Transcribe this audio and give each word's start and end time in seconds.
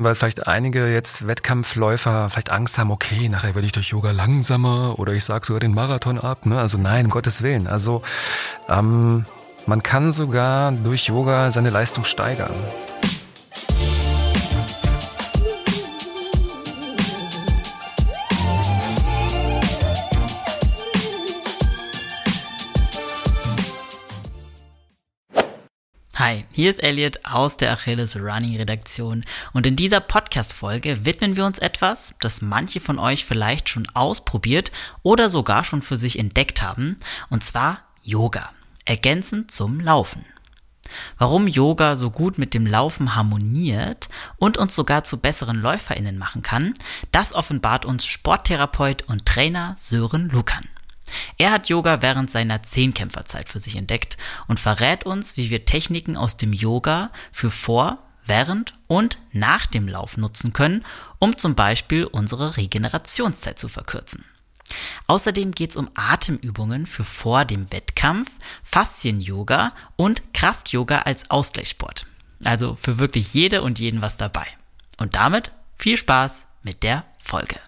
weil 0.00 0.14
vielleicht 0.14 0.46
einige 0.46 0.92
jetzt 0.92 1.26
Wettkampfläufer 1.26 2.30
vielleicht 2.30 2.50
Angst 2.50 2.78
haben, 2.78 2.92
okay, 2.92 3.28
nachher 3.28 3.56
werde 3.56 3.66
ich 3.66 3.72
durch 3.72 3.88
Yoga 3.88 4.12
langsamer 4.12 4.96
oder 4.96 5.12
ich 5.12 5.24
sage 5.24 5.44
sogar 5.44 5.58
den 5.58 5.74
Marathon 5.74 6.20
ab. 6.20 6.46
Ne? 6.46 6.58
Also 6.58 6.78
nein, 6.78 7.06
um 7.06 7.10
Gottes 7.10 7.42
Willen. 7.42 7.66
Also 7.66 8.02
ähm, 8.68 9.24
man 9.66 9.82
kann 9.82 10.12
sogar 10.12 10.70
durch 10.70 11.08
Yoga 11.08 11.50
seine 11.50 11.70
Leistung 11.70 12.04
steigern. 12.04 12.54
Hi, 26.28 26.44
hier 26.52 26.68
ist 26.68 26.82
Elliot 26.82 27.24
aus 27.24 27.56
der 27.56 27.72
Achilles 27.72 28.14
Running 28.14 28.54
Redaktion 28.58 29.24
und 29.54 29.66
in 29.66 29.76
dieser 29.76 30.00
Podcast-Folge 30.00 31.06
widmen 31.06 31.36
wir 31.36 31.46
uns 31.46 31.58
etwas, 31.58 32.16
das 32.20 32.42
manche 32.42 32.80
von 32.80 32.98
euch 32.98 33.24
vielleicht 33.24 33.70
schon 33.70 33.88
ausprobiert 33.94 34.70
oder 35.02 35.30
sogar 35.30 35.64
schon 35.64 35.80
für 35.80 35.96
sich 35.96 36.18
entdeckt 36.18 36.60
haben, 36.60 36.98
und 37.30 37.44
zwar 37.44 37.78
Yoga, 38.02 38.50
ergänzend 38.84 39.50
zum 39.50 39.80
Laufen. 39.80 40.22
Warum 41.16 41.46
Yoga 41.46 41.96
so 41.96 42.10
gut 42.10 42.36
mit 42.36 42.52
dem 42.52 42.66
Laufen 42.66 43.14
harmoniert 43.14 44.10
und 44.36 44.58
uns 44.58 44.74
sogar 44.74 45.04
zu 45.04 45.22
besseren 45.22 45.62
LäuferInnen 45.62 46.18
machen 46.18 46.42
kann, 46.42 46.74
das 47.10 47.34
offenbart 47.34 47.86
uns 47.86 48.04
Sporttherapeut 48.04 49.00
und 49.08 49.24
Trainer 49.24 49.76
Sören 49.78 50.28
Lukan. 50.28 50.68
Er 51.36 51.50
hat 51.50 51.68
Yoga 51.68 52.02
während 52.02 52.30
seiner 52.30 52.62
Zehnkämpferzeit 52.62 53.48
für 53.48 53.60
sich 53.60 53.76
entdeckt 53.76 54.16
und 54.46 54.60
verrät 54.60 55.04
uns, 55.04 55.36
wie 55.36 55.50
wir 55.50 55.64
Techniken 55.64 56.16
aus 56.16 56.36
dem 56.36 56.52
Yoga 56.52 57.10
für 57.32 57.50
vor, 57.50 57.98
während 58.24 58.74
und 58.86 59.18
nach 59.32 59.66
dem 59.66 59.88
Lauf 59.88 60.16
nutzen 60.16 60.52
können, 60.52 60.84
um 61.18 61.36
zum 61.36 61.54
Beispiel 61.54 62.04
unsere 62.04 62.56
Regenerationszeit 62.56 63.58
zu 63.58 63.68
verkürzen. 63.68 64.24
Außerdem 65.06 65.52
geht 65.52 65.70
es 65.70 65.76
um 65.76 65.90
Atemübungen 65.94 66.86
für 66.86 67.04
vor 67.04 67.44
dem 67.44 67.72
Wettkampf, 67.72 68.30
Faszien-Yoga 68.62 69.72
und 69.96 70.34
Kraft-Yoga 70.34 71.00
als 71.00 71.30
Ausgleichssport. 71.30 72.06
Also 72.44 72.74
für 72.74 72.98
wirklich 72.98 73.32
jede 73.34 73.62
und 73.62 73.78
jeden 73.78 74.02
was 74.02 74.18
dabei. 74.18 74.46
Und 74.98 75.16
damit 75.16 75.52
viel 75.76 75.96
Spaß 75.96 76.44
mit 76.62 76.82
der 76.82 77.04
Folge. 77.18 77.67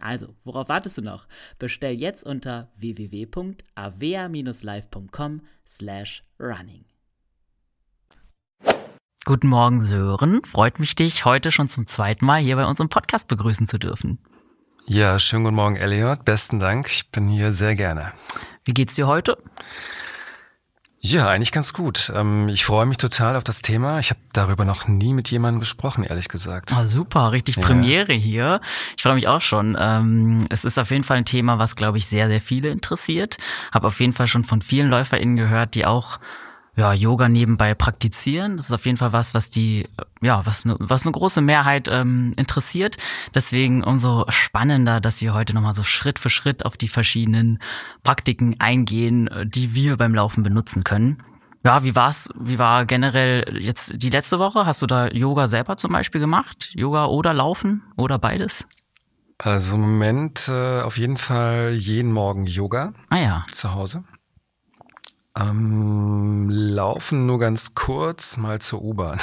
Also, 0.00 0.34
worauf 0.44 0.68
wartest 0.68 0.98
du 0.98 1.02
noch? 1.02 1.26
Bestell 1.58 1.94
jetzt 1.94 2.22
unter 2.24 2.70
www.avea-live.com 2.76 5.40
slash 5.66 6.22
running. 6.38 6.84
Guten 9.24 9.48
Morgen, 9.48 9.82
Sören. 9.84 10.44
Freut 10.44 10.78
mich, 10.78 10.94
dich 10.94 11.24
heute 11.24 11.50
schon 11.50 11.66
zum 11.66 11.88
zweiten 11.88 12.24
Mal 12.24 12.40
hier 12.40 12.54
bei 12.56 12.64
uns 12.64 12.78
im 12.78 12.88
Podcast 12.88 13.26
begrüßen 13.26 13.66
zu 13.66 13.78
dürfen. 13.78 14.20
Ja, 14.86 15.18
schönen 15.18 15.42
guten 15.42 15.56
Morgen, 15.56 15.74
Elliot. 15.74 16.24
Besten 16.24 16.60
Dank. 16.60 16.86
Ich 16.86 17.10
bin 17.10 17.26
hier 17.26 17.52
sehr 17.52 17.74
gerne. 17.74 18.12
Wie 18.64 18.72
geht's 18.72 18.94
dir 18.94 19.08
heute? 19.08 19.36
Ja, 21.00 21.28
eigentlich 21.28 21.52
ganz 21.52 21.72
gut. 21.72 22.10
Ähm, 22.14 22.48
ich 22.48 22.64
freue 22.64 22.86
mich 22.86 22.96
total 22.96 23.36
auf 23.36 23.44
das 23.44 23.62
Thema. 23.62 24.00
Ich 24.00 24.10
habe 24.10 24.20
darüber 24.32 24.64
noch 24.64 24.88
nie 24.88 25.12
mit 25.12 25.30
jemandem 25.30 25.60
gesprochen, 25.60 26.04
ehrlich 26.04 26.28
gesagt. 26.28 26.74
Oh, 26.76 26.84
super, 26.84 27.32
richtig 27.32 27.60
Premiere 27.60 28.12
ja. 28.12 28.18
hier. 28.18 28.60
Ich 28.96 29.02
freue 29.02 29.14
mich 29.14 29.28
auch 29.28 29.40
schon. 29.40 29.76
Ähm, 29.78 30.46
es 30.50 30.64
ist 30.64 30.78
auf 30.78 30.90
jeden 30.90 31.04
Fall 31.04 31.18
ein 31.18 31.24
Thema, 31.24 31.58
was, 31.58 31.76
glaube 31.76 31.98
ich, 31.98 32.06
sehr, 32.06 32.28
sehr 32.28 32.40
viele 32.40 32.70
interessiert. 32.70 33.36
Habe 33.72 33.86
auf 33.86 34.00
jeden 34.00 34.14
Fall 34.14 34.26
schon 34.26 34.42
von 34.42 34.62
vielen 34.62 34.88
LäuferInnen 34.88 35.36
gehört, 35.36 35.74
die 35.74 35.86
auch 35.86 36.18
ja, 36.76 36.92
Yoga 36.92 37.28
nebenbei 37.28 37.74
praktizieren. 37.74 38.58
Das 38.58 38.66
ist 38.66 38.72
auf 38.72 38.84
jeden 38.84 38.98
Fall 38.98 39.12
was, 39.12 39.32
was 39.32 39.48
die, 39.48 39.88
ja, 40.20 40.44
was 40.44 40.66
eine, 40.66 40.76
was 40.78 41.04
eine 41.04 41.12
große 41.12 41.40
Mehrheit 41.40 41.88
ähm, 41.90 42.34
interessiert. 42.36 42.98
Deswegen 43.34 43.82
umso 43.82 44.26
spannender, 44.28 45.00
dass 45.00 45.22
wir 45.22 45.32
heute 45.32 45.54
nochmal 45.54 45.74
so 45.74 45.82
Schritt 45.82 46.18
für 46.18 46.30
Schritt 46.30 46.66
auf 46.66 46.76
die 46.76 46.88
verschiedenen 46.88 47.58
Praktiken 48.02 48.56
eingehen, 48.60 49.30
die 49.44 49.74
wir 49.74 49.96
beim 49.96 50.14
Laufen 50.14 50.42
benutzen 50.42 50.84
können. 50.84 51.22
Ja, 51.64 51.82
wie 51.82 51.96
war's? 51.96 52.28
Wie 52.38 52.58
war 52.58 52.84
generell 52.84 53.58
jetzt 53.58 53.94
die 53.96 54.10
letzte 54.10 54.38
Woche? 54.38 54.66
Hast 54.66 54.82
du 54.82 54.86
da 54.86 55.08
Yoga 55.08 55.48
selber 55.48 55.76
zum 55.76 55.92
Beispiel 55.92 56.20
gemacht? 56.20 56.70
Yoga 56.74 57.06
oder 57.06 57.34
Laufen 57.34 57.82
oder 57.96 58.18
beides? 58.18 58.68
Also 59.38 59.76
im 59.76 59.82
Moment 59.82 60.48
äh, 60.48 60.80
auf 60.82 60.96
jeden 60.96 61.16
Fall 61.16 61.72
jeden 61.72 62.12
Morgen 62.12 62.46
Yoga. 62.46 62.92
Ah 63.10 63.18
ja. 63.18 63.46
Zu 63.50 63.74
Hause. 63.74 64.04
Ähm, 65.38 66.48
laufen 66.48 67.26
nur 67.26 67.38
ganz 67.38 67.74
kurz 67.74 68.38
mal 68.38 68.60
zur 68.60 68.82
U-Bahn. 68.82 69.20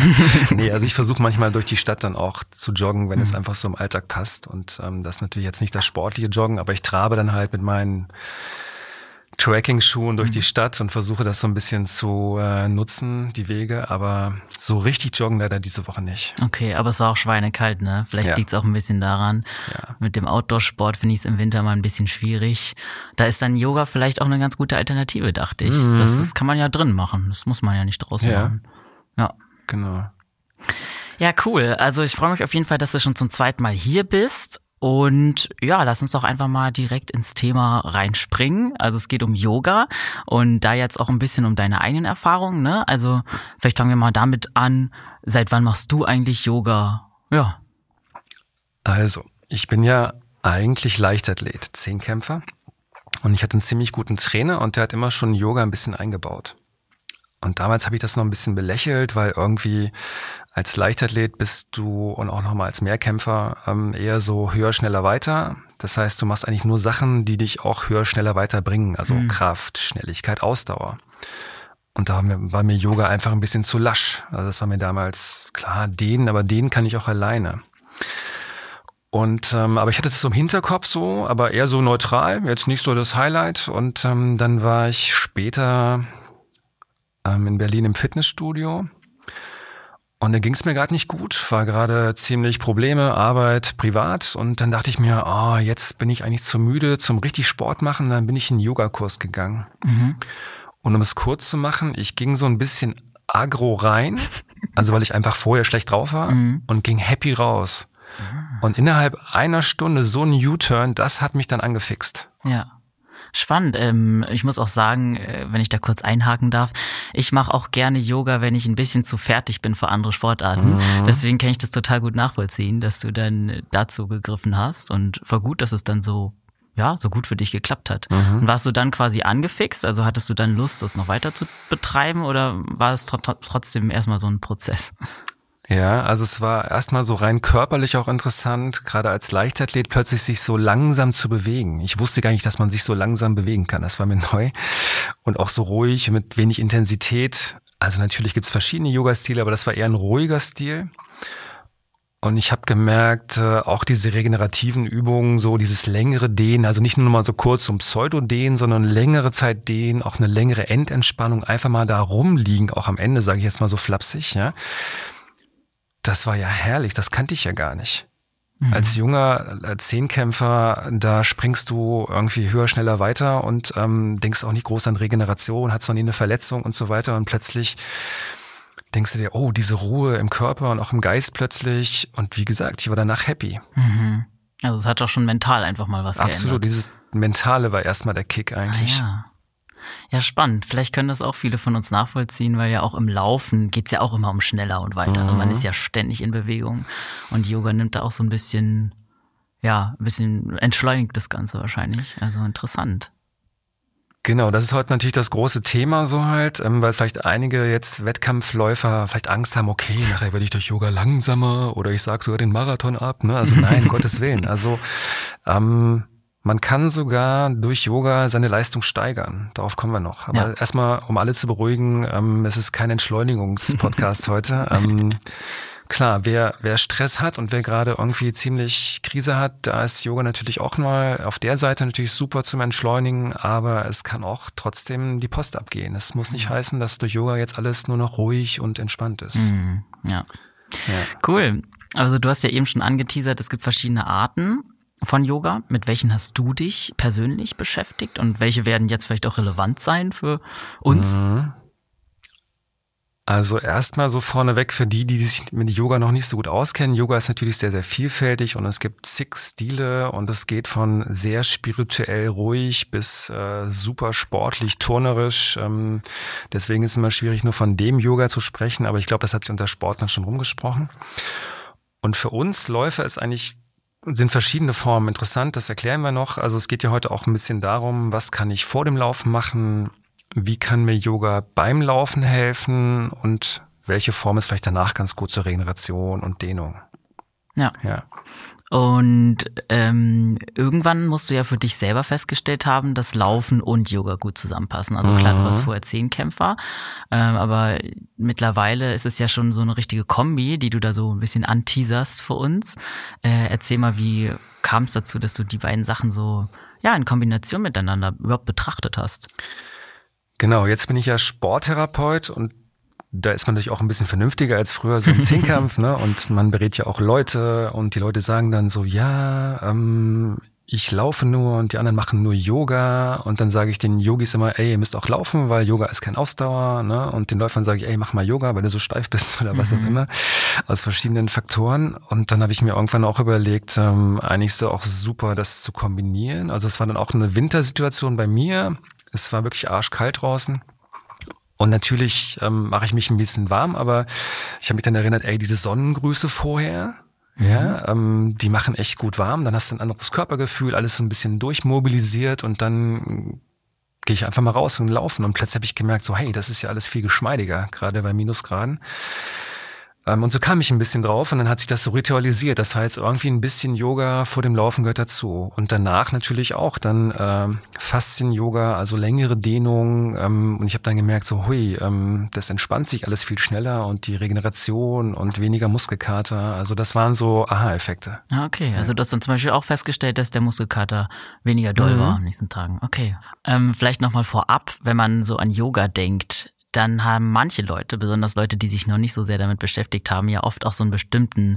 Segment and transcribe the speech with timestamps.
[0.50, 3.22] nee, also ich versuche manchmal durch die Stadt dann auch zu joggen, wenn mhm.
[3.22, 4.46] es einfach so im Alltag passt.
[4.46, 7.52] Und ähm, das ist natürlich jetzt nicht das sportliche Joggen, aber ich trabe dann halt
[7.52, 8.06] mit meinen
[9.38, 10.44] Tracking-Schuhen durch die mhm.
[10.44, 15.18] Stadt und versuche das so ein bisschen zu äh, nutzen, die Wege, aber so richtig
[15.18, 16.34] joggen leider diese Woche nicht.
[16.42, 18.06] Okay, aber es war auch schweinekalt, ne?
[18.08, 18.34] Vielleicht ja.
[18.34, 19.44] liegt es auch ein bisschen daran.
[19.72, 19.96] Ja.
[19.98, 22.74] Mit dem Outdoor-Sport finde ich es im Winter mal ein bisschen schwierig.
[23.16, 25.76] Da ist dann Yoga vielleicht auch eine ganz gute Alternative, dachte ich.
[25.76, 25.96] Mhm.
[25.96, 27.26] Das, das kann man ja drin machen.
[27.28, 28.42] Das muss man ja nicht draußen ja.
[28.42, 28.62] machen.
[29.18, 29.34] Ja.
[29.66, 30.06] Genau.
[31.18, 31.74] Ja, cool.
[31.78, 34.60] Also ich freue mich auf jeden Fall, dass du schon zum zweiten Mal hier bist.
[34.78, 38.76] Und ja, lass uns doch einfach mal direkt ins Thema reinspringen.
[38.78, 39.88] Also es geht um Yoga
[40.26, 42.62] und da jetzt auch ein bisschen um deine eigenen Erfahrungen.
[42.62, 42.86] Ne?
[42.86, 43.22] Also
[43.58, 44.92] vielleicht fangen wir mal damit an.
[45.22, 47.08] Seit wann machst du eigentlich Yoga?
[47.30, 47.58] Ja.
[48.84, 50.12] Also, ich bin ja
[50.42, 52.42] eigentlich Leichtathlet, Zehnkämpfer.
[53.22, 55.94] Und ich hatte einen ziemlich guten Trainer und der hat immer schon Yoga ein bisschen
[55.94, 56.54] eingebaut.
[57.40, 59.90] Und damals habe ich das noch ein bisschen belächelt, weil irgendwie
[60.56, 65.56] als Leichtathlet bist du und auch nochmal als Mehrkämpfer ähm, eher so höher, schneller, weiter.
[65.76, 68.96] Das heißt, du machst eigentlich nur Sachen, die dich auch höher, schneller weiterbringen.
[68.96, 69.28] Also mhm.
[69.28, 70.96] Kraft, Schnelligkeit, Ausdauer.
[71.92, 74.24] Und da war mir Yoga einfach ein bisschen zu lasch.
[74.30, 77.60] Also das war mir damals klar, den, aber den kann ich auch alleine.
[79.10, 82.66] Und ähm, aber ich hatte es so im Hinterkopf so, aber eher so neutral, jetzt
[82.66, 83.68] nicht so das Highlight.
[83.68, 86.04] Und ähm, dann war ich später
[87.26, 88.88] ähm, in Berlin im Fitnessstudio.
[90.18, 94.34] Und da ging es mir gerade nicht gut, war gerade ziemlich Probleme, Arbeit, privat.
[94.34, 97.82] Und dann dachte ich mir, oh, jetzt bin ich eigentlich zu müde zum richtig Sport
[97.82, 98.08] machen.
[98.08, 99.66] Dann bin ich in einen Yogakurs gegangen.
[99.84, 100.16] Mhm.
[100.80, 102.94] Und um es kurz zu machen, ich ging so ein bisschen
[103.26, 104.18] agro rein,
[104.74, 106.62] also weil ich einfach vorher schlecht drauf war mhm.
[106.66, 107.88] und ging happy raus.
[108.62, 112.30] Und innerhalb einer Stunde so ein U-Turn, das hat mich dann angefixt.
[112.44, 112.75] Ja.
[113.36, 113.76] Spannend.
[113.78, 116.72] Ähm, ich muss auch sagen, äh, wenn ich da kurz einhaken darf,
[117.12, 120.76] ich mache auch gerne Yoga, wenn ich ein bisschen zu fertig bin für andere Sportarten.
[120.76, 121.04] Mhm.
[121.06, 124.90] Deswegen kann ich das total gut nachvollziehen, dass du dann dazu gegriffen hast.
[124.90, 126.32] Und war gut, dass es dann so
[126.76, 128.06] ja, so gut für dich geklappt hat.
[128.10, 128.40] Mhm.
[128.40, 129.84] Und warst du dann quasi angefixt?
[129.84, 134.18] Also hattest du dann Lust, das noch weiter zu betreiben oder war es trotzdem erstmal
[134.18, 134.92] so ein Prozess?
[135.68, 140.40] Ja, also es war erstmal so rein körperlich auch interessant, gerade als Leichtathlet plötzlich sich
[140.40, 141.80] so langsam zu bewegen.
[141.80, 143.82] Ich wusste gar nicht, dass man sich so langsam bewegen kann.
[143.82, 144.50] Das war mir neu.
[145.24, 147.56] Und auch so ruhig, mit wenig Intensität.
[147.80, 150.88] Also natürlich gibt's verschiedene Yoga-Stile, aber das war eher ein ruhiger Stil.
[152.22, 156.96] Und ich habe gemerkt, äh, auch diese regenerativen Übungen, so dieses längere Dehnen, also nicht
[156.96, 161.68] nur mal so kurz um Pseudo-Dehnen, sondern längere Zeit Dehnen, auch eine längere Endentspannung, einfach
[161.68, 164.54] mal da rumliegen, auch am Ende, sage ich jetzt mal so flapsig, ja
[166.06, 168.06] das war ja herrlich, das kannte ich ja gar nicht.
[168.58, 168.72] Mhm.
[168.72, 174.52] Als junger äh, Zehnkämpfer, da springst du irgendwie höher, schneller weiter und ähm, denkst auch
[174.52, 177.76] nicht groß an Regeneration, hast noch nie eine Verletzung und so weiter und plötzlich
[178.94, 182.46] denkst du dir, oh, diese Ruhe im Körper und auch im Geist plötzlich und wie
[182.46, 183.60] gesagt, ich war danach happy.
[183.74, 184.24] Mhm.
[184.62, 186.64] Also es hat doch schon mental einfach mal was Absolut, geändert.
[186.64, 189.00] dieses Mentale war erstmal der Kick eigentlich.
[189.02, 189.24] Ah, ja.
[190.10, 190.66] Ja, spannend.
[190.66, 194.00] Vielleicht können das auch viele von uns nachvollziehen, weil ja auch im Laufen geht's ja
[194.00, 195.24] auch immer um schneller und weiter.
[195.24, 195.38] Mhm.
[195.38, 196.84] man ist ja ständig in Bewegung.
[197.30, 198.94] Und Yoga nimmt da auch so ein bisschen,
[199.60, 202.16] ja, ein bisschen entschleunigt das Ganze wahrscheinlich.
[202.20, 203.12] Also interessant.
[204.26, 208.04] Genau, das ist heute natürlich das große Thema so halt, ähm, weil vielleicht einige jetzt
[208.04, 212.36] Wettkampfläufer vielleicht Angst haben, okay, nachher werde ich durch Yoga langsamer oder ich sag sogar
[212.36, 213.22] den Marathon ab.
[213.22, 213.36] Ne?
[213.36, 214.44] Also nein, Gottes Willen.
[214.44, 214.80] Also
[215.46, 216.06] ähm,
[216.46, 219.50] man kann sogar durch Yoga seine Leistung steigern.
[219.54, 220.28] Darauf kommen wir noch.
[220.28, 220.52] Aber ja.
[220.52, 224.68] erstmal, um alle zu beruhigen, ähm, es ist kein Entschleunigungspodcast heute.
[224.70, 225.18] Ähm,
[225.88, 230.22] klar, wer, wer Stress hat und wer gerade irgendwie ziemlich Krise hat, da ist Yoga
[230.22, 235.18] natürlich auch mal auf der Seite natürlich super zum Entschleunigen, aber es kann auch trotzdem
[235.18, 235.96] die Post abgehen.
[235.96, 236.54] Es muss nicht mhm.
[236.54, 239.50] heißen, dass durch Yoga jetzt alles nur noch ruhig und entspannt ist.
[239.50, 239.82] Mhm.
[240.04, 240.26] Ja.
[240.86, 240.94] ja.
[241.26, 241.62] Cool.
[241.94, 244.62] Also du hast ja eben schon angeteasert, es gibt verschiedene Arten
[245.06, 245.62] von Yoga?
[245.68, 250.12] Mit welchen hast du dich persönlich beschäftigt und welche werden jetzt vielleicht auch relevant sein
[250.12, 250.40] für
[250.80, 251.16] uns?
[251.16, 251.52] Mhm.
[253.28, 256.94] Also erstmal so vorneweg für die, die sich mit Yoga noch nicht so gut auskennen.
[256.94, 261.04] Yoga ist natürlich sehr, sehr vielfältig und es gibt zig Stile und es geht von
[261.08, 265.56] sehr spirituell ruhig bis äh, super sportlich, turnerisch.
[265.56, 266.02] Ähm,
[266.52, 269.34] deswegen ist es immer schwierig, nur von dem Yoga zu sprechen, aber ich glaube, das
[269.34, 270.88] hat sich unter Sportlern schon rumgesprochen.
[272.00, 273.56] Und für uns Läufer ist eigentlich
[274.06, 276.38] sind verschiedene Formen interessant, das erklären wir noch.
[276.38, 279.30] Also es geht ja heute auch ein bisschen darum, was kann ich vor dem Laufen
[279.30, 279.90] machen,
[280.34, 285.30] wie kann mir Yoga beim Laufen helfen und welche Form ist vielleicht danach ganz gut
[285.30, 286.76] zur Regeneration und Dehnung.
[287.54, 287.72] Ja.
[287.82, 288.04] ja.
[288.68, 294.16] Und ähm, irgendwann musst du ja für dich selber festgestellt haben, dass Laufen und Yoga
[294.16, 294.96] gut zusammenpassen.
[294.96, 295.64] Also klar, du warst mhm.
[295.64, 296.56] vorher Zehnkämpfer,
[297.12, 297.78] ähm, aber
[298.16, 301.44] mittlerweile ist es ja schon so eine richtige Kombi, die du da so ein bisschen
[301.44, 302.74] anteaserst für uns.
[303.22, 304.32] Äh, erzähl mal, wie
[304.62, 306.48] kam es dazu, dass du die beiden Sachen so
[306.80, 309.28] ja in Kombination miteinander überhaupt betrachtet hast?
[310.38, 312.52] Genau, jetzt bin ich ja Sporttherapeut und
[313.20, 315.96] da ist man natürlich auch ein bisschen vernünftiger als früher so im Zehnkampf, ne?
[315.96, 320.90] Und man berät ja auch Leute und die Leute sagen dann so, ja, ähm, ich
[320.90, 324.58] laufe nur und die anderen machen nur Yoga und dann sage ich den Yogis immer,
[324.58, 327.12] ey, ihr müsst auch laufen, weil Yoga ist kein Ausdauer, ne?
[327.12, 329.56] Und den Läufern sage ich, ey, mach mal Yoga, weil du so steif bist oder
[329.56, 329.78] was mhm.
[329.78, 330.08] auch immer,
[330.66, 331.94] aus verschiedenen Faktoren.
[331.94, 335.62] Und dann habe ich mir irgendwann auch überlegt, ähm, eigentlich ist es auch super, das
[335.62, 336.50] zu kombinieren.
[336.50, 338.76] Also es war dann auch eine Wintersituation bei mir.
[339.12, 340.62] Es war wirklich arschkalt draußen.
[341.56, 344.06] Und natürlich ähm, mache ich mich ein bisschen warm, aber
[344.60, 346.94] ich habe mich dann erinnert, ey, diese Sonnengrüße vorher,
[347.36, 347.48] mhm.
[347.48, 349.44] ja, ähm, die machen echt gut warm.
[349.44, 353.40] Dann hast du ein anderes Körpergefühl, alles so ein bisschen durchmobilisiert und dann
[354.04, 356.48] gehe ich einfach mal raus und laufen und plötzlich habe ich gemerkt, so hey, das
[356.48, 358.80] ist ja alles viel geschmeidiger, gerade bei Minusgraden.
[360.06, 362.58] Ähm, und so kam ich ein bisschen drauf und dann hat sich das so ritualisiert.
[362.58, 365.52] Das heißt, irgendwie ein bisschen Yoga vor dem Laufen gehört dazu.
[365.56, 370.16] Und danach natürlich auch dann ähm, Faszien-Yoga, also längere Dehnung.
[370.16, 373.86] Ähm, und ich habe dann gemerkt, so hui, ähm, das entspannt sich alles viel schneller
[373.86, 376.54] und die Regeneration und weniger Muskelkater.
[376.54, 378.20] Also das waren so Aha-Effekte.
[378.30, 381.08] Ah, okay, also du hast dann zum Beispiel auch festgestellt, dass der Muskelkater
[381.42, 382.00] weniger doll mhm.
[382.00, 382.78] war am nächsten Tagen.
[382.82, 383.16] Okay.
[383.44, 388.34] Ähm, vielleicht nochmal vorab, wenn man so an Yoga denkt, dann haben manche Leute, besonders
[388.34, 390.90] Leute, die sich noch nicht so sehr damit beschäftigt haben, ja oft auch so einen
[390.90, 391.56] bestimmten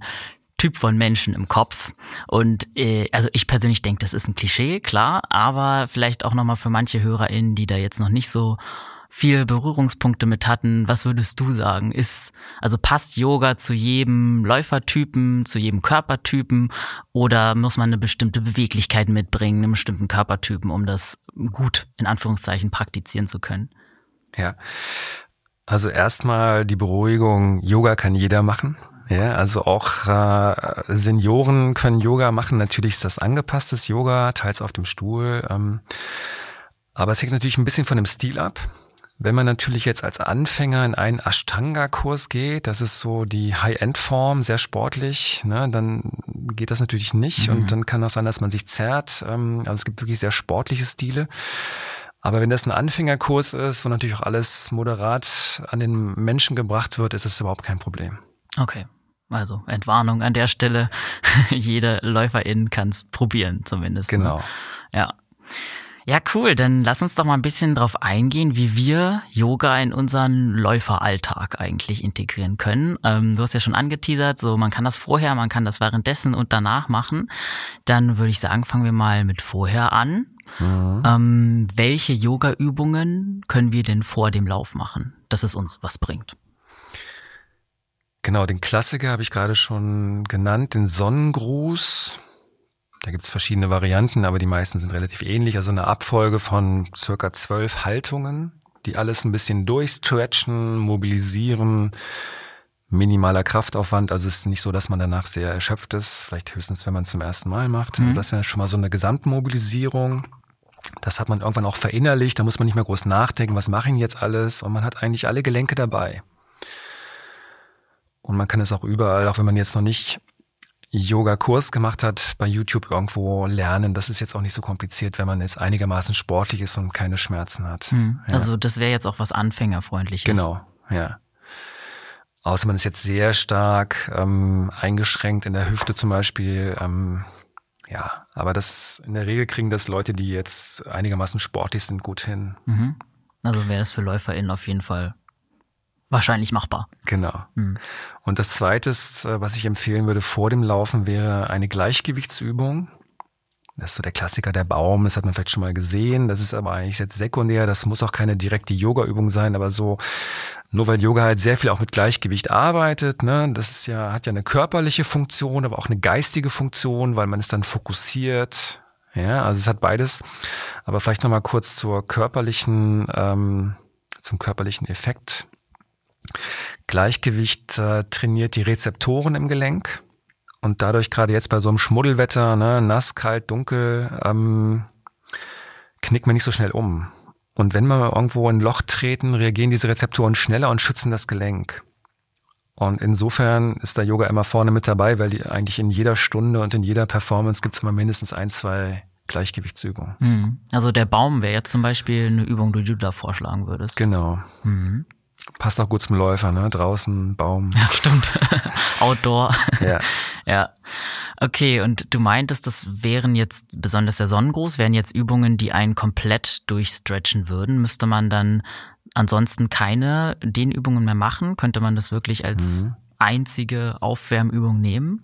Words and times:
Typ 0.57 0.75
von 0.75 0.97
Menschen 0.97 1.33
im 1.33 1.47
Kopf. 1.47 1.93
Und 2.27 2.67
äh, 2.75 3.07
also 3.11 3.29
ich 3.31 3.47
persönlich 3.47 3.81
denke, 3.81 3.99
das 3.99 4.13
ist 4.13 4.27
ein 4.27 4.35
Klischee, 4.35 4.79
klar, 4.79 5.21
aber 5.29 5.88
vielleicht 5.88 6.25
auch 6.25 6.33
nochmal 6.33 6.57
für 6.57 6.69
manche 6.69 7.01
HörerInnen, 7.01 7.55
die 7.55 7.65
da 7.65 7.77
jetzt 7.77 7.99
noch 7.99 8.09
nicht 8.09 8.29
so 8.29 8.57
viel 9.09 9.45
Berührungspunkte 9.45 10.27
mit 10.27 10.47
hatten, 10.47 10.88
was 10.88 11.03
würdest 11.05 11.39
du 11.39 11.51
sagen? 11.51 11.91
Ist, 11.91 12.31
also 12.61 12.77
passt 12.77 13.17
Yoga 13.17 13.57
zu 13.57 13.73
jedem 13.73 14.45
Läufertypen, 14.45 15.45
zu 15.45 15.57
jedem 15.57 15.81
Körpertypen 15.81 16.71
oder 17.11 17.55
muss 17.55 17.77
man 17.77 17.89
eine 17.89 17.97
bestimmte 17.97 18.39
Beweglichkeit 18.39 19.09
mitbringen, 19.09 19.63
einen 19.63 19.71
bestimmten 19.71 20.07
Körpertypen, 20.07 20.69
um 20.69 20.85
das 20.85 21.17
gut 21.51 21.88
in 21.97 22.05
Anführungszeichen 22.05 22.69
praktizieren 22.69 23.25
zu 23.25 23.39
können? 23.39 23.69
Ja. 24.36 24.55
Also 25.65 25.89
erstmal 25.89 26.65
die 26.65 26.75
Beruhigung, 26.75 27.62
Yoga 27.62 27.95
kann 27.95 28.15
jeder 28.15 28.41
machen. 28.41 28.77
Ja, 29.09 29.33
also 29.33 29.65
auch 29.65 30.07
äh, 30.07 30.83
Senioren 30.88 31.74
können 31.74 32.00
Yoga 32.00 32.31
machen. 32.31 32.59
Natürlich 32.59 32.93
ist 32.93 33.05
das 33.05 33.17
angepasstes 33.17 33.88
Yoga, 33.88 34.31
teils 34.33 34.62
auf 34.62 34.71
dem 34.71 34.86
Stuhl. 34.86 35.45
Ähm, 35.50 35.81
aber 36.93 37.12
es 37.12 37.21
hängt 37.21 37.31
natürlich 37.31 37.57
ein 37.57 37.65
bisschen 37.65 37.86
von 37.86 37.98
dem 37.98 38.05
Stil 38.05 38.38
ab. 38.38 38.59
Wenn 39.17 39.36
man 39.36 39.45
natürlich 39.45 39.83
jetzt 39.83 40.03
als 40.03 40.19
Anfänger 40.19 40.86
in 40.86 40.95
einen 40.95 41.19
Ashtanga-Kurs 41.19 42.29
geht, 42.29 42.67
das 42.67 42.81
ist 42.81 43.00
so 43.00 43.25
die 43.25 43.53
High-End-Form, 43.53 44.43
sehr 44.43 44.57
sportlich, 44.57 45.43
ne, 45.43 45.67
dann 45.69 46.13
geht 46.55 46.71
das 46.71 46.79
natürlich 46.79 47.13
nicht. 47.13 47.50
Mhm. 47.50 47.55
Und 47.55 47.71
dann 47.71 47.86
kann 47.86 48.03
auch 48.03 48.09
sein, 48.09 48.25
dass 48.25 48.41
man 48.41 48.50
sich 48.50 48.67
zerrt. 48.67 49.25
Ähm, 49.27 49.59
also 49.65 49.74
es 49.74 49.86
gibt 49.86 50.01
wirklich 50.01 50.19
sehr 50.19 50.31
sportliche 50.31 50.86
Stile. 50.86 51.27
Aber 52.21 52.41
wenn 52.41 52.49
das 52.49 52.65
ein 52.65 52.71
Anfängerkurs 52.71 53.53
ist, 53.53 53.85
wo 53.85 53.89
natürlich 53.89 54.15
auch 54.15 54.23
alles 54.23 54.71
moderat 54.71 55.63
an 55.67 55.79
den 55.79 56.13
Menschen 56.15 56.55
gebracht 56.55 56.99
wird, 56.99 57.13
ist 57.13 57.25
es 57.25 57.39
überhaupt 57.39 57.63
kein 57.63 57.79
Problem. 57.79 58.19
Okay. 58.57 58.85
Also 59.29 59.61
Entwarnung 59.67 60.21
an 60.23 60.33
der 60.33 60.47
Stelle. 60.47 60.89
Jede 61.49 61.99
Läuferin 62.01 62.69
kann 62.69 62.89
es 62.89 63.05
probieren, 63.05 63.61
zumindest. 63.63 64.11
Ne? 64.11 64.17
Genau. 64.17 64.38
Ne? 64.38 64.43
Ja. 64.93 65.13
Ja, 66.05 66.19
cool. 66.33 66.55
Dann 66.55 66.83
lass 66.83 67.03
uns 67.03 67.13
doch 67.13 67.23
mal 67.23 67.35
ein 67.35 67.43
bisschen 67.43 67.75
drauf 67.75 68.01
eingehen, 68.01 68.55
wie 68.55 68.75
wir 68.75 69.21
Yoga 69.29 69.77
in 69.77 69.93
unseren 69.93 70.53
Läuferalltag 70.53 71.61
eigentlich 71.61 72.03
integrieren 72.03 72.57
können. 72.57 72.97
Ähm, 73.03 73.35
du 73.35 73.43
hast 73.43 73.53
ja 73.53 73.59
schon 73.59 73.75
angeteasert, 73.75 74.39
so 74.39 74.57
man 74.57 74.71
kann 74.71 74.85
das 74.85 74.97
vorher, 74.97 75.35
man 75.35 75.49
kann 75.49 75.65
das 75.65 75.79
währenddessen 75.79 76.33
und 76.33 76.51
danach 76.51 76.89
machen. 76.89 77.29
Dann 77.85 78.17
würde 78.17 78.31
ich 78.31 78.39
sagen, 78.39 78.63
fangen 78.63 78.85
wir 78.85 78.91
mal 78.91 79.23
mit 79.23 79.43
vorher 79.43 79.93
an. 79.93 80.25
Mhm. 80.60 81.03
Ähm, 81.06 81.68
welche 81.74 82.13
Yoga-Übungen 82.13 83.44
können 83.48 83.72
wir 83.72 83.84
denn 83.84 84.03
vor 84.03 84.32
dem 84.32 84.48
Lauf 84.48 84.75
machen, 84.75 85.13
dass 85.29 85.44
es 85.44 85.56
uns 85.56 85.79
was 85.82 85.98
bringt? 85.98 86.36
Genau, 88.22 88.46
den 88.46 88.62
Klassiker 88.62 89.10
habe 89.12 89.22
ich 89.22 89.32
gerade 89.32 89.56
schon 89.56 90.24
genannt, 90.25 90.74
den 90.74 90.88
Sonnengruß. 90.88 92.20
Da 93.01 93.12
gibt 93.12 93.24
es 93.24 93.29
verschiedene 93.29 93.70
Varianten, 93.70 94.25
aber 94.25 94.39
die 94.39 94.46
meisten 94.46 94.79
sind 94.79 94.91
relativ 94.91 95.22
ähnlich. 95.22 95.56
Also 95.56 95.72
eine 95.72 95.88
Abfolge 95.88 96.39
von 96.39 96.89
circa 96.96 97.32
zwölf 97.32 97.86
Haltungen, 97.86 98.62
die 98.86 98.98
alles 98.98 99.24
ein 99.24 99.32
bisschen 99.32 99.65
durchstretchen, 99.65 100.77
mobilisieren, 100.77 101.91
minimaler 102.89 103.44
Kraftaufwand. 103.44 104.12
Also 104.12 104.27
es 104.27 104.39
ist 104.39 104.46
nicht 104.48 104.62
so, 104.62 104.74
dass 104.74 104.89
man 104.89 105.00
danach 105.00 105.25
sehr 105.25 105.53
erschöpft 105.53 105.94
ist, 105.94 106.24
vielleicht 106.24 106.56
höchstens, 106.56 106.86
wenn 106.86 106.94
man 106.94 107.03
es 107.03 107.12
zum 107.12 107.22
ersten 107.22 107.50
Mal 107.50 107.70
macht. 107.70 108.00
Mhm. 108.00 108.15
Das 108.15 108.34
wäre 108.34 108.44
schon 108.44 108.60
mal 108.60 108.68
so 108.68 108.77
eine 108.77 108.89
Gesamtmobilisierung. 108.89 110.27
Das 111.01 111.19
hat 111.19 111.29
man 111.29 111.41
irgendwann 111.41 111.65
auch 111.65 111.75
verinnerlicht, 111.75 112.39
da 112.39 112.43
muss 112.43 112.59
man 112.59 112.65
nicht 112.65 112.75
mehr 112.75 112.83
groß 112.83 113.05
nachdenken, 113.05 113.55
was 113.55 113.67
mache 113.67 113.89
ich 113.89 113.98
jetzt 113.98 114.21
alles 114.21 114.63
und 114.63 114.71
man 114.71 114.83
hat 114.83 115.01
eigentlich 115.03 115.27
alle 115.27 115.43
Gelenke 115.43 115.75
dabei. 115.75 116.24
Und 118.21 118.38
man 118.38 118.48
kann 118.48 118.62
es 118.62 118.71
auch 118.71 118.83
überall, 118.83 119.27
auch 119.27 119.38
wenn 119.38 119.45
man 119.45 119.57
jetzt 119.57 119.75
noch 119.75 119.81
nicht 119.81 120.19
Yoga-Kurs 120.91 121.71
gemacht 121.71 122.03
hat, 122.03 122.33
bei 122.38 122.48
YouTube 122.48 122.89
irgendwo 122.89 123.45
lernen. 123.45 123.93
Das 123.93 124.09
ist 124.09 124.19
jetzt 124.19 124.36
auch 124.36 124.41
nicht 124.41 124.53
so 124.53 124.62
kompliziert, 124.62 125.19
wenn 125.19 125.27
man 125.27 125.41
jetzt 125.41 125.59
einigermaßen 125.59 126.15
sportlich 126.15 126.62
ist 126.62 126.77
und 126.77 126.93
keine 126.93 127.17
Schmerzen 127.17 127.67
hat. 127.67 127.86
Hm. 127.86 128.21
Ja. 128.27 128.33
Also 128.33 128.57
das 128.57 128.79
wäre 128.79 128.91
jetzt 128.91 129.05
auch 129.05 129.19
was 129.19 129.31
Anfängerfreundliches. 129.31 130.25
Genau, 130.25 130.62
ja. 130.89 131.19
Außer 132.41 132.67
man 132.67 132.75
ist 132.75 132.86
jetzt 132.86 133.03
sehr 133.03 133.33
stark 133.33 134.12
ähm, 134.15 134.71
eingeschränkt 134.75 135.45
in 135.45 135.53
der 135.53 135.69
Hüfte 135.69 135.93
zum 135.93 136.09
Beispiel. 136.09 136.75
Ähm, 136.79 137.25
ja, 137.89 138.27
aber 138.34 138.53
das 138.53 139.01
in 139.05 139.15
der 139.15 139.25
Regel 139.25 139.46
kriegen 139.46 139.69
das 139.69 139.88
Leute, 139.88 140.13
die 140.13 140.29
jetzt 140.29 140.86
einigermaßen 140.86 141.39
sportlich 141.39 141.84
sind, 141.84 142.03
gut 142.03 142.22
hin. 142.22 142.55
Mhm. 142.65 142.96
Also 143.43 143.67
wäre 143.67 143.79
das 143.79 143.91
für 143.91 144.01
LäuferInnen 144.01 144.51
auf 144.51 144.67
jeden 144.67 144.81
Fall 144.81 145.15
wahrscheinlich 146.10 146.51
machbar. 146.51 146.88
Genau. 147.05 147.46
Mhm. 147.55 147.77
Und 148.24 148.39
das 148.39 148.50
Zweite, 148.50 148.89
äh, 148.89 148.93
was 149.41 149.55
ich 149.55 149.65
empfehlen 149.65 150.08
würde 150.08 150.22
vor 150.22 150.50
dem 150.50 150.63
Laufen, 150.63 151.08
wäre 151.08 151.50
eine 151.50 151.67
Gleichgewichtsübung. 151.67 152.89
Das 153.79 153.91
ist 153.91 153.95
so 153.95 154.03
der 154.03 154.12
Klassiker 154.12 154.51
der 154.51 154.63
Baum, 154.63 155.03
das 155.03 155.17
hat 155.17 155.25
man 155.25 155.33
vielleicht 155.33 155.51
schon 155.51 155.62
mal 155.62 155.74
gesehen. 155.74 156.27
Das 156.27 156.41
ist 156.41 156.53
aber 156.53 156.71
eigentlich 156.71 157.00
jetzt 157.00 157.17
sekundär, 157.17 157.65
das 157.65 157.86
muss 157.86 158.03
auch 158.03 158.12
keine 158.12 158.36
direkte 158.36 158.74
Yoga-Übung 158.74 159.29
sein, 159.29 159.55
aber 159.55 159.71
so, 159.71 159.98
nur 160.71 160.88
weil 160.88 161.01
Yoga 161.01 161.24
halt 161.24 161.39
sehr 161.39 161.57
viel 161.57 161.69
auch 161.69 161.79
mit 161.79 161.91
Gleichgewicht 161.91 162.51
arbeitet, 162.51 163.24
ne, 163.24 163.51
das 163.53 163.71
ist 163.71 163.88
ja, 163.88 164.12
hat 164.12 164.25
ja 164.25 164.31
eine 164.31 164.43
körperliche 164.43 165.03
Funktion, 165.03 165.65
aber 165.65 165.79
auch 165.79 165.88
eine 165.88 166.00
geistige 166.00 166.50
Funktion, 166.50 167.15
weil 167.15 167.27
man 167.27 167.39
ist 167.39 167.53
dann 167.53 167.63
fokussiert. 167.63 168.81
Ja, 169.15 169.43
also 169.43 169.59
es 169.59 169.67
hat 169.67 169.79
beides. 169.79 170.19
Aber 170.86 171.00
vielleicht 171.00 171.24
nochmal 171.24 171.41
kurz 171.41 171.75
zur 171.75 172.05
körperlichen, 172.05 173.07
ähm, 173.13 173.75
zum 174.21 174.38
körperlichen 174.38 174.88
Effekt. 174.88 175.48
Gleichgewicht 176.86 177.77
äh, 177.79 178.03
trainiert 178.09 178.55
die 178.55 178.62
Rezeptoren 178.62 179.36
im 179.36 179.48
Gelenk 179.48 180.03
und 180.62 180.82
dadurch 180.82 181.10
gerade 181.10 181.34
jetzt 181.34 181.50
bei 181.50 181.60
so 181.60 181.70
einem 181.70 181.78
Schmuddelwetter, 181.78 182.56
ne, 182.56 182.82
nass, 182.82 183.16
kalt, 183.16 183.50
dunkel, 183.50 184.20
ähm, 184.24 184.86
knickt 186.01 186.28
man 186.28 186.34
nicht 186.34 186.44
so 186.44 186.51
schnell 186.51 186.72
um. 186.72 187.08
Und 187.56 187.74
wenn 187.74 187.88
wir 187.88 188.13
irgendwo 188.13 188.50
in 188.50 188.58
ein 188.58 188.62
Loch 188.62 188.82
treten, 188.82 189.36
reagieren 189.36 189.72
diese 189.72 189.88
Rezeptoren 189.88 190.36
schneller 190.36 190.70
und 190.70 190.82
schützen 190.82 191.12
das 191.12 191.28
Gelenk. 191.28 191.84
Und 192.75 193.01
insofern 193.01 193.75
ist 193.82 193.98
da 193.98 194.01
Yoga 194.01 194.28
immer 194.28 194.46
vorne 194.46 194.72
mit 194.72 194.88
dabei, 194.88 195.20
weil 195.20 195.30
die 195.30 195.46
eigentlich 195.46 195.80
in 195.80 195.89
jeder 195.89 196.16
Stunde 196.16 196.62
und 196.62 196.74
in 196.74 196.84
jeder 196.84 197.06
Performance 197.06 197.62
gibt's 197.62 197.80
immer 197.82 197.92
mindestens 197.92 198.32
ein, 198.32 198.50
zwei 198.50 199.04
Gleichgewichtsübungen. 199.28 200.16
Mhm. 200.20 200.60
Also 200.72 200.94
der 200.94 201.06
Baum 201.06 201.42
wäre 201.42 201.54
jetzt 201.54 201.72
zum 201.72 201.82
Beispiel 201.82 202.28
eine 202.28 202.44
Übung, 202.44 202.72
die 202.72 202.84
du 202.84 202.96
da 202.96 203.12
vorschlagen 203.12 203.68
würdest. 203.68 203.98
Genau. 203.98 204.39
Mhm. 204.63 205.06
Passt 205.58 205.79
auch 205.79 205.89
gut 205.89 206.01
zum 206.01 206.15
Läufer, 206.15 206.51
ne? 206.51 206.70
Draußen, 206.70 207.36
Baum. 207.36 207.72
Ja, 207.75 207.89
stimmt. 207.91 208.32
Outdoor. 209.00 209.53
ja. 209.82 210.00
ja. 210.46 210.70
Okay, 211.41 211.82
und 211.82 212.13
du 212.13 212.20
meintest, 212.20 212.68
das 212.68 212.88
wären 213.03 213.36
jetzt, 213.36 213.82
besonders 213.82 214.18
der 214.18 214.27
Sonnengruß, 214.27 214.77
wären 214.77 214.94
jetzt 214.94 215.15
Übungen, 215.15 215.58
die 215.58 215.72
einen 215.72 215.96
komplett 215.96 216.70
durchstretchen 216.70 217.48
würden. 217.48 217.79
Müsste 217.79 218.08
man 218.08 218.29
dann 218.29 218.62
ansonsten 219.13 219.70
keine 219.70 220.38
Dehnübungen 220.44 221.06
mehr 221.06 221.15
machen? 221.15 221.56
Könnte 221.56 221.79
man 221.79 221.96
das 221.96 222.12
wirklich 222.12 222.44
als 222.46 222.84
mhm. 222.84 222.96
einzige 223.18 224.01
Aufwärmübung 224.01 224.82
nehmen? 224.82 225.22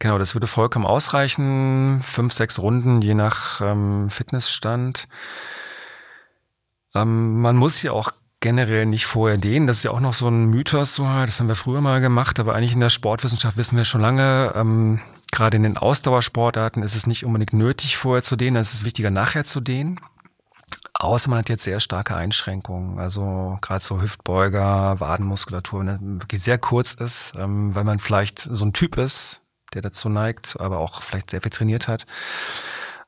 Genau, 0.00 0.18
das 0.18 0.34
würde 0.34 0.48
vollkommen 0.48 0.86
ausreichen. 0.86 2.00
Fünf, 2.02 2.32
sechs 2.32 2.58
Runden, 2.58 3.00
je 3.00 3.14
nach 3.14 3.60
ähm, 3.60 4.10
Fitnessstand. 4.10 5.08
Ähm, 6.94 7.40
man 7.40 7.56
muss 7.56 7.82
ja 7.82 7.92
auch 7.92 8.10
generell 8.44 8.84
nicht 8.84 9.06
vorher 9.06 9.38
dehnen. 9.38 9.66
Das 9.66 9.78
ist 9.78 9.84
ja 9.84 9.90
auch 9.90 10.00
noch 10.00 10.12
so 10.12 10.28
ein 10.28 10.44
Mythos, 10.44 10.94
so, 10.94 11.04
das 11.04 11.40
haben 11.40 11.48
wir 11.48 11.56
früher 11.56 11.80
mal 11.80 12.02
gemacht, 12.02 12.38
aber 12.38 12.54
eigentlich 12.54 12.74
in 12.74 12.80
der 12.80 12.90
Sportwissenschaft 12.90 13.56
wissen 13.56 13.78
wir 13.78 13.86
schon 13.86 14.02
lange, 14.02 14.52
ähm, 14.54 15.00
gerade 15.32 15.56
in 15.56 15.62
den 15.62 15.78
Ausdauersportarten 15.78 16.82
ist 16.82 16.94
es 16.94 17.06
nicht 17.06 17.24
unbedingt 17.24 17.54
nötig, 17.54 17.96
vorher 17.96 18.22
zu 18.22 18.36
dehnen, 18.36 18.56
es 18.56 18.74
ist 18.74 18.84
wichtiger, 18.84 19.10
nachher 19.10 19.44
zu 19.44 19.62
dehnen. 19.62 19.98
Außer 20.92 21.30
man 21.30 21.38
hat 21.38 21.48
jetzt 21.48 21.64
sehr 21.64 21.80
starke 21.80 22.16
Einschränkungen, 22.16 22.98
also 22.98 23.56
gerade 23.62 23.82
so 23.82 24.02
Hüftbeuger, 24.02 25.00
Wadenmuskulatur, 25.00 25.80
wenn 25.80 25.86
das 25.86 25.98
wirklich 26.02 26.42
sehr 26.42 26.58
kurz 26.58 26.92
ist, 26.92 27.32
ähm, 27.38 27.74
weil 27.74 27.84
man 27.84 27.98
vielleicht 27.98 28.40
so 28.40 28.66
ein 28.66 28.74
Typ 28.74 28.98
ist, 28.98 29.40
der 29.72 29.80
dazu 29.80 30.10
neigt, 30.10 30.60
aber 30.60 30.80
auch 30.80 31.00
vielleicht 31.00 31.30
sehr 31.30 31.40
viel 31.40 31.50
trainiert 31.50 31.88
hat. 31.88 32.04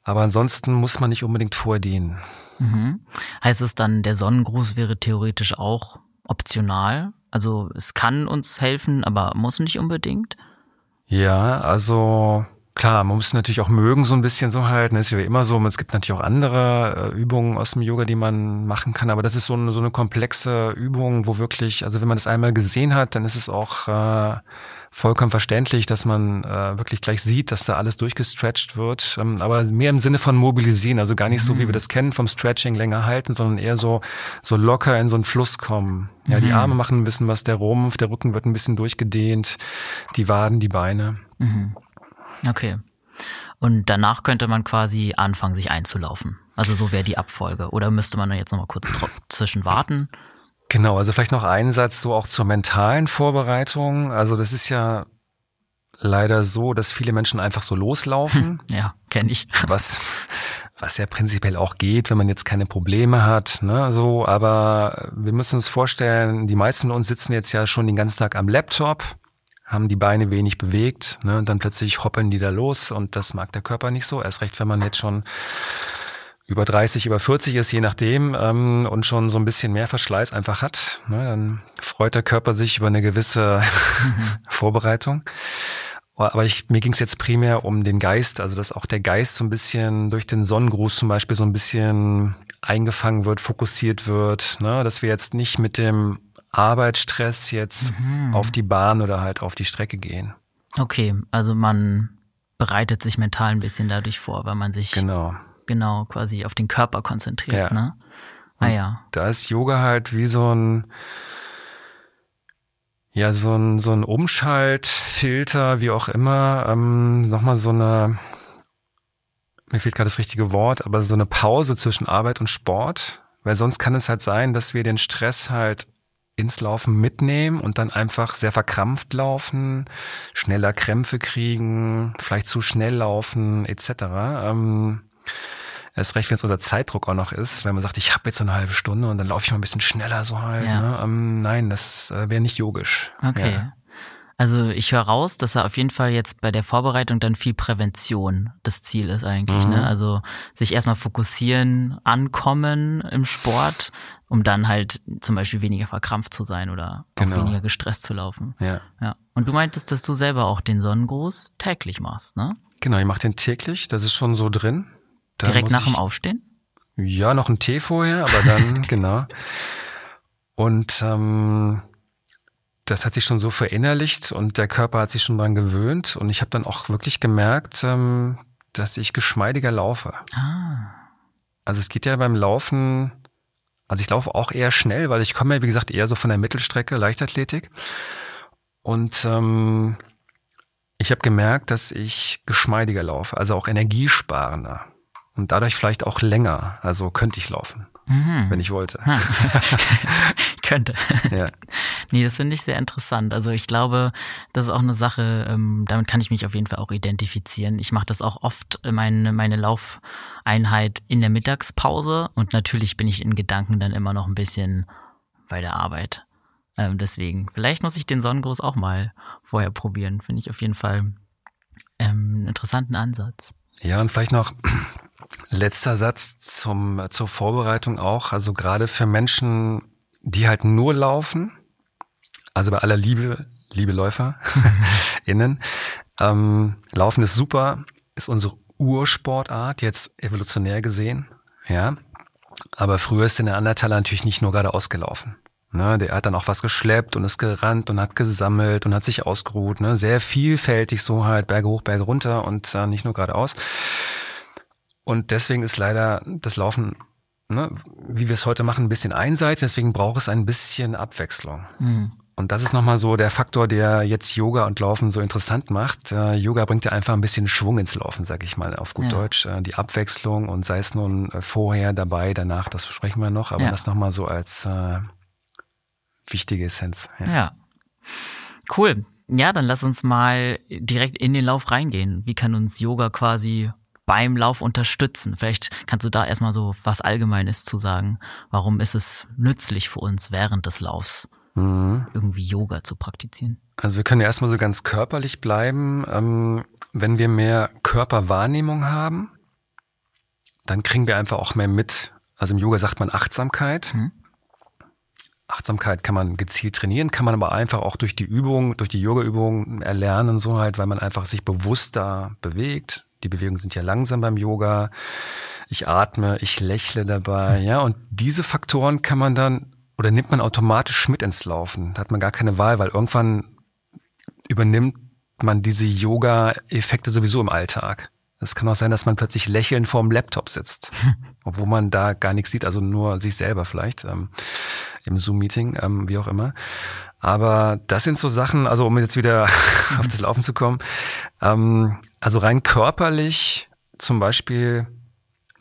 Aber 0.07 0.23
ansonsten 0.23 0.73
muss 0.73 1.01
man 1.01 1.11
nicht 1.11 1.25
unbedingt 1.25 1.57
vorher. 1.57 2.17
Mhm. 2.61 3.01
Heißt 3.43 3.61
es 3.61 3.75
dann, 3.75 4.05
der 4.05 4.15
Sonnengruß 4.15 4.77
wäre 4.77 4.99
theoretisch 4.99 5.59
auch 5.59 5.99
optional 6.23 7.13
Also 7.33 7.71
es 7.75 7.93
kann 7.93 8.29
uns 8.29 8.61
helfen, 8.61 9.03
aber 9.03 9.33
muss 9.35 9.59
nicht 9.59 9.81
unbedingt. 9.81 10.37
Ja, 11.09 11.61
also 11.61 12.47
klar, 12.77 13.03
man 13.03 13.17
muss 13.17 13.35
natürlich 13.35 13.61
auch 13.61 13.69
mögen 13.69 14.05
so 14.05 14.15
ein 14.15 14.23
bisschen 14.23 14.53
so 14.53 14.69
halten. 14.69 14.95
ist 14.95 15.11
ja 15.11 15.19
immer 15.19 15.45
so. 15.45 15.59
Es 15.67 15.77
gibt 15.77 15.93
natürlich 15.93 16.19
auch 16.19 16.25
andere 16.25 17.13
äh, 17.13 17.21
Übungen 17.21 17.59
aus 17.59 17.73
dem 17.73 17.83
Yoga, 17.83 18.05
die 18.05 18.15
man 18.15 18.65
machen 18.65 18.93
kann, 18.93 19.11
aber 19.11 19.25
das 19.25 19.35
ist 19.35 19.47
so 19.47 19.55
eine, 19.55 19.73
so 19.73 19.81
eine 19.81 19.91
komplexe 19.91 20.71
Übung, 20.71 21.27
wo 21.27 21.39
wirklich, 21.39 21.85
also 21.85 22.01
wenn 22.01 22.07
man 22.07 22.17
das 22.17 22.29
einmal 22.29 22.53
gesehen 22.53 22.95
hat, 22.95 23.17
dann 23.17 23.25
ist 23.25 23.35
es 23.35 23.49
auch 23.49 23.89
äh, 23.89 24.37
vollkommen 24.97 25.31
verständlich, 25.31 25.85
dass 25.85 26.07
man 26.07 26.43
äh, 26.43 26.79
wirklich 26.79 27.03
gleich 27.03 27.21
sieht, 27.21 27.53
dass 27.53 27.67
da 27.67 27.75
alles 27.75 27.99
durchgestretcht 27.99 28.79
wird. 28.79 29.19
Ähm, 29.21 29.43
aber 29.43 29.65
mehr 29.65 29.91
im 29.91 29.99
Sinne 29.99 30.17
von 30.17 30.37
mobilisieren, 30.37 30.99
also 30.99 31.15
gar 31.15 31.29
nicht 31.29 31.43
mhm. 31.43 31.47
so, 31.47 31.55
wie 31.57 31.61
wir 31.61 31.69
mhm. 31.69 31.73
das 31.73 31.88
kennen, 31.88 32.12
vom 32.12 32.26
Stretching 32.26 32.75
länger 32.75 33.05
halten, 33.05 33.35
sondern 33.35 33.59
eher 33.59 33.76
so, 33.76 34.00
so 34.41 34.57
locker 34.57 34.99
in 34.99 35.11
so 35.11 35.17
einen 35.17 35.25
Fluss 35.25 35.59
kommen. 35.59 36.09
Ja, 36.26 36.38
mhm. 36.38 36.45
die 36.45 36.53
Arme 36.53 36.75
machen 36.75 36.99
ein 36.99 37.05
bisschen 37.05 37.29
was, 37.29 37.45
der 37.45 37.57
Rumpf, 37.57 37.99
der 37.99 38.09
Rücken 38.09 38.33
wird 38.33 38.47
ein 38.47 38.55
bisschen 38.55 38.75
durchgedehnt, 38.75 39.59
die 40.17 40.31
Waden, 40.31 40.61
die 40.61 40.69
Beine. 40.69 41.19
Mhm. 41.37 41.76
Okay. 42.49 42.79
Und 43.59 43.91
danach 43.91 44.23
könnte 44.23 44.49
man 44.49 44.65
quasi 44.65 45.12
anfangen, 45.15 45.57
sich 45.57 45.71
einzulaufen. 45.71 46.38
Also 46.57 46.75
so 46.75 46.91
wäre 46.91 47.05
die 47.05 47.19
Abfolge. 47.19 47.69
Oder 47.69 47.91
müsste 47.91 48.17
man 48.17 48.31
da 48.31 48.35
jetzt 48.35 48.50
nochmal 48.50 48.67
kurz 48.67 48.91
zwischen 49.29 49.67
warten? 49.67 50.09
Genau, 50.69 50.99
also 50.99 51.13
vielleicht 51.13 51.33
noch 51.33 51.45
einen 51.45 51.73
Satz 51.73 52.03
so 52.03 52.13
auch 52.13 52.27
zur 52.27 52.45
mentalen 52.45 53.07
Vorbereitung. 53.07 54.13
Also 54.13 54.37
das 54.37 54.53
ist 54.53 54.69
ja 54.69 55.07
leider 55.99 56.45
so, 56.45 56.75
dass 56.75 56.93
viele 56.93 57.13
Menschen 57.13 57.41
einfach 57.41 57.63
so 57.63 57.75
loslaufen. 57.75 58.43
Hm, 58.43 58.61
ja, 58.71 58.95
kenne 59.11 59.31
ich. 59.31 59.49
Was, 59.69 60.01
was 60.79 60.99
ja 60.99 61.07
prinzipiell 61.07 61.57
auch 61.57 61.77
geht, 61.77 62.11
wenn 62.11 62.19
man 62.19 62.29
jetzt 62.29 62.45
keine 62.45 62.67
Probleme 62.67 63.25
hat, 63.25 63.61
ne, 63.63 63.93
so. 63.93 64.27
Aber 64.27 65.11
wir 65.17 65.33
müssen 65.33 65.57
uns 65.57 65.69
vorstellen, 65.69 66.47
die 66.47 66.55
meisten 66.55 66.89
von 66.89 66.97
uns 66.97 67.09
sitzen 67.09 67.33
jetzt 67.33 67.53
ja 67.53 67.67
schon 67.67 67.87
den 67.87 67.97
ganzen 67.97 68.19
Tag 68.19 68.37
am 68.37 68.47
Laptop, 68.47 69.03
haben 69.65 69.89
die 69.89 69.97
Beine 69.97 70.31
wenig 70.31 70.59
bewegt, 70.59 71.19
ne, 71.23 71.39
und 71.39 71.49
dann 71.49 71.61
plötzlich 71.61 72.05
hoppeln 72.05 72.31
die 72.31 72.39
da 72.39 72.51
los 72.51 72.91
und 72.91 73.17
das 73.17 73.33
mag 73.33 73.53
der 73.53 73.63
Körper 73.63 73.91
nicht 73.91 74.05
so. 74.05 74.23
Erst 74.23 74.43
recht, 74.43 74.61
wenn 74.61 74.69
man 74.69 74.83
jetzt 74.83 74.99
schon 74.99 75.25
über 76.47 76.65
30, 76.65 77.07
über 77.07 77.19
40 77.19 77.57
ist, 77.57 77.73
je 77.73 77.81
nachdem, 77.81 78.37
ähm, 78.38 78.87
und 78.88 79.05
schon 79.05 79.31
so 79.31 79.38
ein 79.38 79.45
bisschen 79.45 79.73
mehr 79.73 79.88
Verschleiß 79.88 80.33
einfach 80.33 80.62
hat, 80.62 81.00
ne, 81.09 81.25
dann 81.25 81.62
freut 81.81 82.15
der 82.15 82.23
Körper 82.23 82.55
sich 82.55 82.79
über 82.79 82.87
eine 82.87 83.03
gewisse 83.03 83.62
Vorbereitung. 84.49 85.23
Aber 86.15 86.45
ich, 86.45 86.71
mir 86.71 86.81
ging 86.81 86.93
es 86.93 86.99
jetzt 86.99 87.19
primär 87.19 87.65
um 87.65 87.85
den 87.85 87.99
Geist, 87.99 88.41
also 88.41 88.57
dass 88.57 88.73
auch 88.73 88.87
der 88.87 89.00
Geist 89.00 89.35
so 89.35 89.45
ein 89.45 89.50
bisschen 89.50 90.09
durch 90.09 90.26
den 90.26 90.45
Sonnengruß 90.45 90.97
zum 90.97 91.09
Beispiel 91.09 91.37
so 91.37 91.45
ein 91.45 91.53
bisschen 91.53 92.37
eingefangen 92.62 93.25
wird, 93.26 93.41
fokussiert 93.41 94.07
wird, 94.07 94.59
ne, 94.61 94.85
dass 94.85 95.03
wir 95.03 95.09
jetzt 95.09 95.35
nicht 95.35 95.59
mit 95.59 95.79
dem 95.79 96.21
Arbeitsstress 96.53 97.50
jetzt 97.50 97.93
mhm. 97.99 98.35
auf 98.35 98.50
die 98.50 98.62
Bahn 98.62 99.03
oder 99.03 99.21
halt 99.21 99.43
auf 99.43 99.57
die 99.57 99.67
Strecke 99.67 99.99
gehen. 99.99 100.33
Okay, 100.79 101.15
also 101.33 101.55
man 101.55 102.11
bereitet 102.57 103.03
sich 103.03 103.19
mental 103.19 103.50
ein 103.50 103.61
bisschen 103.61 103.88
dadurch 103.88 104.19
vor, 104.19 104.47
weil 104.47 104.55
man 104.55 104.73
sich 104.73 104.93
genau 104.93 105.35
genau 105.67 106.05
quasi 106.07 106.45
auf 106.45 106.55
den 106.55 106.69
Körper 106.69 107.03
konzentriert. 107.03 107.71
Ja. 107.71 107.75
Ne? 107.75 107.95
Ah 108.59 108.69
ja. 108.69 109.01
Da 109.11 109.29
ist 109.29 109.49
Yoga 109.51 109.81
halt 109.81 110.15
wie 110.15 110.27
so 110.27 110.55
ein 110.55 110.87
ja, 113.17 113.33
so 113.33 113.57
ein, 113.57 113.79
so 113.79 113.93
ein 113.93 114.05
Umschaltfilter, 114.05 115.81
wie 115.81 115.89
auch 115.89 116.11
immer, 116.11 116.67
ähm, 116.69 117.31
nochmal 117.31 117.57
so 117.57 117.71
eine, 117.71 118.19
mir 119.73 119.81
fehlt 119.81 119.95
gerade 119.95 120.09
das 120.09 120.19
richtige 120.19 120.53
Wort, 120.53 120.85
aber 120.85 121.01
so 121.01 121.15
eine 121.15 121.25
Pause 121.25 121.79
zwischen 121.79 122.07
Arbeit 122.07 122.41
und 122.41 122.51
Sport, 122.51 123.23
weil 123.43 123.57
sonst 123.57 123.79
kann 123.79 123.95
es 123.95 124.11
halt 124.11 124.21
sein, 124.21 124.53
dass 124.53 124.75
wir 124.75 124.83
den 124.83 124.99
Stress 124.99 125.49
halt 125.49 125.87
ins 126.37 126.61
Laufen 126.61 127.01
mitnehmen 127.01 127.59
und 127.59 127.79
dann 127.79 127.91
einfach 127.91 128.35
sehr 128.35 128.53
verkrampft 128.53 129.15
laufen, 129.15 129.87
schneller 130.35 130.75
Krämpfe 130.75 131.19
kriegen, 131.19 132.13
vielleicht 132.19 132.49
zu 132.49 132.61
schnell 132.61 132.97
laufen, 132.97 133.65
etc. 133.65 133.93
Ähm, 134.43 135.06
Erst 135.95 136.14
recht, 136.14 136.30
wenn 136.30 136.35
es 136.35 136.45
unter 136.45 136.59
Zeitdruck 136.59 137.09
auch 137.09 137.14
noch 137.14 137.33
ist, 137.33 137.64
wenn 137.64 137.75
man 137.75 137.83
sagt, 137.83 137.97
ich 137.97 138.12
habe 138.12 138.25
jetzt 138.26 138.37
so 138.37 138.45
eine 138.45 138.52
halbe 138.52 138.73
Stunde 138.73 139.09
und 139.09 139.16
dann 139.16 139.26
laufe 139.26 139.45
ich 139.47 139.50
mal 139.50 139.56
ein 139.56 139.62
bisschen 139.62 139.80
schneller 139.80 140.25
so 140.25 140.42
halt. 140.42 140.71
Ja. 140.71 140.80
Ne? 140.80 140.99
Ähm, 141.02 141.40
nein, 141.40 141.71
das 141.71 142.11
äh, 142.11 142.28
wäre 142.28 142.42
nicht 142.42 142.59
yogisch. 142.59 143.12
Okay. 143.23 143.52
Ja. 143.52 143.73
Also 144.38 144.68
ich 144.68 144.92
höre 144.92 145.00
raus, 145.00 145.39
dass 145.39 145.52
da 145.52 145.65
auf 145.65 145.78
jeden 145.78 145.89
Fall 145.89 146.10
jetzt 146.10 146.43
bei 146.43 146.52
der 146.52 146.62
Vorbereitung 146.62 147.21
dann 147.21 147.34
viel 147.34 147.54
Prävention 147.54 148.50
das 148.62 148.82
Ziel 148.82 149.08
ist 149.08 149.25
eigentlich. 149.25 149.67
Ne? 149.67 149.76
Mhm. 149.76 149.82
Ne? 149.82 149.86
Also 149.86 150.21
sich 150.54 150.75
erstmal 150.75 150.95
fokussieren, 150.95 151.99
ankommen 152.04 153.00
im 153.00 153.25
Sport, 153.25 153.93
um 154.28 154.43
dann 154.43 154.69
halt 154.69 155.00
zum 155.21 155.36
Beispiel 155.36 155.62
weniger 155.62 155.86
verkrampft 155.86 156.34
zu 156.34 156.45
sein 156.45 156.69
oder 156.69 157.06
genau. 157.15 157.36
auch 157.36 157.41
weniger 157.41 157.62
gestresst 157.62 158.02
zu 158.02 158.12
laufen. 158.12 158.54
Ja. 158.60 158.82
ja. 159.00 159.17
Und 159.32 159.49
du 159.49 159.54
meintest, 159.54 159.91
dass 159.91 160.02
du 160.02 160.12
selber 160.12 160.45
auch 160.45 160.60
den 160.60 160.82
Sonnengruß 160.82 161.52
täglich 161.56 162.00
machst, 162.00 162.36
ne? 162.36 162.56
Genau, 162.82 162.99
ich 162.99 163.06
mache 163.06 163.21
den 163.21 163.36
täglich, 163.36 163.89
das 163.89 164.04
ist 164.04 164.12
schon 164.12 164.34
so 164.34 164.50
drin. 164.50 164.86
Da 165.39 165.49
Direkt 165.49 165.71
nach 165.71 165.85
dem 165.85 165.97
Aufstehen? 165.97 166.43
Ja, 166.97 167.35
noch 167.35 167.49
ein 167.49 167.59
Tee 167.59 167.81
vorher, 167.81 168.25
aber 168.25 168.43
dann, 168.45 168.83
genau. 168.89 169.27
Und 170.55 171.03
ähm, 171.03 171.83
das 172.87 173.05
hat 173.05 173.15
sich 173.15 173.25
schon 173.25 173.39
so 173.39 173.51
verinnerlicht 173.51 174.33
und 174.33 174.57
der 174.57 174.69
Körper 174.69 175.01
hat 175.01 175.11
sich 175.11 175.23
schon 175.23 175.37
dran 175.37 175.55
gewöhnt. 175.55 176.17
Und 176.17 176.31
ich 176.31 176.41
habe 176.41 176.51
dann 176.51 176.65
auch 176.65 176.89
wirklich 176.89 177.21
gemerkt, 177.21 177.85
ähm, 177.85 178.39
dass 178.73 178.97
ich 178.97 179.13
geschmeidiger 179.13 179.71
laufe. 179.71 180.15
Ah. 180.35 180.95
Also 181.65 181.81
es 181.81 181.89
geht 181.89 182.07
ja 182.07 182.17
beim 182.17 182.35
Laufen, 182.35 183.13
also 183.89 184.01
ich 184.01 184.09
laufe 184.09 184.35
auch 184.35 184.53
eher 184.53 184.71
schnell, 184.71 185.11
weil 185.11 185.21
ich 185.21 185.35
komme 185.35 185.57
ja, 185.57 185.63
wie 185.63 185.67
gesagt, 185.67 185.91
eher 185.91 186.09
so 186.09 186.15
von 186.15 186.31
der 186.31 186.39
Mittelstrecke, 186.39 186.97
Leichtathletik. 186.97 187.71
Und 188.83 189.25
ähm, 189.25 189.97
ich 190.97 191.11
habe 191.11 191.21
gemerkt, 191.21 191.71
dass 191.71 191.91
ich 191.91 192.43
geschmeidiger 192.47 193.03
laufe, 193.03 193.37
also 193.37 193.55
auch 193.55 193.69
energiesparender 193.69 194.87
und 195.37 195.53
dadurch 195.53 195.75
vielleicht 195.75 196.07
auch 196.07 196.23
länger. 196.23 196.79
Also 196.83 197.11
könnte 197.11 197.39
ich 197.39 197.49
laufen, 197.51 197.87
mhm. 198.07 198.47
wenn 198.49 198.61
ich 198.61 198.71
wollte. 198.71 198.99
könnte. 200.63 200.95
Ja. 201.31 201.51
Nee, 202.11 202.25
das 202.25 202.37
finde 202.37 202.55
ich 202.55 202.63
sehr 202.63 202.79
interessant. 202.79 203.33
Also 203.33 203.51
ich 203.51 203.67
glaube, 203.67 204.13
das 204.53 204.67
ist 204.67 204.71
auch 204.71 204.81
eine 204.81 204.95
Sache, 204.95 205.47
ähm, 205.49 205.85
damit 205.89 206.09
kann 206.09 206.21
ich 206.21 206.31
mich 206.31 206.45
auf 206.45 206.55
jeden 206.55 206.67
Fall 206.67 206.79
auch 206.79 206.91
identifizieren. 206.91 207.79
Ich 207.79 207.93
mache 207.93 208.07
das 208.07 208.21
auch 208.21 208.43
oft, 208.43 208.81
äh, 208.85 208.93
meine, 208.93 209.33
meine 209.33 209.57
Laufeinheit 209.57 211.03
in 211.07 211.21
der 211.21 211.31
Mittagspause 211.31 212.31
und 212.35 212.53
natürlich 212.53 212.97
bin 212.97 213.09
ich 213.09 213.23
in 213.23 213.35
Gedanken 213.35 213.79
dann 213.79 213.93
immer 213.93 214.13
noch 214.13 214.27
ein 214.27 214.35
bisschen 214.35 214.87
bei 215.49 215.61
der 215.61 215.75
Arbeit. 215.75 216.27
Ähm, 216.77 216.99
deswegen, 216.99 217.49
vielleicht 217.55 217.83
muss 217.83 217.97
ich 217.97 218.07
den 218.07 218.21
Sonnengruß 218.21 218.61
auch 218.61 218.75
mal 218.75 219.13
vorher 219.43 219.71
probieren. 219.71 220.21
Finde 220.21 220.41
ich 220.41 220.51
auf 220.51 220.61
jeden 220.61 220.75
Fall 220.75 221.13
ähm, 221.99 222.35
einen 222.37 222.49
interessanten 222.49 222.95
Ansatz. 222.95 223.55
Ja, 223.81 224.01
und 224.01 224.11
vielleicht 224.11 224.33
noch 224.33 224.53
letzter 225.50 225.97
Satz 225.97 226.39
zum, 226.39 227.06
zur 227.10 227.28
Vorbereitung 227.28 227.99
auch. 227.99 228.32
Also 228.32 228.52
gerade 228.52 228.89
für 228.89 229.06
Menschen, 229.06 229.82
die 230.23 230.49
halt 230.49 230.65
nur 230.65 230.95
laufen, 230.95 231.52
also 232.54 232.71
bei 232.71 232.78
aller 232.78 232.97
Liebe, 232.97 233.47
liebe 233.73 233.93
LäuferInnen, 233.93 235.60
ähm, 236.21 236.76
Laufen 236.93 237.23
ist 237.23 237.34
super, 237.34 237.84
ist 238.15 238.28
unsere 238.28 238.56
Ursportart, 238.78 239.82
jetzt 239.82 240.23
evolutionär 240.23 240.82
gesehen, 240.82 241.28
ja. 241.69 241.97
Aber 242.75 242.99
früher 242.99 243.26
ist 243.26 243.39
der 243.39 243.45
Neandertaler 243.45 243.97
natürlich 243.97 244.25
nicht 244.25 244.41
nur 244.41 244.52
gerade 244.52 244.73
ausgelaufen. 244.73 245.36
Ne, 245.73 245.99
der 245.99 246.15
hat 246.15 246.25
dann 246.25 246.34
auch 246.34 246.49
was 246.49 246.62
geschleppt 246.62 247.17
und 247.17 247.25
ist 247.25 247.36
gerannt 247.39 247.91
und 247.91 248.00
hat 248.00 248.17
gesammelt 248.17 248.86
und 248.86 248.95
hat 248.95 249.04
sich 249.04 249.26
ausgeruht. 249.26 249.80
Ne, 249.80 249.97
sehr 249.97 250.21
vielfältig 250.21 251.02
so 251.02 251.26
halt 251.26 251.49
Berge 251.49 251.69
hoch, 251.69 251.82
Berge 251.82 252.04
runter 252.04 252.45
und 252.45 252.75
äh, 252.75 252.86
nicht 252.86 253.04
nur 253.04 253.12
geradeaus. 253.12 253.54
Und 255.06 255.30
deswegen 255.30 255.62
ist 255.62 255.76
leider 255.76 256.21
das 256.26 256.56
Laufen, 256.56 256.97
ne, 257.49 257.71
wie 258.08 258.26
wir 258.26 258.34
es 258.34 258.45
heute 258.45 258.64
machen, 258.64 258.86
ein 258.86 258.88
bisschen 258.88 259.12
einseitig. 259.12 259.60
Deswegen 259.60 259.92
braucht 259.92 260.19
es 260.19 260.28
ein 260.28 260.45
bisschen 260.45 260.97
Abwechslung. 260.97 261.64
Mhm. 261.78 262.10
Und 262.34 262.50
das 262.50 262.62
ist 262.62 262.73
nochmal 262.73 262.99
so 262.99 263.14
der 263.14 263.30
Faktor, 263.30 263.69
der 263.69 264.02
jetzt 264.02 264.34
Yoga 264.34 264.66
und 264.66 264.80
Laufen 264.80 265.12
so 265.12 265.21
interessant 265.21 265.71
macht. 265.71 266.10
Äh, 266.10 266.34
Yoga 266.34 266.64
bringt 266.64 266.84
ja 266.84 266.90
einfach 266.90 267.14
ein 267.14 267.21
bisschen 267.21 267.47
Schwung 267.47 267.78
ins 267.78 267.95
Laufen, 267.95 268.25
sag 268.25 268.42
ich 268.42 268.56
mal, 268.56 268.75
auf 268.75 268.95
gut 268.95 269.04
ja. 269.04 269.10
Deutsch. 269.10 269.47
Äh, 269.47 269.62
die 269.62 269.76
Abwechslung 269.76 270.49
und 270.49 270.66
sei 270.66 270.78
es 270.78 270.97
nun 270.97 271.30
äh, 271.30 271.40
vorher, 271.40 271.92
dabei, 271.92 272.34
danach, 272.34 272.69
das 272.69 272.84
besprechen 272.84 273.23
wir 273.23 273.30
noch, 273.30 273.52
aber 273.52 273.62
ja. 273.62 273.71
das 273.71 273.86
nochmal 273.86 274.10
so 274.10 274.26
als 274.26 274.66
äh, 274.66 274.99
wichtige 276.28 276.64
Essenz. 276.66 277.08
Ja. 277.21 277.32
ja. 277.32 277.52
Cool. 278.76 279.06
Ja, 279.28 279.52
dann 279.52 279.66
lass 279.66 279.84
uns 279.84 280.02
mal 280.02 280.58
direkt 280.69 281.16
in 281.16 281.32
den 281.32 281.45
Lauf 281.45 281.71
reingehen. 281.71 282.26
Wie 282.26 282.34
kann 282.34 282.56
uns 282.56 282.80
Yoga 282.80 283.08
quasi 283.08 283.71
beim 284.06 284.36
Lauf 284.36 284.62
unterstützen? 284.62 285.36
Vielleicht 285.36 285.71
kannst 285.86 286.04
du 286.04 286.10
da 286.10 286.25
erstmal 286.25 286.52
so 286.52 286.75
was 286.84 287.00
Allgemeines 287.00 287.64
zu 287.64 287.78
sagen. 287.78 288.19
Warum 288.50 288.80
ist 288.80 288.95
es 288.95 289.26
nützlich 289.36 289.88
für 289.88 290.00
uns 290.00 290.30
während 290.30 290.66
des 290.66 290.80
Laufs, 290.80 291.28
mhm. 291.54 292.06
irgendwie 292.14 292.45
Yoga 292.45 292.82
zu 292.82 292.97
praktizieren? 292.97 293.60
Also 293.76 293.99
wir 293.99 294.04
können 294.04 294.23
ja 294.23 294.26
erstmal 294.26 294.49
so 294.49 294.56
ganz 294.56 294.84
körperlich 294.84 295.40
bleiben. 295.40 296.06
Ähm, 296.10 296.64
wenn 296.92 297.19
wir 297.19 297.28
mehr 297.28 297.71
Körperwahrnehmung 297.82 298.86
haben, 298.86 299.32
dann 300.64 300.82
kriegen 300.82 301.06
wir 301.06 301.16
einfach 301.16 301.38
auch 301.38 301.54
mehr 301.54 301.69
mit. 301.69 302.12
Also 302.36 302.54
im 302.54 302.58
Yoga 302.58 302.78
sagt 302.78 303.00
man 303.00 303.12
Achtsamkeit. 303.12 303.92
Mhm. 303.95 304.12
Achtsamkeit 305.49 306.02
kann 306.02 306.14
man 306.14 306.36
gezielt 306.36 306.75
trainieren, 306.75 307.12
kann 307.12 307.25
man 307.25 307.34
aber 307.34 307.52
einfach 307.52 307.80
auch 307.80 307.95
durch 307.97 308.16
die 308.16 308.25
Übung, 308.25 308.76
durch 308.76 308.88
die 308.88 309.00
Yoga-Übung 309.00 309.80
erlernen, 309.80 310.40
so 310.40 310.58
halt, 310.58 310.76
weil 310.76 310.86
man 310.86 310.99
einfach 310.99 311.26
sich 311.26 311.45
bewusster 311.45 312.34
bewegt. 312.40 313.05
Die 313.26 313.36
Bewegungen 313.36 313.58
sind 313.58 313.75
ja 313.75 313.82
langsam 313.82 314.21
beim 314.21 314.36
Yoga. 314.36 314.91
Ich 315.69 315.89
atme, 315.89 316.39
ich 316.41 316.60
lächle 316.60 317.04
dabei, 317.04 317.58
ja. 317.58 317.80
Und 317.80 317.97
diese 318.08 318.45
Faktoren 318.45 319.02
kann 319.02 319.19
man 319.19 319.34
dann 319.34 319.73
oder 319.99 320.12
nimmt 320.12 320.30
man 320.30 320.41
automatisch 320.41 321.08
mit 321.08 321.23
ins 321.23 321.45
Laufen. 321.45 321.93
Da 321.93 322.02
hat 322.02 322.12
man 322.12 322.21
gar 322.21 322.30
keine 322.30 322.56
Wahl, 322.56 322.78
weil 322.78 322.91
irgendwann 322.91 323.56
übernimmt 324.47 324.95
man 325.43 325.60
diese 325.60 325.86
Yoga-Effekte 325.86 327.10
sowieso 327.10 327.41
im 327.41 327.49
Alltag. 327.49 328.12
Es 328.39 328.54
kann 328.54 328.69
auch 328.69 328.76
sein, 328.76 328.93
dass 328.93 329.06
man 329.06 329.17
plötzlich 329.17 329.49
lächelnd 329.49 329.89
vorm 329.89 330.12
Laptop 330.12 330.49
sitzt, 330.49 330.93
obwohl 331.45 331.67
man 331.67 331.91
da 331.91 332.12
gar 332.12 332.32
nichts 332.32 332.52
sieht, 332.52 332.65
also 332.65 332.80
nur 332.80 333.19
sich 333.19 333.34
selber 333.34 333.65
vielleicht 333.65 334.04
ähm, 334.04 334.28
im 335.04 335.19
Zoom-Meeting, 335.19 335.78
ähm, 335.82 336.08
wie 336.08 336.19
auch 336.19 336.28
immer. 336.28 336.54
Aber 337.19 337.80
das 337.89 338.04
sind 338.04 338.19
so 338.19 338.28
Sachen, 338.28 338.69
also 338.69 338.86
um 338.86 338.97
jetzt 338.99 339.17
wieder 339.17 339.45
auf 339.99 340.06
das 340.06 340.21
Laufen 340.21 340.45
zu 340.45 340.52
kommen, 340.52 340.78
ähm, 341.41 341.99
also 342.21 342.39
rein 342.39 342.63
körperlich 342.63 343.69
zum 343.99 344.21
Beispiel, 344.21 344.87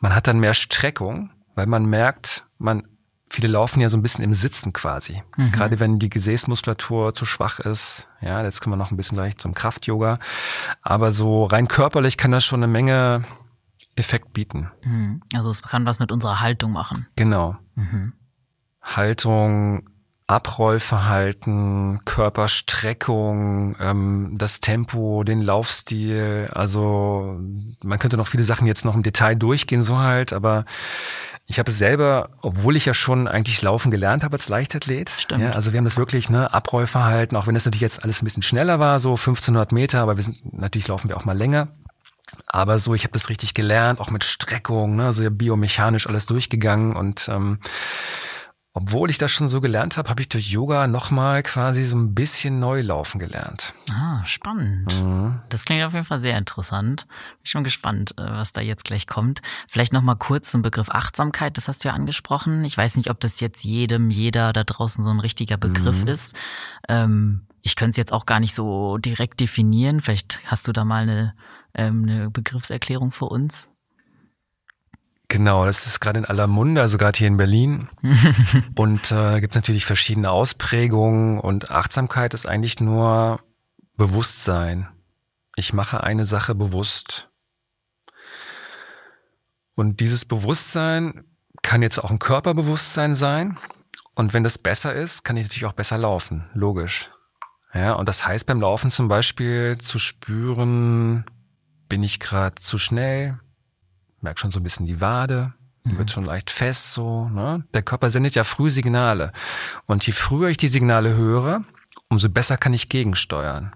man 0.00 0.14
hat 0.14 0.26
dann 0.26 0.40
mehr 0.40 0.54
Streckung, 0.54 1.30
weil 1.54 1.66
man 1.66 1.86
merkt, 1.86 2.46
man 2.58 2.86
viele 3.28 3.48
laufen 3.48 3.80
ja 3.80 3.88
so 3.88 3.96
ein 3.96 4.02
bisschen 4.02 4.24
im 4.24 4.34
Sitzen 4.34 4.72
quasi. 4.72 5.22
Mhm. 5.36 5.52
Gerade 5.52 5.80
wenn 5.80 5.98
die 5.98 6.10
Gesäßmuskulatur 6.10 7.14
zu 7.14 7.24
schwach 7.24 7.58
ist. 7.60 8.08
Ja, 8.20 8.42
jetzt 8.42 8.60
kommen 8.60 8.74
wir 8.74 8.78
noch 8.78 8.90
ein 8.90 8.96
bisschen 8.96 9.18
gleich 9.18 9.36
zum 9.36 9.54
Kraft-Yoga. 9.54 10.18
Aber 10.82 11.12
so 11.12 11.44
rein 11.44 11.68
körperlich 11.68 12.16
kann 12.16 12.30
das 12.30 12.44
schon 12.44 12.62
eine 12.62 12.72
Menge 12.72 13.24
Effekt 13.96 14.32
bieten. 14.32 14.70
Mhm. 14.84 15.22
Also 15.34 15.50
es 15.50 15.62
kann 15.62 15.86
was 15.86 15.98
mit 15.98 16.12
unserer 16.12 16.40
Haltung 16.40 16.72
machen. 16.72 17.06
Genau. 17.16 17.56
Mhm. 17.74 18.12
Haltung, 18.82 19.88
Abrollverhalten, 20.28 22.00
Körperstreckung, 22.04 23.76
ähm, 23.80 24.32
das 24.34 24.58
Tempo, 24.58 25.22
den 25.22 25.40
Laufstil. 25.40 26.50
Also 26.52 27.38
man 27.84 27.98
könnte 28.00 28.16
noch 28.16 28.26
viele 28.26 28.44
Sachen 28.44 28.66
jetzt 28.66 28.84
noch 28.84 28.96
im 28.96 29.04
Detail 29.04 29.36
durchgehen, 29.36 29.82
so 29.82 29.98
halt, 29.98 30.32
aber 30.32 30.64
ich 31.46 31.60
habe 31.60 31.70
es 31.70 31.78
selber, 31.78 32.30
obwohl 32.42 32.76
ich 32.76 32.86
ja 32.86 32.94
schon 32.94 33.28
eigentlich 33.28 33.62
laufen 33.62 33.92
gelernt 33.92 34.24
habe 34.24 34.34
als 34.34 34.48
Leichtathlet. 34.48 35.08
Stimmt. 35.10 35.42
Ja, 35.42 35.50
also 35.50 35.72
wir 35.72 35.78
haben 35.78 35.84
das 35.84 35.96
wirklich, 35.96 36.28
ne, 36.28 36.52
Abrollverhalten, 36.52 37.38
auch 37.38 37.46
wenn 37.46 37.54
das 37.54 37.64
natürlich 37.64 37.82
jetzt 37.82 38.02
alles 38.02 38.20
ein 38.20 38.24
bisschen 38.24 38.42
schneller 38.42 38.80
war, 38.80 38.98
so 38.98 39.10
1500 39.10 39.70
Meter, 39.70 40.00
aber 40.00 40.16
wir 40.16 40.24
sind, 40.24 40.58
natürlich 40.58 40.88
laufen 40.88 41.08
wir 41.08 41.16
auch 41.16 41.24
mal 41.24 41.38
länger. 41.38 41.68
Aber 42.48 42.80
so, 42.80 42.94
ich 42.94 43.04
habe 43.04 43.12
das 43.12 43.28
richtig 43.28 43.54
gelernt, 43.54 44.00
auch 44.00 44.10
mit 44.10 44.24
Streckung, 44.24 44.96
ne, 44.96 45.06
also 45.06 45.30
biomechanisch 45.30 46.08
alles 46.08 46.26
durchgegangen 46.26 46.96
und 46.96 47.28
ähm, 47.28 47.60
obwohl 48.76 49.08
ich 49.08 49.16
das 49.16 49.32
schon 49.32 49.48
so 49.48 49.62
gelernt 49.62 49.96
habe, 49.96 50.10
habe 50.10 50.20
ich 50.20 50.28
durch 50.28 50.50
Yoga 50.50 50.86
nochmal 50.86 51.42
quasi 51.42 51.82
so 51.82 51.96
ein 51.96 52.14
bisschen 52.14 52.60
neu 52.60 52.82
laufen 52.82 53.18
gelernt. 53.18 53.72
Ah, 53.90 54.22
spannend. 54.26 55.02
Mhm. 55.02 55.40
Das 55.48 55.64
klingt 55.64 55.82
auf 55.82 55.94
jeden 55.94 56.04
Fall 56.04 56.20
sehr 56.20 56.36
interessant. 56.36 57.06
Bin 57.38 57.46
schon 57.46 57.64
gespannt, 57.64 58.12
äh, 58.18 58.22
was 58.22 58.52
da 58.52 58.60
jetzt 58.60 58.84
gleich 58.84 59.06
kommt. 59.06 59.40
Vielleicht 59.66 59.94
nochmal 59.94 60.16
kurz 60.16 60.50
zum 60.50 60.60
Begriff 60.60 60.90
Achtsamkeit, 60.90 61.56
das 61.56 61.68
hast 61.68 61.84
du 61.84 61.88
ja 61.88 61.94
angesprochen. 61.94 62.66
Ich 62.66 62.76
weiß 62.76 62.96
nicht, 62.96 63.08
ob 63.08 63.18
das 63.18 63.40
jetzt 63.40 63.64
jedem, 63.64 64.10
jeder 64.10 64.52
da 64.52 64.62
draußen 64.62 65.02
so 65.02 65.08
ein 65.10 65.20
richtiger 65.20 65.56
Begriff 65.56 66.02
mhm. 66.02 66.08
ist. 66.08 66.36
Ähm, 66.86 67.46
ich 67.62 67.76
könnte 67.76 67.92
es 67.92 67.96
jetzt 67.96 68.12
auch 68.12 68.26
gar 68.26 68.40
nicht 68.40 68.54
so 68.54 68.98
direkt 68.98 69.40
definieren. 69.40 70.02
Vielleicht 70.02 70.40
hast 70.44 70.68
du 70.68 70.72
da 70.72 70.84
mal 70.84 71.04
eine, 71.04 71.34
ähm, 71.72 72.02
eine 72.02 72.30
Begriffserklärung 72.30 73.12
für 73.12 73.24
uns. 73.24 73.70
Genau, 75.28 75.66
das 75.66 75.86
ist 75.86 76.00
gerade 76.00 76.20
in 76.20 76.24
aller 76.24 76.46
Munde, 76.46 76.80
also 76.80 76.98
gerade 76.98 77.18
hier 77.18 77.26
in 77.26 77.36
Berlin. 77.36 77.88
und 78.76 79.10
äh, 79.10 79.14
da 79.14 79.40
gibt 79.40 79.54
es 79.54 79.60
natürlich 79.60 79.84
verschiedene 79.84 80.30
Ausprägungen 80.30 81.40
und 81.40 81.70
Achtsamkeit 81.70 82.32
ist 82.32 82.46
eigentlich 82.46 82.80
nur 82.80 83.40
Bewusstsein. 83.96 84.88
Ich 85.56 85.72
mache 85.72 86.04
eine 86.04 86.26
Sache 86.26 86.54
bewusst. 86.54 87.28
Und 89.74 90.00
dieses 90.00 90.24
Bewusstsein 90.24 91.24
kann 91.62 91.82
jetzt 91.82 91.98
auch 91.98 92.10
ein 92.10 92.18
Körperbewusstsein 92.18 93.14
sein. 93.14 93.58
Und 94.14 94.32
wenn 94.32 94.44
das 94.44 94.58
besser 94.58 94.94
ist, 94.94 95.24
kann 95.24 95.36
ich 95.36 95.44
natürlich 95.44 95.66
auch 95.66 95.72
besser 95.72 95.98
laufen, 95.98 96.48
logisch. 96.54 97.10
Ja, 97.74 97.94
und 97.94 98.08
das 98.08 98.26
heißt 98.26 98.46
beim 98.46 98.60
Laufen 98.60 98.90
zum 98.90 99.08
Beispiel 99.08 99.76
zu 99.78 99.98
spüren, 99.98 101.26
bin 101.88 102.02
ich 102.02 102.20
gerade 102.20 102.54
zu 102.54 102.78
schnell, 102.78 103.38
merke 104.26 104.40
schon 104.40 104.50
so 104.50 104.58
ein 104.58 104.64
bisschen 104.64 104.86
die 104.86 105.00
Wade, 105.00 105.54
die 105.84 105.92
mhm. 105.92 105.98
wird 105.98 106.10
schon 106.10 106.24
leicht 106.24 106.50
fest 106.50 106.92
so. 106.92 107.28
Ne? 107.28 107.64
Der 107.74 107.82
Körper 107.82 108.10
sendet 108.10 108.34
ja 108.34 108.42
früh 108.42 108.70
Signale. 108.70 109.32
Und 109.86 110.04
je 110.04 110.12
früher 110.12 110.48
ich 110.48 110.56
die 110.56 110.66
Signale 110.66 111.14
höre, 111.14 111.62
umso 112.08 112.28
besser 112.28 112.56
kann 112.56 112.74
ich 112.74 112.88
gegensteuern. 112.88 113.72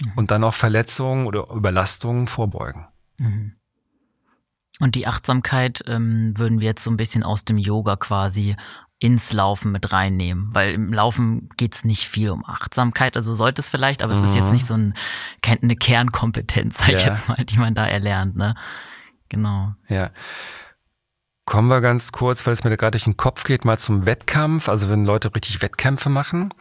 Mhm. 0.00 0.12
Und 0.14 0.30
dann 0.30 0.44
auch 0.44 0.54
Verletzungen 0.54 1.26
oder 1.26 1.50
Überlastungen 1.50 2.28
vorbeugen. 2.28 2.86
Mhm. 3.18 3.56
Und 4.78 4.94
die 4.94 5.08
Achtsamkeit 5.08 5.82
ähm, 5.88 6.34
würden 6.36 6.60
wir 6.60 6.68
jetzt 6.68 6.84
so 6.84 6.90
ein 6.92 6.96
bisschen 6.96 7.24
aus 7.24 7.44
dem 7.44 7.58
Yoga 7.58 7.96
quasi 7.96 8.54
ins 9.00 9.32
Laufen 9.32 9.72
mit 9.72 9.92
reinnehmen, 9.92 10.50
weil 10.54 10.74
im 10.74 10.92
Laufen 10.92 11.48
geht's 11.56 11.84
nicht 11.84 12.04
viel 12.04 12.30
um 12.30 12.44
Achtsamkeit, 12.46 13.16
also 13.16 13.34
sollte 13.34 13.60
es 13.60 13.68
vielleicht, 13.68 14.02
aber 14.02 14.14
mhm. 14.14 14.22
es 14.22 14.30
ist 14.30 14.36
jetzt 14.36 14.46
mhm. 14.46 14.52
nicht 14.52 14.66
so 14.66 14.74
ein, 14.74 14.94
eine 15.42 15.76
Kernkompetenz, 15.76 16.78
sag 16.78 16.90
ich 16.90 17.04
ja. 17.04 17.08
jetzt 17.08 17.28
mal, 17.28 17.44
die 17.44 17.58
man 17.58 17.74
da 17.74 17.84
erlernt. 17.86 18.36
Ne? 18.36 18.54
Genau. 19.28 19.74
Ja. 19.88 20.10
Kommen 21.44 21.68
wir 21.68 21.80
ganz 21.80 22.10
kurz, 22.10 22.44
weil 22.44 22.54
es 22.54 22.64
mir 22.64 22.76
gerade 22.76 22.92
durch 22.92 23.04
den 23.04 23.16
Kopf 23.16 23.44
geht, 23.44 23.64
mal 23.64 23.78
zum 23.78 24.04
Wettkampf. 24.04 24.68
Also 24.68 24.88
wenn 24.88 25.04
Leute 25.04 25.34
richtig 25.34 25.62
Wettkämpfe 25.62 26.08
machen, 26.08 26.52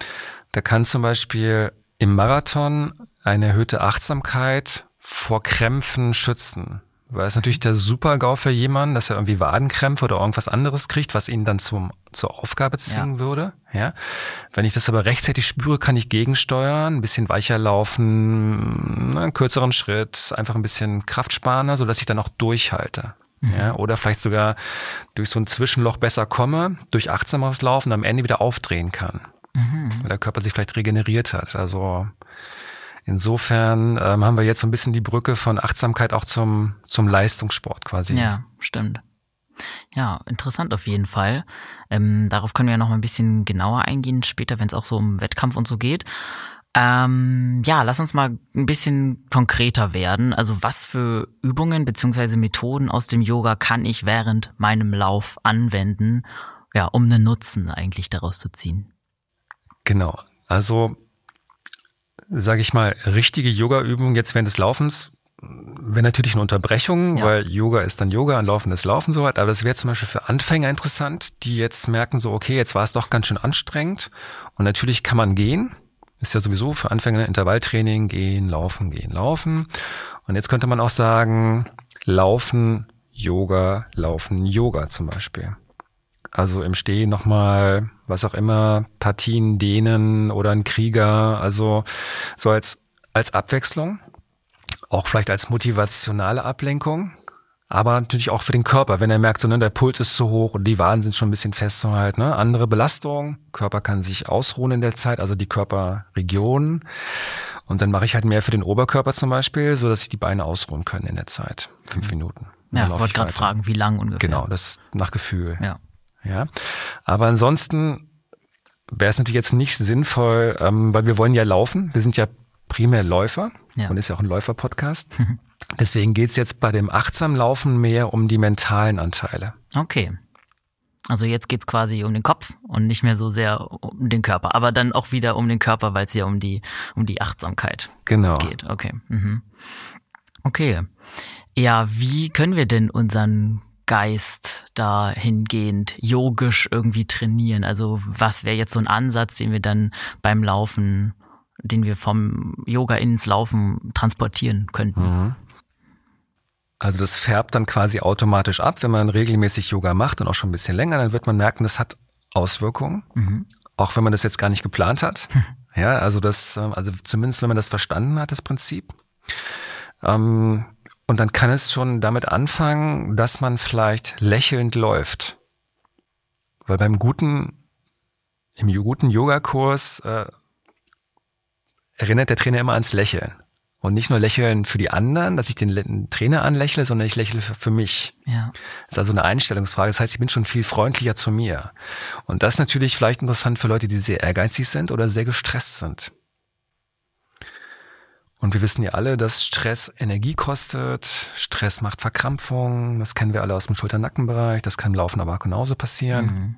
da 0.52 0.62
kann 0.62 0.86
zum 0.86 1.02
Beispiel 1.02 1.72
im 1.98 2.14
Marathon 2.14 2.94
eine 3.24 3.48
erhöhte 3.48 3.82
Achtsamkeit 3.82 4.86
vor 5.00 5.42
Krämpfen 5.42 6.14
schützen. 6.14 6.82
Weil 7.10 7.28
es 7.28 7.36
natürlich 7.36 7.60
der 7.60 7.76
Super-GAU 7.76 8.36
für 8.36 8.50
jemanden, 8.50 8.96
dass 8.96 9.12
er 9.12 9.18
irgendwie 9.18 9.40
Wadenkrämpfe 9.40 10.06
oder 10.06 10.20
irgendwas 10.20 10.48
anderes 10.48 10.88
kriegt, 10.88 11.14
was 11.14 11.30
ihn 11.30 11.46
dann 11.46 11.60
zum, 11.60 11.92
zur 12.12 12.40
Aufgabe 12.40 12.80
zwingen 12.80 13.16
ja. 13.16 13.20
würde. 13.20 13.54
Ja. 13.74 13.94
Wenn 14.54 14.66
ich 14.66 14.74
das 14.74 14.90
aber 14.90 15.06
rechtzeitig 15.06 15.46
spüre, 15.46 15.78
kann 15.78 15.98
ich 15.98 16.10
gegensteuern, 16.10 16.96
ein 16.96 17.02
bisschen 17.02 17.30
weicher 17.30 17.60
laufen, 17.60 19.16
einen 19.18 19.34
kürzeren 19.34 19.72
Schritt, 19.72 20.34
einfach 20.36 20.56
ein 20.56 20.64
bisschen 20.64 21.06
Kraft 21.06 21.32
sparen, 21.32 21.76
so 21.76 21.86
dass 21.86 22.00
ich 22.00 22.06
dann 22.06 22.18
auch 22.18 22.30
durchhalte. 22.30 23.14
Mhm. 23.42 23.54
Ja, 23.56 23.76
oder 23.76 23.98
vielleicht 23.98 24.22
sogar 24.22 24.56
durch 25.14 25.30
so 25.30 25.40
ein 25.40 25.48
Zwischenloch 25.48 25.98
besser 25.98 26.26
komme, 26.26 26.78
durch 26.90 27.12
achtsameres 27.12 27.62
Laufen 27.62 27.92
am 27.92 28.04
Ende 28.04 28.24
wieder 28.24 28.42
aufdrehen 28.42 28.92
kann. 28.92 29.22
Mhm. 29.54 29.92
Weil 30.02 30.10
der 30.10 30.18
Körper 30.18 30.42
sich 30.42 30.54
vielleicht 30.54 30.76
regeneriert 30.76 31.34
hat. 31.34 31.56
Also 31.56 32.08
Insofern 33.06 34.00
ähm, 34.02 34.26
haben 34.26 34.36
wir 34.36 34.44
jetzt 34.44 34.62
so 34.62 34.68
ein 34.68 34.72
bisschen 34.72 34.92
die 34.92 35.02
Brücke 35.02 35.36
von 35.36 35.60
Achtsamkeit 35.60 36.12
auch 36.12 36.26
zum, 36.26 36.76
zum 36.88 37.08
Leistungssport 37.08 37.86
quasi. 37.86 38.16
Ja, 38.16 38.46
stimmt. 38.60 39.00
Ja, 39.94 40.20
interessant 40.26 40.74
auf 40.74 40.88
jeden 40.88 41.06
Fall. 41.06 41.46
Ähm, 41.90 42.30
darauf 42.30 42.54
können 42.54 42.68
wir 42.68 42.74
ja 42.74 42.78
noch 42.78 42.90
mal 42.90 42.96
ein 42.96 43.02
bisschen 43.02 43.46
genauer 43.46 43.84
eingehen 43.84 44.24
später, 44.24 44.60
wenn 44.60 44.68
es 44.68 44.74
auch 44.74 44.86
so 44.86 44.98
um 44.98 45.22
Wettkampf 45.22 45.56
und 45.56 45.68
so 45.68 45.78
geht. 45.78 46.04
Ähm, 46.74 47.62
ja, 47.66 47.84
lass 47.84 48.02
uns 48.02 48.14
mal 48.14 48.38
ein 48.54 48.66
bisschen 48.66 49.26
konkreter 49.30 49.94
werden. 49.94 50.34
Also 50.34 50.62
was 50.62 50.84
für 50.84 51.30
Übungen 51.42 51.86
beziehungsweise 51.86 52.36
Methoden 52.36 52.90
aus 52.90 53.08
dem 53.08 53.22
Yoga 53.22 53.56
kann 53.56 53.86
ich 53.86 54.06
während 54.06 54.54
meinem 54.58 54.94
Lauf 54.94 55.38
anwenden, 55.44 56.24
ja, 56.74 56.86
um 56.86 57.04
einen 57.04 57.24
Nutzen 57.24 57.70
eigentlich 57.70 58.10
daraus 58.10 58.40
zu 58.40 58.50
ziehen? 58.50 58.94
Genau. 59.86 60.20
Also 60.48 60.98
sage 62.30 62.62
ich 62.62 62.74
mal, 62.74 62.96
richtige 63.06 63.50
Yoga-Übung 63.50 64.16
jetzt 64.16 64.36
während 64.36 64.48
des 64.48 64.58
Laufens 64.58 65.12
wäre 65.42 66.04
natürlich 66.04 66.34
eine 66.34 66.42
Unterbrechung, 66.42 67.18
ja. 67.18 67.26
weil 67.26 67.48
Yoga 67.50 67.82
ist 67.82 68.02
dann 68.02 68.12
Yoga 68.12 68.40
und 68.40 68.46
Laufen 68.46 68.72
ist 68.72 68.86
Laufen 68.86 69.12
so 69.12 69.28
hat. 69.28 69.38
Aber 69.38 69.48
das 69.48 69.64
wäre 69.64 69.76
zum 69.76 69.90
Beispiel 69.90 70.08
für 70.08 70.28
Anfänger 70.30 70.70
interessant, 70.70 71.44
die 71.44 71.58
jetzt 71.58 71.88
merken 71.88 72.20
so, 72.20 72.32
okay, 72.32 72.56
jetzt 72.56 72.76
war 72.76 72.84
es 72.84 72.92
doch 72.92 73.10
ganz 73.10 73.28
schön 73.28 73.38
anstrengend. 73.38 74.10
Und 74.56 74.66
natürlich 74.66 75.04
kann 75.04 75.18
man 75.18 75.36
gehen. 75.36 75.76
Ist 76.20 76.34
ja 76.34 76.40
sowieso 76.40 76.74
für 76.74 76.92
Anfänger 76.92 77.26
Intervalltraining, 77.26 78.08
gehen, 78.08 78.48
laufen, 78.48 78.90
gehen, 78.90 79.12
laufen. 79.12 79.68
Und 80.28 80.36
jetzt 80.36 80.50
könnte 80.50 80.68
man 80.68 80.80
auch 80.80 80.90
sagen, 80.90 81.70
laufen, 82.06 82.88
Yoga, 83.12 83.86
laufen, 83.94 84.46
Yoga 84.46 84.90
zum 84.90 85.08
Beispiel. 85.08 85.56
Also 86.32 86.64
im 86.64 86.74
Stehen 86.74 87.10
nochmal, 87.10 87.90
was 88.08 88.26
auch 88.26 88.34
immer, 88.34 88.86
Partien 89.00 89.58
dehnen 89.58 90.32
oder 90.32 90.52
ein 90.52 90.64
Krieger. 90.64 91.40
Also 91.40 91.84
so 92.38 92.50
als, 92.50 92.82
als 93.14 93.34
Abwechslung. 93.34 94.00
Auch 94.90 95.08
vielleicht 95.08 95.30
als 95.30 95.50
motivationale 95.50 96.44
Ablenkung. 96.44 97.12
Aber 97.68 98.00
natürlich 98.00 98.30
auch 98.30 98.44
für 98.44 98.52
den 98.52 98.64
Körper, 98.64 99.00
wenn 99.00 99.10
er 99.10 99.18
merkt, 99.18 99.42
so, 99.42 99.48
ne, 99.48 99.58
der 99.58 99.72
Puls 99.72 100.00
ist 100.00 100.16
zu 100.16 100.30
hoch 100.30 100.54
und 100.54 100.66
die 100.66 100.78
Waden 100.78 101.02
sind 101.02 101.16
schon 101.16 101.30
ein 101.30 101.32
bisschen 101.32 101.54
festzuhalten. 101.54 102.22
Ne? 102.22 102.36
Andere 102.36 102.68
Belastung, 102.68 103.38
Körper 103.52 103.82
kann 103.82 104.04
sich 104.04 104.30
ausruhen 104.30 104.72
in 104.72 104.82
der 104.82 104.96
Zeit, 104.96 105.20
also 105.20 105.34
die 105.34 105.48
Körperregionen. 105.48 106.84
Und 107.66 107.82
dann 107.82 107.90
mache 107.90 108.06
ich 108.06 108.14
halt 108.14 108.26
mehr 108.26 108.44
für 108.44 108.52
den 108.52 108.62
Oberkörper 108.62 109.14
zum 109.14 109.32
Beispiel, 109.32 109.76
so 109.76 109.90
dass 109.90 110.02
sich 110.02 110.10
die 110.10 110.18
Beine 110.18 110.46
ausruhen 110.46 110.86
können 110.86 111.08
in 111.08 111.16
der 111.16 111.26
Zeit. 111.26 111.70
Fünf 111.86 112.12
Minuten. 112.12 112.48
Ja, 112.72 112.88
ich 112.94 113.00
wollte 113.00 113.14
gerade 113.14 113.34
fragen, 113.34 113.66
wie 113.66 113.74
lang 113.74 113.98
ungefähr. 113.98 114.20
Genau, 114.20 114.46
das 114.48 114.80
nach 114.94 115.10
Gefühl. 115.10 115.58
Ja. 115.62 115.80
Ja. 116.26 116.48
Aber 117.04 117.28
ansonsten 117.28 118.10
wäre 118.92 119.10
es 119.10 119.18
natürlich 119.18 119.36
jetzt 119.36 119.54
nicht 119.54 119.78
sinnvoll, 119.78 120.58
ähm, 120.60 120.94
weil 120.94 121.06
wir 121.06 121.18
wollen 121.18 121.34
ja 121.34 121.44
laufen. 121.44 121.94
Wir 121.94 122.02
sind 122.02 122.18
ja 122.18 122.28
primär 122.68 123.04
Läufer 123.04 123.52
ja. 123.76 123.90
und 123.90 123.98
ist 123.98 124.10
ja 124.10 124.16
auch 124.16 124.20
ein 124.20 124.28
Läufer-Podcast. 124.28 125.10
Deswegen 125.80 126.14
geht's 126.14 126.36
jetzt 126.36 126.60
bei 126.60 126.72
dem 126.72 126.90
achtsamen 126.90 127.36
Laufen 127.36 127.78
mehr 127.78 128.14
um 128.14 128.28
die 128.28 128.38
mentalen 128.38 129.00
Anteile. 129.00 129.54
Okay. 129.76 130.18
Also 131.08 131.26
jetzt 131.26 131.50
geht's 131.50 131.68
quasi 131.68 132.04
um 132.04 132.14
den 132.14 132.24
Kopf 132.24 132.54
und 132.68 132.88
nicht 132.88 133.04
mehr 133.04 133.16
so 133.16 133.30
sehr 133.30 133.72
um 133.72 134.10
den 134.10 134.22
Körper, 134.22 134.56
aber 134.56 134.72
dann 134.72 134.92
auch 134.92 135.12
wieder 135.12 135.36
um 135.36 135.48
den 135.48 135.60
Körper, 135.60 135.94
weil 135.94 136.06
es 136.06 136.14
ja 136.14 136.26
um 136.26 136.40
die 136.40 136.62
um 136.96 137.06
die 137.06 137.22
Achtsamkeit 137.22 137.90
genau. 138.06 138.40
geht. 138.40 138.64
Okay. 138.64 138.94
Mhm. 139.08 139.44
Okay. 140.44 140.82
Ja, 141.56 141.88
wie 141.92 142.30
können 142.30 142.56
wir 142.56 142.66
denn 142.66 142.90
unseren 142.90 143.62
Geist 143.86 144.66
dahingehend 144.74 145.96
yogisch 146.00 146.68
irgendwie 146.72 147.06
trainieren? 147.06 147.64
Also 147.64 148.00
was 148.06 148.44
wäre 148.44 148.56
jetzt 148.56 148.74
so 148.74 148.80
ein 148.80 148.88
Ansatz, 148.88 149.36
den 149.36 149.52
wir 149.52 149.60
dann 149.60 149.92
beim 150.22 150.44
Laufen, 150.44 151.14
den 151.62 151.84
wir 151.84 151.96
vom 151.96 152.56
Yoga 152.66 152.96
ins 152.96 153.26
Laufen 153.26 153.92
transportieren 153.94 154.68
könnten? 154.72 155.02
Mhm. 155.02 155.36
Also 156.80 157.00
das 157.00 157.16
färbt 157.16 157.56
dann 157.56 157.66
quasi 157.66 158.02
automatisch 158.02 158.60
ab, 158.60 158.84
wenn 158.84 158.92
man 158.92 159.10
regelmäßig 159.10 159.70
Yoga 159.70 159.94
macht 159.94 160.22
und 160.22 160.28
auch 160.28 160.36
schon 160.36 160.50
ein 160.50 160.52
bisschen 160.52 160.76
länger, 160.76 160.98
dann 160.98 161.14
wird 161.14 161.26
man 161.26 161.38
merken, 161.38 161.64
das 161.64 161.80
hat 161.80 161.98
Auswirkungen, 162.34 163.04
mhm. 163.14 163.46
auch 163.78 163.96
wenn 163.96 164.04
man 164.04 164.12
das 164.12 164.24
jetzt 164.24 164.38
gar 164.38 164.50
nicht 164.50 164.64
geplant 164.64 165.04
hat. 165.04 165.28
Ja, 165.78 165.98
also 165.98 166.22
das, 166.22 166.56
ähm, 166.56 166.74
also 166.74 166.92
zumindest 167.04 167.42
wenn 167.42 167.50
man 167.50 167.58
das 167.58 167.68
verstanden 167.68 168.18
hat, 168.18 168.32
das 168.32 168.42
Prinzip. 168.42 168.94
Ähm, 170.02 170.64
und 171.08 171.20
dann 171.20 171.32
kann 171.32 171.50
es 171.50 171.72
schon 171.72 172.02
damit 172.02 172.28
anfangen, 172.28 173.16
dass 173.16 173.42
man 173.42 173.58
vielleicht 173.58 174.20
lächelnd 174.20 174.76
läuft. 174.76 175.38
Weil 176.66 176.78
beim 176.78 176.98
guten, 176.98 177.64
im 178.56 178.74
guten 178.84 179.12
Yogakurs 179.12 180.00
äh, 180.00 180.26
erinnert 181.98 182.30
der 182.30 182.38
Trainer 182.38 182.60
immer 182.60 182.74
ans 182.74 182.94
Lächeln. 182.94 183.34
Und 183.80 183.94
nicht 183.94 184.10
nur 184.10 184.18
lächeln 184.18 184.66
für 184.66 184.80
die 184.80 184.90
anderen, 184.90 185.38
dass 185.38 185.50
ich 185.50 185.54
den 185.54 186.10
Trainer 186.10 186.42
anlächle, 186.42 186.86
sondern 186.88 187.06
ich 187.06 187.16
lächle 187.16 187.40
für, 187.40 187.70
mich. 187.70 188.14
Ja. 188.26 188.52
Das 188.88 188.94
ist 188.94 188.98
also 188.98 189.14
eine 189.14 189.24
Einstellungsfrage. 189.24 189.90
Das 189.90 190.00
heißt, 190.00 190.16
ich 190.16 190.20
bin 190.20 190.28
schon 190.28 190.44
viel 190.44 190.64
freundlicher 190.64 191.14
zu 191.14 191.30
mir. 191.30 191.72
Und 192.26 192.42
das 192.42 192.56
ist 192.56 192.60
natürlich 192.60 192.98
vielleicht 192.98 193.22
interessant 193.22 193.60
für 193.60 193.68
Leute, 193.68 193.88
die 193.88 194.00
sehr 194.00 194.24
ehrgeizig 194.24 194.68
sind 194.68 194.92
oder 194.92 195.08
sehr 195.08 195.24
gestresst 195.24 195.78
sind. 195.78 196.12
Und 198.46 198.54
wir 198.54 198.62
wissen 198.62 198.84
ja 198.84 198.92
alle, 198.92 199.18
dass 199.18 199.44
Stress 199.44 199.92
Energie 199.98 200.36
kostet. 200.36 201.08
Stress 201.34 201.82
macht 201.82 202.02
Verkrampfung. 202.02 203.00
Das 203.00 203.16
kennen 203.16 203.34
wir 203.34 203.42
alle 203.42 203.56
aus 203.56 203.66
dem 203.66 203.74
Schulter-Nackenbereich. 203.74 204.62
Das 204.62 204.78
kann 204.78 204.92
im 204.92 204.96
Laufen 204.96 205.20
aber 205.20 205.40
genauso 205.40 205.74
passieren. 205.74 206.26
Mhm. 206.26 206.56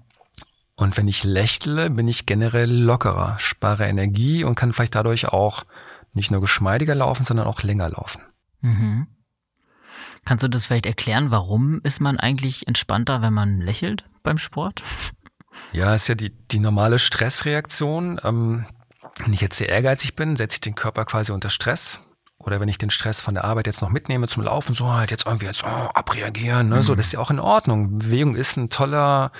Und 0.76 0.98
wenn 0.98 1.08
ich 1.08 1.24
lächle, 1.24 1.90
bin 1.90 2.10
ich 2.10 2.26
generell 2.26 2.70
lockerer, 2.70 3.40
spare 3.40 3.86
Energie 3.86 4.44
und 4.44 4.56
kann 4.56 4.74
vielleicht 4.74 4.96
dadurch 4.96 5.30
auch 5.30 5.64
nicht 6.12 6.30
nur 6.30 6.42
geschmeidiger 6.42 6.94
laufen, 6.94 7.24
sondern 7.24 7.48
auch 7.48 7.64
länger 7.64 7.88
laufen. 7.88 8.22
Mhm. 8.60 9.08
Kannst 10.26 10.44
du 10.44 10.50
das 10.50 10.66
vielleicht 10.66 10.88
erklären, 10.88 11.32
warum 11.32 11.80
ist 11.84 12.02
man 12.02 12.20
eigentlich 12.20 12.68
entspannter, 12.68 13.22
wenn 13.22 13.34
man 13.34 13.62
lächelt 13.62 14.04
beim 14.24 14.40
Sport? 14.40 14.84
Ja, 15.72 15.96
ist 15.96 16.10
ja 16.10 16.16
die, 16.16 16.32
die 16.32 16.60
normale 16.60 17.00
Stressreaktion. 17.00 18.20
Ähm, 18.26 18.66
wenn 19.24 19.34
ich 19.34 19.42
jetzt 19.42 19.58
sehr 19.58 19.70
ehrgeizig 19.70 20.16
bin, 20.16 20.36
setze 20.36 20.56
ich 20.56 20.62
den 20.62 20.76
Körper 20.76 21.06
quasi 21.06 21.32
unter 21.32 21.50
Stress. 21.50 22.00
Oder 22.40 22.62
wenn 22.62 22.70
ich 22.70 22.78
den 22.78 22.92
Stress 22.92 23.20
von 23.20 23.34
der 23.34 23.44
Arbeit 23.44 23.66
jetzt 23.66 23.82
noch 23.82 23.90
mitnehme 23.90 24.28
zum 24.28 24.44
Laufen, 24.44 24.76
so 24.76 24.94
halt 24.94 25.10
jetzt 25.10 25.26
irgendwie 25.26 25.48
jetzt 25.48 25.64
oh, 25.64 25.90
abreagieren, 25.94 26.70
ne? 26.70 26.78
Mhm. 26.78 26.82
so 26.82 26.94
das 26.94 27.08
ist 27.08 27.12
ja 27.14 27.20
auch 27.20 27.32
in 27.32 27.40
Ordnung. 27.40 27.98
Bewegung 27.98 28.36
ist 28.36 28.58
ein 28.58 28.70
toller, 28.70 29.32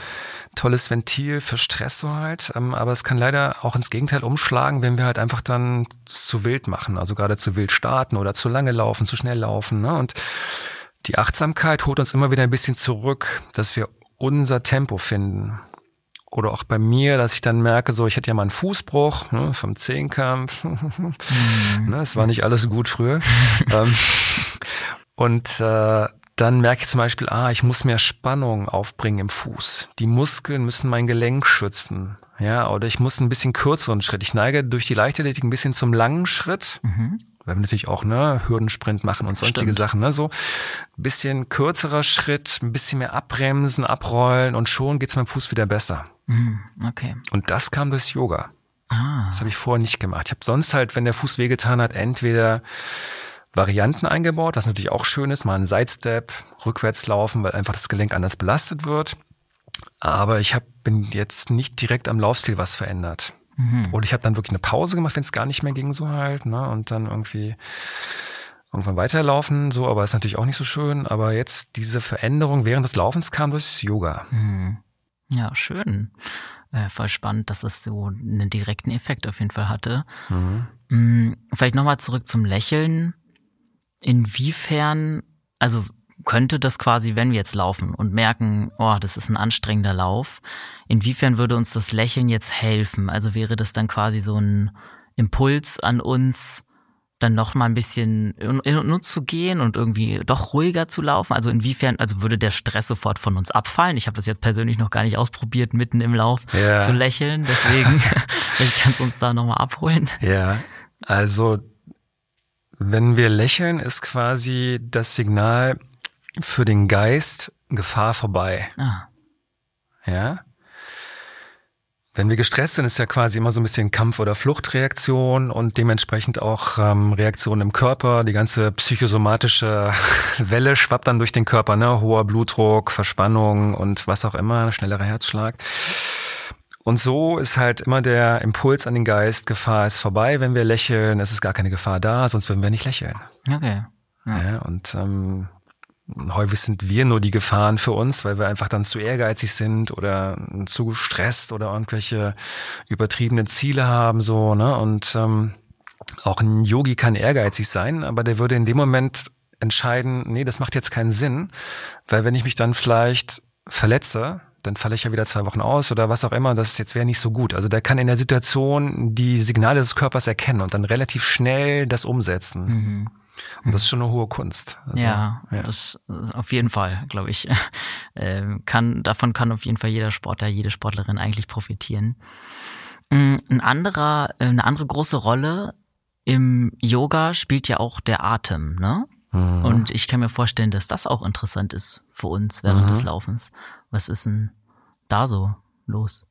tolles 0.56 0.90
Ventil 0.90 1.40
für 1.40 1.58
Stress 1.58 2.00
so 2.00 2.10
halt, 2.10 2.52
ähm, 2.56 2.74
aber 2.74 2.92
es 2.92 3.04
kann 3.04 3.20
leider 3.20 3.64
auch 3.64 3.76
ins 3.76 3.92
Gegenteil 3.92 4.24
umschlagen, 4.24 4.82
wenn 4.82 4.98
wir 4.98 5.06
halt 5.06 5.20
einfach 5.20 5.42
dann 5.42 5.86
zu 6.06 6.44
wild 6.44 6.68
machen, 6.68 6.98
also 6.98 7.14
gerade 7.14 7.38
zu 7.38 7.56
wild 7.56 7.72
starten 7.72 8.18
oder 8.18 8.34
zu 8.34 8.50
lange 8.50 8.72
laufen, 8.72 9.06
zu 9.06 9.16
schnell 9.16 9.40
laufen. 9.40 9.82
Ne? 9.82 9.94
Und 9.94 10.14
die 11.06 11.20
Achtsamkeit 11.20 11.86
holt 11.86 12.00
uns 12.00 12.16
immer 12.16 12.32
wieder 12.32 12.44
ein 12.44 12.50
bisschen 12.50 12.76
zurück, 12.76 13.44
dass 13.54 13.76
wir 13.76 13.90
unser 14.18 14.64
Tempo 14.64 14.98
finden 14.98 15.60
oder 16.32 16.52
auch 16.52 16.64
bei 16.64 16.78
mir, 16.78 17.18
dass 17.18 17.34
ich 17.34 17.42
dann 17.42 17.62
merke, 17.62 17.94
so 17.94 18.08
ich 18.08 18.18
hatte 18.18 18.30
ja 18.30 18.34
mal 18.34 18.44
einen 18.44 18.52
Fußbruch 18.52 19.32
ne, 19.32 19.54
vom 19.54 19.76
Zehnkampf. 19.76 20.64
mhm. 20.64 21.14
ne, 21.88 22.02
es 22.02 22.16
war 22.16 22.28
nicht 22.28 22.44
alles 22.44 22.70
gut 22.70 22.90
früher. 22.90 23.20
ähm, 23.72 23.94
und 25.16 25.60
äh, 25.60 26.08
dann 26.36 26.62
merke 26.62 26.84
ich 26.84 26.88
zum 26.88 27.00
Beispiel, 27.00 27.30
ah, 27.30 27.50
ich 27.50 27.64
muss 27.64 27.84
mehr 27.84 27.98
Spannung 27.98 28.70
aufbringen 28.70 29.20
im 29.20 29.30
Fuß. 29.30 29.90
Die 29.98 30.06
Muskeln 30.06 30.64
müssen 30.66 30.90
mein 30.90 31.08
Gelenk 31.08 31.48
schützen. 31.48 32.18
Ja, 32.40 32.70
oder 32.70 32.86
ich 32.86 33.00
muss 33.00 33.20
ein 33.20 33.30
bisschen 33.30 33.54
kürzeren 33.54 34.02
Schritt. 34.02 34.22
Ich 34.22 34.36
neige 34.36 34.64
durch 34.64 34.86
die 34.86 34.94
Leichtathletik 34.94 35.44
ein 35.44 35.50
bisschen 35.50 35.74
zum 35.74 35.94
langen 35.94 36.26
Schritt. 36.26 36.80
Mhm 36.84 37.20
weil 37.48 37.56
wir 37.56 37.62
natürlich 37.62 37.88
auch 37.88 38.04
ne, 38.04 38.42
Hürdensprint 38.48 39.06
machen 39.06 39.26
und 39.26 39.38
sonstige 39.38 39.72
Stimmt. 39.72 39.78
Sachen. 39.78 40.02
Ne? 40.02 40.12
So 40.12 40.26
ein 40.26 41.02
bisschen 41.02 41.48
kürzerer 41.48 42.04
Schritt, 42.04 42.60
ein 42.62 42.74
bisschen 42.74 43.00
mehr 43.00 43.14
abbremsen, 43.14 43.86
abrollen 43.86 44.54
und 44.54 44.68
schon 44.68 45.00
geht's 45.00 45.16
meinem 45.16 45.28
Fuß 45.28 45.50
wieder 45.50 45.66
besser. 45.66 46.08
Mhm, 46.28 46.60
okay. 46.86 47.16
Und 47.32 47.50
das 47.50 47.72
kam 47.72 47.90
durchs 47.90 48.14
Yoga. 48.14 48.52
Ah. 48.90 49.26
Das 49.28 49.40
habe 49.40 49.50
ich 49.50 49.56
vorher 49.56 49.82
nicht 49.82 50.00
gemacht. 50.00 50.28
Ich 50.28 50.32
habe 50.32 50.46
sonst 50.46 50.74
halt, 50.74 50.96
wenn 50.96 51.06
der 51.06 51.14
Fuß 51.14 51.38
wehgetan 51.38 51.82
hat, 51.82 51.94
entweder 51.94 52.62
Varianten 53.54 54.06
eingebaut, 54.06 54.56
was 54.56 54.68
natürlich 54.68 54.92
auch 54.92 55.06
schön 55.06 55.32
ist, 55.32 55.46
mal 55.46 55.56
ein 55.56 55.66
Sidestep, 55.66 56.32
rückwärts 56.66 57.08
laufen, 57.08 57.44
weil 57.44 57.54
einfach 57.54 57.74
das 57.74 57.90
Gelenk 57.90 58.14
anders 58.14 58.36
belastet 58.36 58.86
wird. 58.86 59.18
Aber 60.00 60.40
ich 60.40 60.54
hab, 60.54 60.64
bin 60.84 61.02
jetzt 61.02 61.50
nicht 61.50 61.82
direkt 61.82 62.08
am 62.08 62.20
Laufstil 62.20 62.58
was 62.58 62.76
verändert. 62.76 63.34
Mhm. 63.56 63.88
Und 63.92 64.04
ich 64.04 64.14
habe 64.14 64.24
dann 64.24 64.36
wirklich 64.36 64.52
eine 64.52 64.60
Pause 64.60 64.96
gemacht, 64.96 65.16
wenn 65.16 65.24
es 65.24 65.32
gar 65.32 65.46
nicht 65.46 65.64
mehr 65.64 65.74
ging, 65.74 65.94
so 65.94 66.08
halt, 66.08 66.46
ne? 66.46 66.70
Und 66.70 66.92
dann 66.92 67.08
irgendwie 67.08 67.56
irgendwann 68.72 68.98
weiterlaufen, 68.98 69.72
so, 69.72 69.88
aber 69.88 70.04
ist 70.04 70.14
natürlich 70.14 70.38
auch 70.38 70.46
nicht 70.46 70.58
so 70.58 70.64
schön. 70.64 71.08
Aber 71.08 71.34
jetzt 71.34 71.76
diese 71.76 72.02
Veränderung 72.02 72.66
während 72.66 72.86
des 72.86 72.96
Laufens 72.96 73.32
kam 73.32 73.52
durchs 73.52 73.82
Yoga. 73.82 74.28
Mhm. 74.30 74.78
Ja, 75.30 75.54
schön. 75.56 76.12
Äh, 76.72 76.90
voll 76.90 77.10
spannend, 77.10 77.50
dass 77.50 77.64
es 77.64 77.84
so 77.84 78.06
einen 78.06 78.50
direkten 78.50 78.92
Effekt 78.92 79.28
auf 79.28 79.40
jeden 79.40 79.52
Fall 79.52 79.70
hatte. 79.70 80.06
Mhm. 80.30 80.68
Mhm, 80.90 81.38
vielleicht 81.54 81.76
nochmal 81.76 81.98
zurück 81.98 82.28
zum 82.28 82.46
Lächeln. 82.46 83.14
Inwiefern, 84.02 85.24
also 85.60 85.84
könnte 86.26 86.60
das 86.60 86.78
quasi, 86.78 87.16
wenn 87.16 87.32
wir 87.32 87.38
jetzt 87.38 87.56
laufen 87.56 87.94
und 87.94 88.14
merken, 88.14 88.72
oh, 88.78 88.98
das 89.00 89.18
ist 89.18 89.30
ein 89.30 89.38
anstrengender 89.38 89.94
Lauf, 89.94 90.42
inwiefern 90.88 91.38
würde 91.38 91.56
uns 91.56 91.72
das 91.72 91.94
Lächeln 91.94 92.30
jetzt 92.30 92.54
helfen? 92.54 93.10
Also 93.10 93.34
wäre 93.34 93.56
das 93.56 93.74
dann 93.74 93.88
quasi 93.88 94.20
so 94.20 94.38
ein 94.40 94.72
Impuls 95.16 95.80
an 95.80 96.00
uns, 96.02 96.67
dann 97.20 97.34
noch 97.34 97.56
mal 97.56 97.66
ein 97.66 97.74
bisschen 97.74 98.32
in, 98.34 98.60
uns 98.60 99.12
zu 99.12 99.24
gehen 99.24 99.60
und 99.60 99.76
irgendwie 99.76 100.22
doch 100.26 100.54
ruhiger 100.54 100.88
zu 100.88 101.02
laufen? 101.02 101.34
Also 101.34 101.50
inwiefern, 101.50 101.96
also 101.98 102.22
würde 102.22 102.38
der 102.38 102.52
Stress 102.52 102.88
sofort 102.88 103.20
von 103.20 103.38
uns 103.38 103.52
abfallen? 103.52 103.98
Ich 103.98 104.08
habe 104.08 104.16
das 104.16 104.26
jetzt 104.26 104.42
persönlich 104.42 104.78
noch 104.78 104.90
gar 104.90 105.04
nicht 105.04 105.18
ausprobiert, 105.18 105.74
mitten 105.74 106.02
im 106.02 106.14
Lauf 106.14 106.42
ja. 106.54 106.82
zu 106.82 106.92
lächeln. 106.92 107.46
Deswegen, 107.48 108.02
ich 108.60 108.80
kann 108.80 108.94
es 108.94 109.00
uns 109.00 109.20
da 109.20 109.34
nochmal 109.34 109.58
abholen. 109.58 110.10
Ja, 110.22 110.60
also 111.06 111.60
wenn 112.80 113.18
wir 113.18 113.30
lächeln, 113.30 113.80
ist 113.80 114.02
quasi 114.02 114.80
das 114.82 115.16
Signal 115.16 115.80
für 116.40 116.66
den 116.66 116.88
Geist 116.88 117.52
Gefahr 117.70 118.14
vorbei. 118.14 118.70
Ah. 118.78 119.08
Ja. 120.06 120.40
Wenn 122.18 122.30
wir 122.30 122.36
gestresst 122.36 122.76
sind, 122.76 122.86
ist 122.86 122.98
ja 122.98 123.06
quasi 123.06 123.38
immer 123.38 123.52
so 123.52 123.60
ein 123.60 123.64
bisschen 123.64 123.92
Kampf- 123.92 124.20
oder 124.20 124.34
Fluchtreaktion 124.34 125.52
und 125.52 125.78
dementsprechend 125.78 126.42
auch 126.42 126.80
ähm, 126.80 127.14
Reaktionen 127.14 127.62
im 127.62 127.72
Körper. 127.72 128.24
Die 128.24 128.34
ganze 128.34 128.72
psychosomatische 128.72 129.92
Welle 130.40 130.76
schwappt 130.76 131.08
dann 131.08 131.20
durch 131.20 131.32
den 131.32 131.46
Körper, 131.46 131.76
ne? 131.76 132.02
Hoher 132.02 132.26
Blutdruck, 132.26 132.90
Verspannung 132.90 133.76
und 133.76 134.08
was 134.08 134.26
auch 134.26 134.34
immer, 134.34 134.72
schnellerer 134.72 135.04
Herzschlag. 135.04 135.64
Und 136.84 137.00
so 137.00 137.38
ist 137.38 137.58
halt 137.58 137.82
immer 137.82 138.02
der 138.02 138.42
Impuls 138.42 138.88
an 138.88 138.96
den 138.96 139.04
Geist, 139.04 139.46
Gefahr 139.46 139.86
ist 139.86 140.00
vorbei, 140.00 140.40
wenn 140.40 140.56
wir 140.56 140.64
lächeln, 140.64 141.20
es 141.20 141.32
ist 141.32 141.42
gar 141.42 141.54
keine 141.54 141.70
Gefahr 141.70 142.00
da, 142.00 142.28
sonst 142.30 142.50
würden 142.50 142.64
wir 142.64 142.72
nicht 142.72 142.86
lächeln. 142.86 143.16
Okay. 143.48 143.84
Ja. 144.26 144.38
ja 144.42 144.58
und 144.60 144.96
ähm, 144.96 145.50
Häufig 146.30 146.60
sind 146.62 146.88
wir 146.88 147.04
nur 147.04 147.20
die 147.20 147.32
Gefahren 147.32 147.78
für 147.78 147.92
uns, 147.92 148.24
weil 148.24 148.40
wir 148.40 148.48
einfach 148.48 148.70
dann 148.70 148.86
zu 148.86 149.00
ehrgeizig 149.00 149.54
sind 149.54 149.92
oder 149.92 150.38
zu 150.66 150.86
gestresst 150.86 151.52
oder 151.52 151.74
irgendwelche 151.74 152.34
übertriebenen 152.88 153.46
Ziele 153.46 153.88
haben, 153.88 154.22
so, 154.22 154.56
ne? 154.56 154.78
Und 154.78 155.16
ähm, 155.16 155.54
auch 156.24 156.40
ein 156.40 156.64
Yogi 156.64 156.96
kann 156.96 157.16
ehrgeizig 157.16 157.68
sein, 157.68 158.04
aber 158.04 158.24
der 158.24 158.40
würde 158.40 158.56
in 158.56 158.64
dem 158.64 158.78
Moment 158.78 159.26
entscheiden, 159.60 160.24
nee, 160.28 160.44
das 160.44 160.60
macht 160.60 160.76
jetzt 160.76 160.92
keinen 160.92 161.12
Sinn, 161.12 161.50
weil 162.08 162.24
wenn 162.24 162.36
ich 162.36 162.44
mich 162.44 162.56
dann 162.56 162.74
vielleicht 162.74 163.42
verletze, 163.68 164.42
dann 164.64 164.76
falle 164.76 164.96
ich 164.96 165.04
ja 165.04 165.12
wieder 165.12 165.26
zwei 165.26 165.46
Wochen 165.46 165.62
aus 165.62 165.92
oder 165.92 166.10
was 166.10 166.24
auch 166.24 166.32
immer, 166.32 166.54
das 166.54 166.78
jetzt 166.78 166.96
wäre 166.96 167.06
nicht 167.06 167.20
so 167.20 167.32
gut. 167.32 167.54
Also 167.54 167.68
der 167.68 167.82
kann 167.82 167.98
in 167.98 168.08
der 168.08 168.18
Situation 168.18 169.16
die 169.16 169.42
Signale 169.42 169.80
des 169.80 169.96
Körpers 169.96 170.28
erkennen 170.28 170.62
und 170.62 170.74
dann 170.74 170.86
relativ 170.86 171.24
schnell 171.24 171.88
das 171.88 172.06
umsetzen. 172.06 172.66
Mhm. 172.66 173.08
Und 173.64 173.74
das 173.74 173.84
ist 173.84 173.90
schon 173.90 174.02
eine 174.02 174.12
hohe 174.12 174.28
Kunst. 174.28 174.80
Also, 174.86 175.04
ja, 175.04 175.42
ja, 175.52 175.64
das 175.64 176.00
auf 176.34 176.52
jeden 176.52 176.70
Fall, 176.70 177.06
glaube 177.10 177.30
ich. 177.30 177.48
Äh, 178.16 178.58
kann, 178.66 179.04
davon 179.04 179.34
kann 179.34 179.52
auf 179.52 179.64
jeden 179.66 179.78
Fall 179.78 179.92
jeder 179.92 180.10
Sportler, 180.10 180.48
jede 180.48 180.72
Sportlerin 180.72 181.20
eigentlich 181.20 181.46
profitieren. 181.46 182.16
Mm, 183.12 183.36
ein 183.48 183.62
anderer, 183.62 184.32
äh, 184.40 184.46
eine 184.46 184.64
andere 184.64 184.88
große 184.88 185.18
Rolle 185.18 185.76
im 186.24 186.72
Yoga 186.82 187.36
spielt 187.36 187.68
ja 187.68 187.80
auch 187.80 188.00
der 188.00 188.24
Atem, 188.24 188.76
ne? 188.78 189.06
Mhm. 189.32 189.66
Und 189.66 189.92
ich 189.92 190.08
kann 190.08 190.20
mir 190.20 190.30
vorstellen, 190.30 190.72
dass 190.72 190.88
das 190.88 191.06
auch 191.06 191.24
interessant 191.24 191.74
ist 191.74 192.04
für 192.10 192.28
uns 192.28 192.64
während 192.64 192.88
mhm. 192.88 192.90
des 192.90 193.04
Laufens. 193.04 193.52
Was 193.92 194.10
ist 194.10 194.26
denn 194.26 194.52
da 195.08 195.28
so 195.28 195.56
los? 195.86 196.27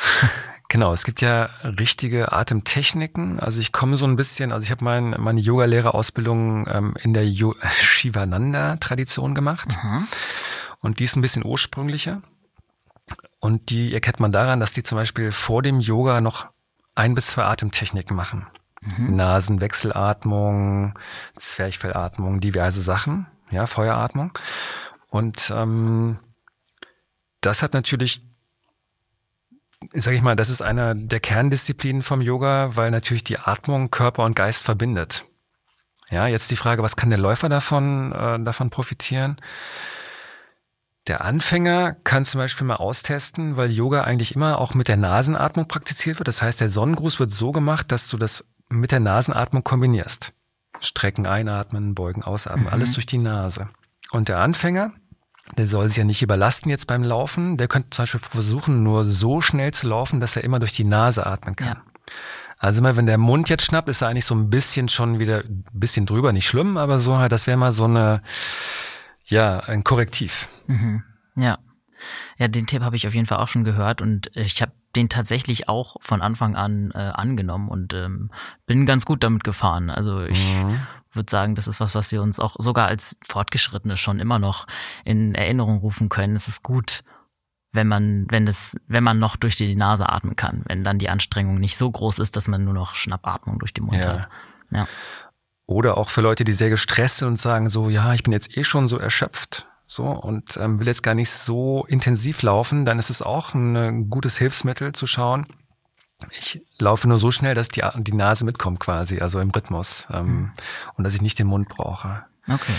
Genau, 0.70 0.92
es 0.92 1.02
gibt 1.02 1.20
ja 1.20 1.46
richtige 1.64 2.30
Atemtechniken. 2.30 3.40
Also 3.40 3.60
ich 3.60 3.72
komme 3.72 3.96
so 3.96 4.06
ein 4.06 4.14
bisschen, 4.14 4.52
also 4.52 4.62
ich 4.62 4.70
habe 4.70 4.84
mein, 4.84 5.16
meine 5.18 5.40
Yoga-Lehrerausbildung 5.40 6.68
ähm, 6.68 6.94
in 7.02 7.12
der 7.12 7.24
Shivananda-Tradition 7.24 9.34
gemacht. 9.34 9.76
Mhm. 9.82 10.06
Und 10.78 11.00
die 11.00 11.04
ist 11.04 11.16
ein 11.16 11.22
bisschen 11.22 11.44
ursprünglicher. 11.44 12.22
Und 13.40 13.70
die 13.70 13.92
erkennt 13.92 14.20
man 14.20 14.30
daran, 14.30 14.60
dass 14.60 14.70
die 14.70 14.84
zum 14.84 14.96
Beispiel 14.96 15.32
vor 15.32 15.62
dem 15.62 15.80
Yoga 15.80 16.20
noch 16.20 16.46
ein 16.94 17.14
bis 17.14 17.26
zwei 17.26 17.46
Atemtechniken 17.46 18.14
machen. 18.14 18.46
Mhm. 18.80 19.16
Nasenwechselatmung, 19.16 20.96
Zwerchfellatmung, 21.36 22.38
diverse 22.38 22.80
Sachen, 22.80 23.26
ja, 23.50 23.66
Feueratmung. 23.66 24.30
Und 25.08 25.52
ähm, 25.52 26.20
das 27.40 27.62
hat 27.62 27.74
natürlich 27.74 28.29
sage 29.94 30.16
ich 30.16 30.22
mal, 30.22 30.36
das 30.36 30.50
ist 30.50 30.62
einer 30.62 30.94
der 30.94 31.20
Kerndisziplinen 31.20 32.02
vom 32.02 32.20
Yoga, 32.20 32.76
weil 32.76 32.90
natürlich 32.90 33.24
die 33.24 33.38
Atmung 33.38 33.90
Körper 33.90 34.24
und 34.24 34.36
Geist 34.36 34.64
verbindet. 34.64 35.24
Ja, 36.10 36.26
jetzt 36.26 36.50
die 36.50 36.56
Frage, 36.56 36.82
was 36.82 36.96
kann 36.96 37.10
der 37.10 37.18
Läufer 37.18 37.48
davon, 37.48 38.12
äh, 38.12 38.42
davon 38.42 38.70
profitieren? 38.70 39.40
Der 41.06 41.24
Anfänger 41.24 41.94
kann 42.04 42.24
zum 42.24 42.38
Beispiel 42.38 42.66
mal 42.66 42.76
austesten, 42.76 43.56
weil 43.56 43.70
Yoga 43.70 44.02
eigentlich 44.02 44.34
immer 44.34 44.58
auch 44.58 44.74
mit 44.74 44.88
der 44.88 44.96
Nasenatmung 44.96 45.66
praktiziert 45.66 46.18
wird. 46.18 46.28
Das 46.28 46.42
heißt, 46.42 46.60
der 46.60 46.68
Sonnengruß 46.68 47.18
wird 47.20 47.30
so 47.30 47.52
gemacht, 47.52 47.90
dass 47.90 48.08
du 48.08 48.16
das 48.16 48.44
mit 48.68 48.92
der 48.92 49.00
Nasenatmung 49.00 49.64
kombinierst. 49.64 50.32
Strecken 50.80 51.26
einatmen, 51.26 51.94
beugen 51.94 52.22
ausatmen, 52.22 52.66
mhm. 52.66 52.72
alles 52.72 52.92
durch 52.92 53.06
die 53.06 53.18
Nase. 53.18 53.68
Und 54.10 54.28
der 54.28 54.38
Anfänger, 54.38 54.92
der 55.56 55.66
soll 55.66 55.88
sich 55.88 55.96
ja 55.96 56.04
nicht 56.04 56.22
überlasten 56.22 56.70
jetzt 56.70 56.86
beim 56.86 57.02
Laufen. 57.02 57.56
Der 57.56 57.68
könnte 57.68 57.90
zum 57.90 58.02
Beispiel 58.04 58.20
versuchen, 58.20 58.82
nur 58.82 59.04
so 59.04 59.40
schnell 59.40 59.72
zu 59.72 59.88
laufen, 59.88 60.20
dass 60.20 60.36
er 60.36 60.44
immer 60.44 60.58
durch 60.58 60.72
die 60.72 60.84
Nase 60.84 61.26
atmen 61.26 61.56
kann. 61.56 61.68
Ja. 61.68 61.82
Also 62.58 62.82
mal, 62.82 62.96
wenn 62.96 63.06
der 63.06 63.18
Mund 63.18 63.48
jetzt 63.48 63.64
schnappt, 63.64 63.88
ist 63.88 64.02
er 64.02 64.08
eigentlich 64.08 64.26
so 64.26 64.34
ein 64.34 64.50
bisschen 64.50 64.88
schon 64.88 65.18
wieder 65.18 65.38
ein 65.38 65.64
bisschen 65.72 66.04
drüber, 66.04 66.32
nicht 66.32 66.46
schlimm, 66.46 66.76
aber 66.76 66.98
so 66.98 67.16
halt, 67.16 67.32
das 67.32 67.46
wäre 67.46 67.56
mal 67.56 67.72
so 67.72 67.84
eine, 67.84 68.22
ja, 69.24 69.60
ein 69.60 69.82
Korrektiv. 69.82 70.48
Mhm. 70.66 71.02
Ja. 71.36 71.58
Ja, 72.36 72.48
den 72.48 72.66
Tipp 72.66 72.82
habe 72.82 72.96
ich 72.96 73.06
auf 73.06 73.14
jeden 73.14 73.26
Fall 73.26 73.38
auch 73.38 73.48
schon 73.48 73.64
gehört 73.64 74.00
und 74.00 74.30
ich 74.34 74.60
habe 74.60 74.72
den 74.96 75.08
tatsächlich 75.08 75.68
auch 75.68 75.96
von 76.00 76.20
Anfang 76.20 76.56
an 76.56 76.90
äh, 76.94 76.98
angenommen 76.98 77.68
und 77.68 77.94
ähm, 77.94 78.30
bin 78.66 78.86
ganz 78.86 79.04
gut 79.04 79.22
damit 79.22 79.44
gefahren. 79.44 79.88
Also 79.88 80.22
ich 80.22 80.42
mhm 80.56 80.80
würde 81.12 81.30
sagen, 81.30 81.54
das 81.54 81.66
ist 81.66 81.80
was, 81.80 81.94
was 81.94 82.12
wir 82.12 82.22
uns 82.22 82.38
auch 82.38 82.56
sogar 82.58 82.88
als 82.88 83.16
Fortgeschrittene 83.26 83.96
schon 83.96 84.20
immer 84.20 84.38
noch 84.38 84.66
in 85.04 85.34
Erinnerung 85.34 85.78
rufen 85.78 86.08
können. 86.08 86.36
Es 86.36 86.48
ist 86.48 86.62
gut, 86.62 87.02
wenn 87.72 87.88
man, 87.88 88.26
wenn 88.30 88.46
es, 88.46 88.76
wenn 88.86 89.04
man 89.04 89.18
noch 89.18 89.36
durch 89.36 89.56
die 89.56 89.76
Nase 89.76 90.08
atmen 90.08 90.36
kann, 90.36 90.62
wenn 90.66 90.84
dann 90.84 90.98
die 90.98 91.08
Anstrengung 91.08 91.58
nicht 91.58 91.76
so 91.76 91.90
groß 91.90 92.18
ist, 92.18 92.36
dass 92.36 92.48
man 92.48 92.64
nur 92.64 92.74
noch 92.74 92.94
Schnappatmung 92.94 93.58
durch 93.58 93.72
den 93.72 93.84
Mund 93.84 93.98
ja. 93.98 94.08
hat. 94.08 94.28
Ja. 94.70 94.88
Oder 95.66 95.98
auch 95.98 96.10
für 96.10 96.20
Leute, 96.20 96.44
die 96.44 96.52
sehr 96.52 96.70
gestresst 96.70 97.18
sind 97.18 97.28
und 97.28 97.36
sagen 97.38 97.68
so, 97.68 97.90
ja, 97.90 98.12
ich 98.12 98.24
bin 98.24 98.32
jetzt 98.32 98.56
eh 98.56 98.64
schon 98.64 98.88
so 98.88 98.98
erschöpft, 98.98 99.68
so 99.86 100.04
und 100.04 100.56
ähm, 100.56 100.80
will 100.80 100.88
jetzt 100.88 101.02
gar 101.02 101.14
nicht 101.14 101.30
so 101.30 101.84
intensiv 101.86 102.42
laufen, 102.42 102.84
dann 102.84 102.98
ist 102.98 103.10
es 103.10 103.22
auch 103.22 103.54
ein 103.54 104.10
gutes 104.10 104.36
Hilfsmittel 104.38 104.92
zu 104.92 105.06
schauen, 105.06 105.46
ich 106.32 106.62
laufe 106.78 107.08
nur 107.08 107.18
so 107.18 107.30
schnell, 107.30 107.54
dass 107.54 107.68
die, 107.68 107.82
die 107.96 108.14
Nase 108.14 108.44
mitkommt 108.44 108.80
quasi, 108.80 109.20
also 109.20 109.40
im 109.40 109.50
Rhythmus. 109.50 110.06
Ähm, 110.12 110.26
mhm. 110.26 110.52
Und 110.96 111.04
dass 111.04 111.14
ich 111.14 111.22
nicht 111.22 111.38
den 111.38 111.46
Mund 111.46 111.68
brauche. 111.68 112.24
Okay. 112.48 112.72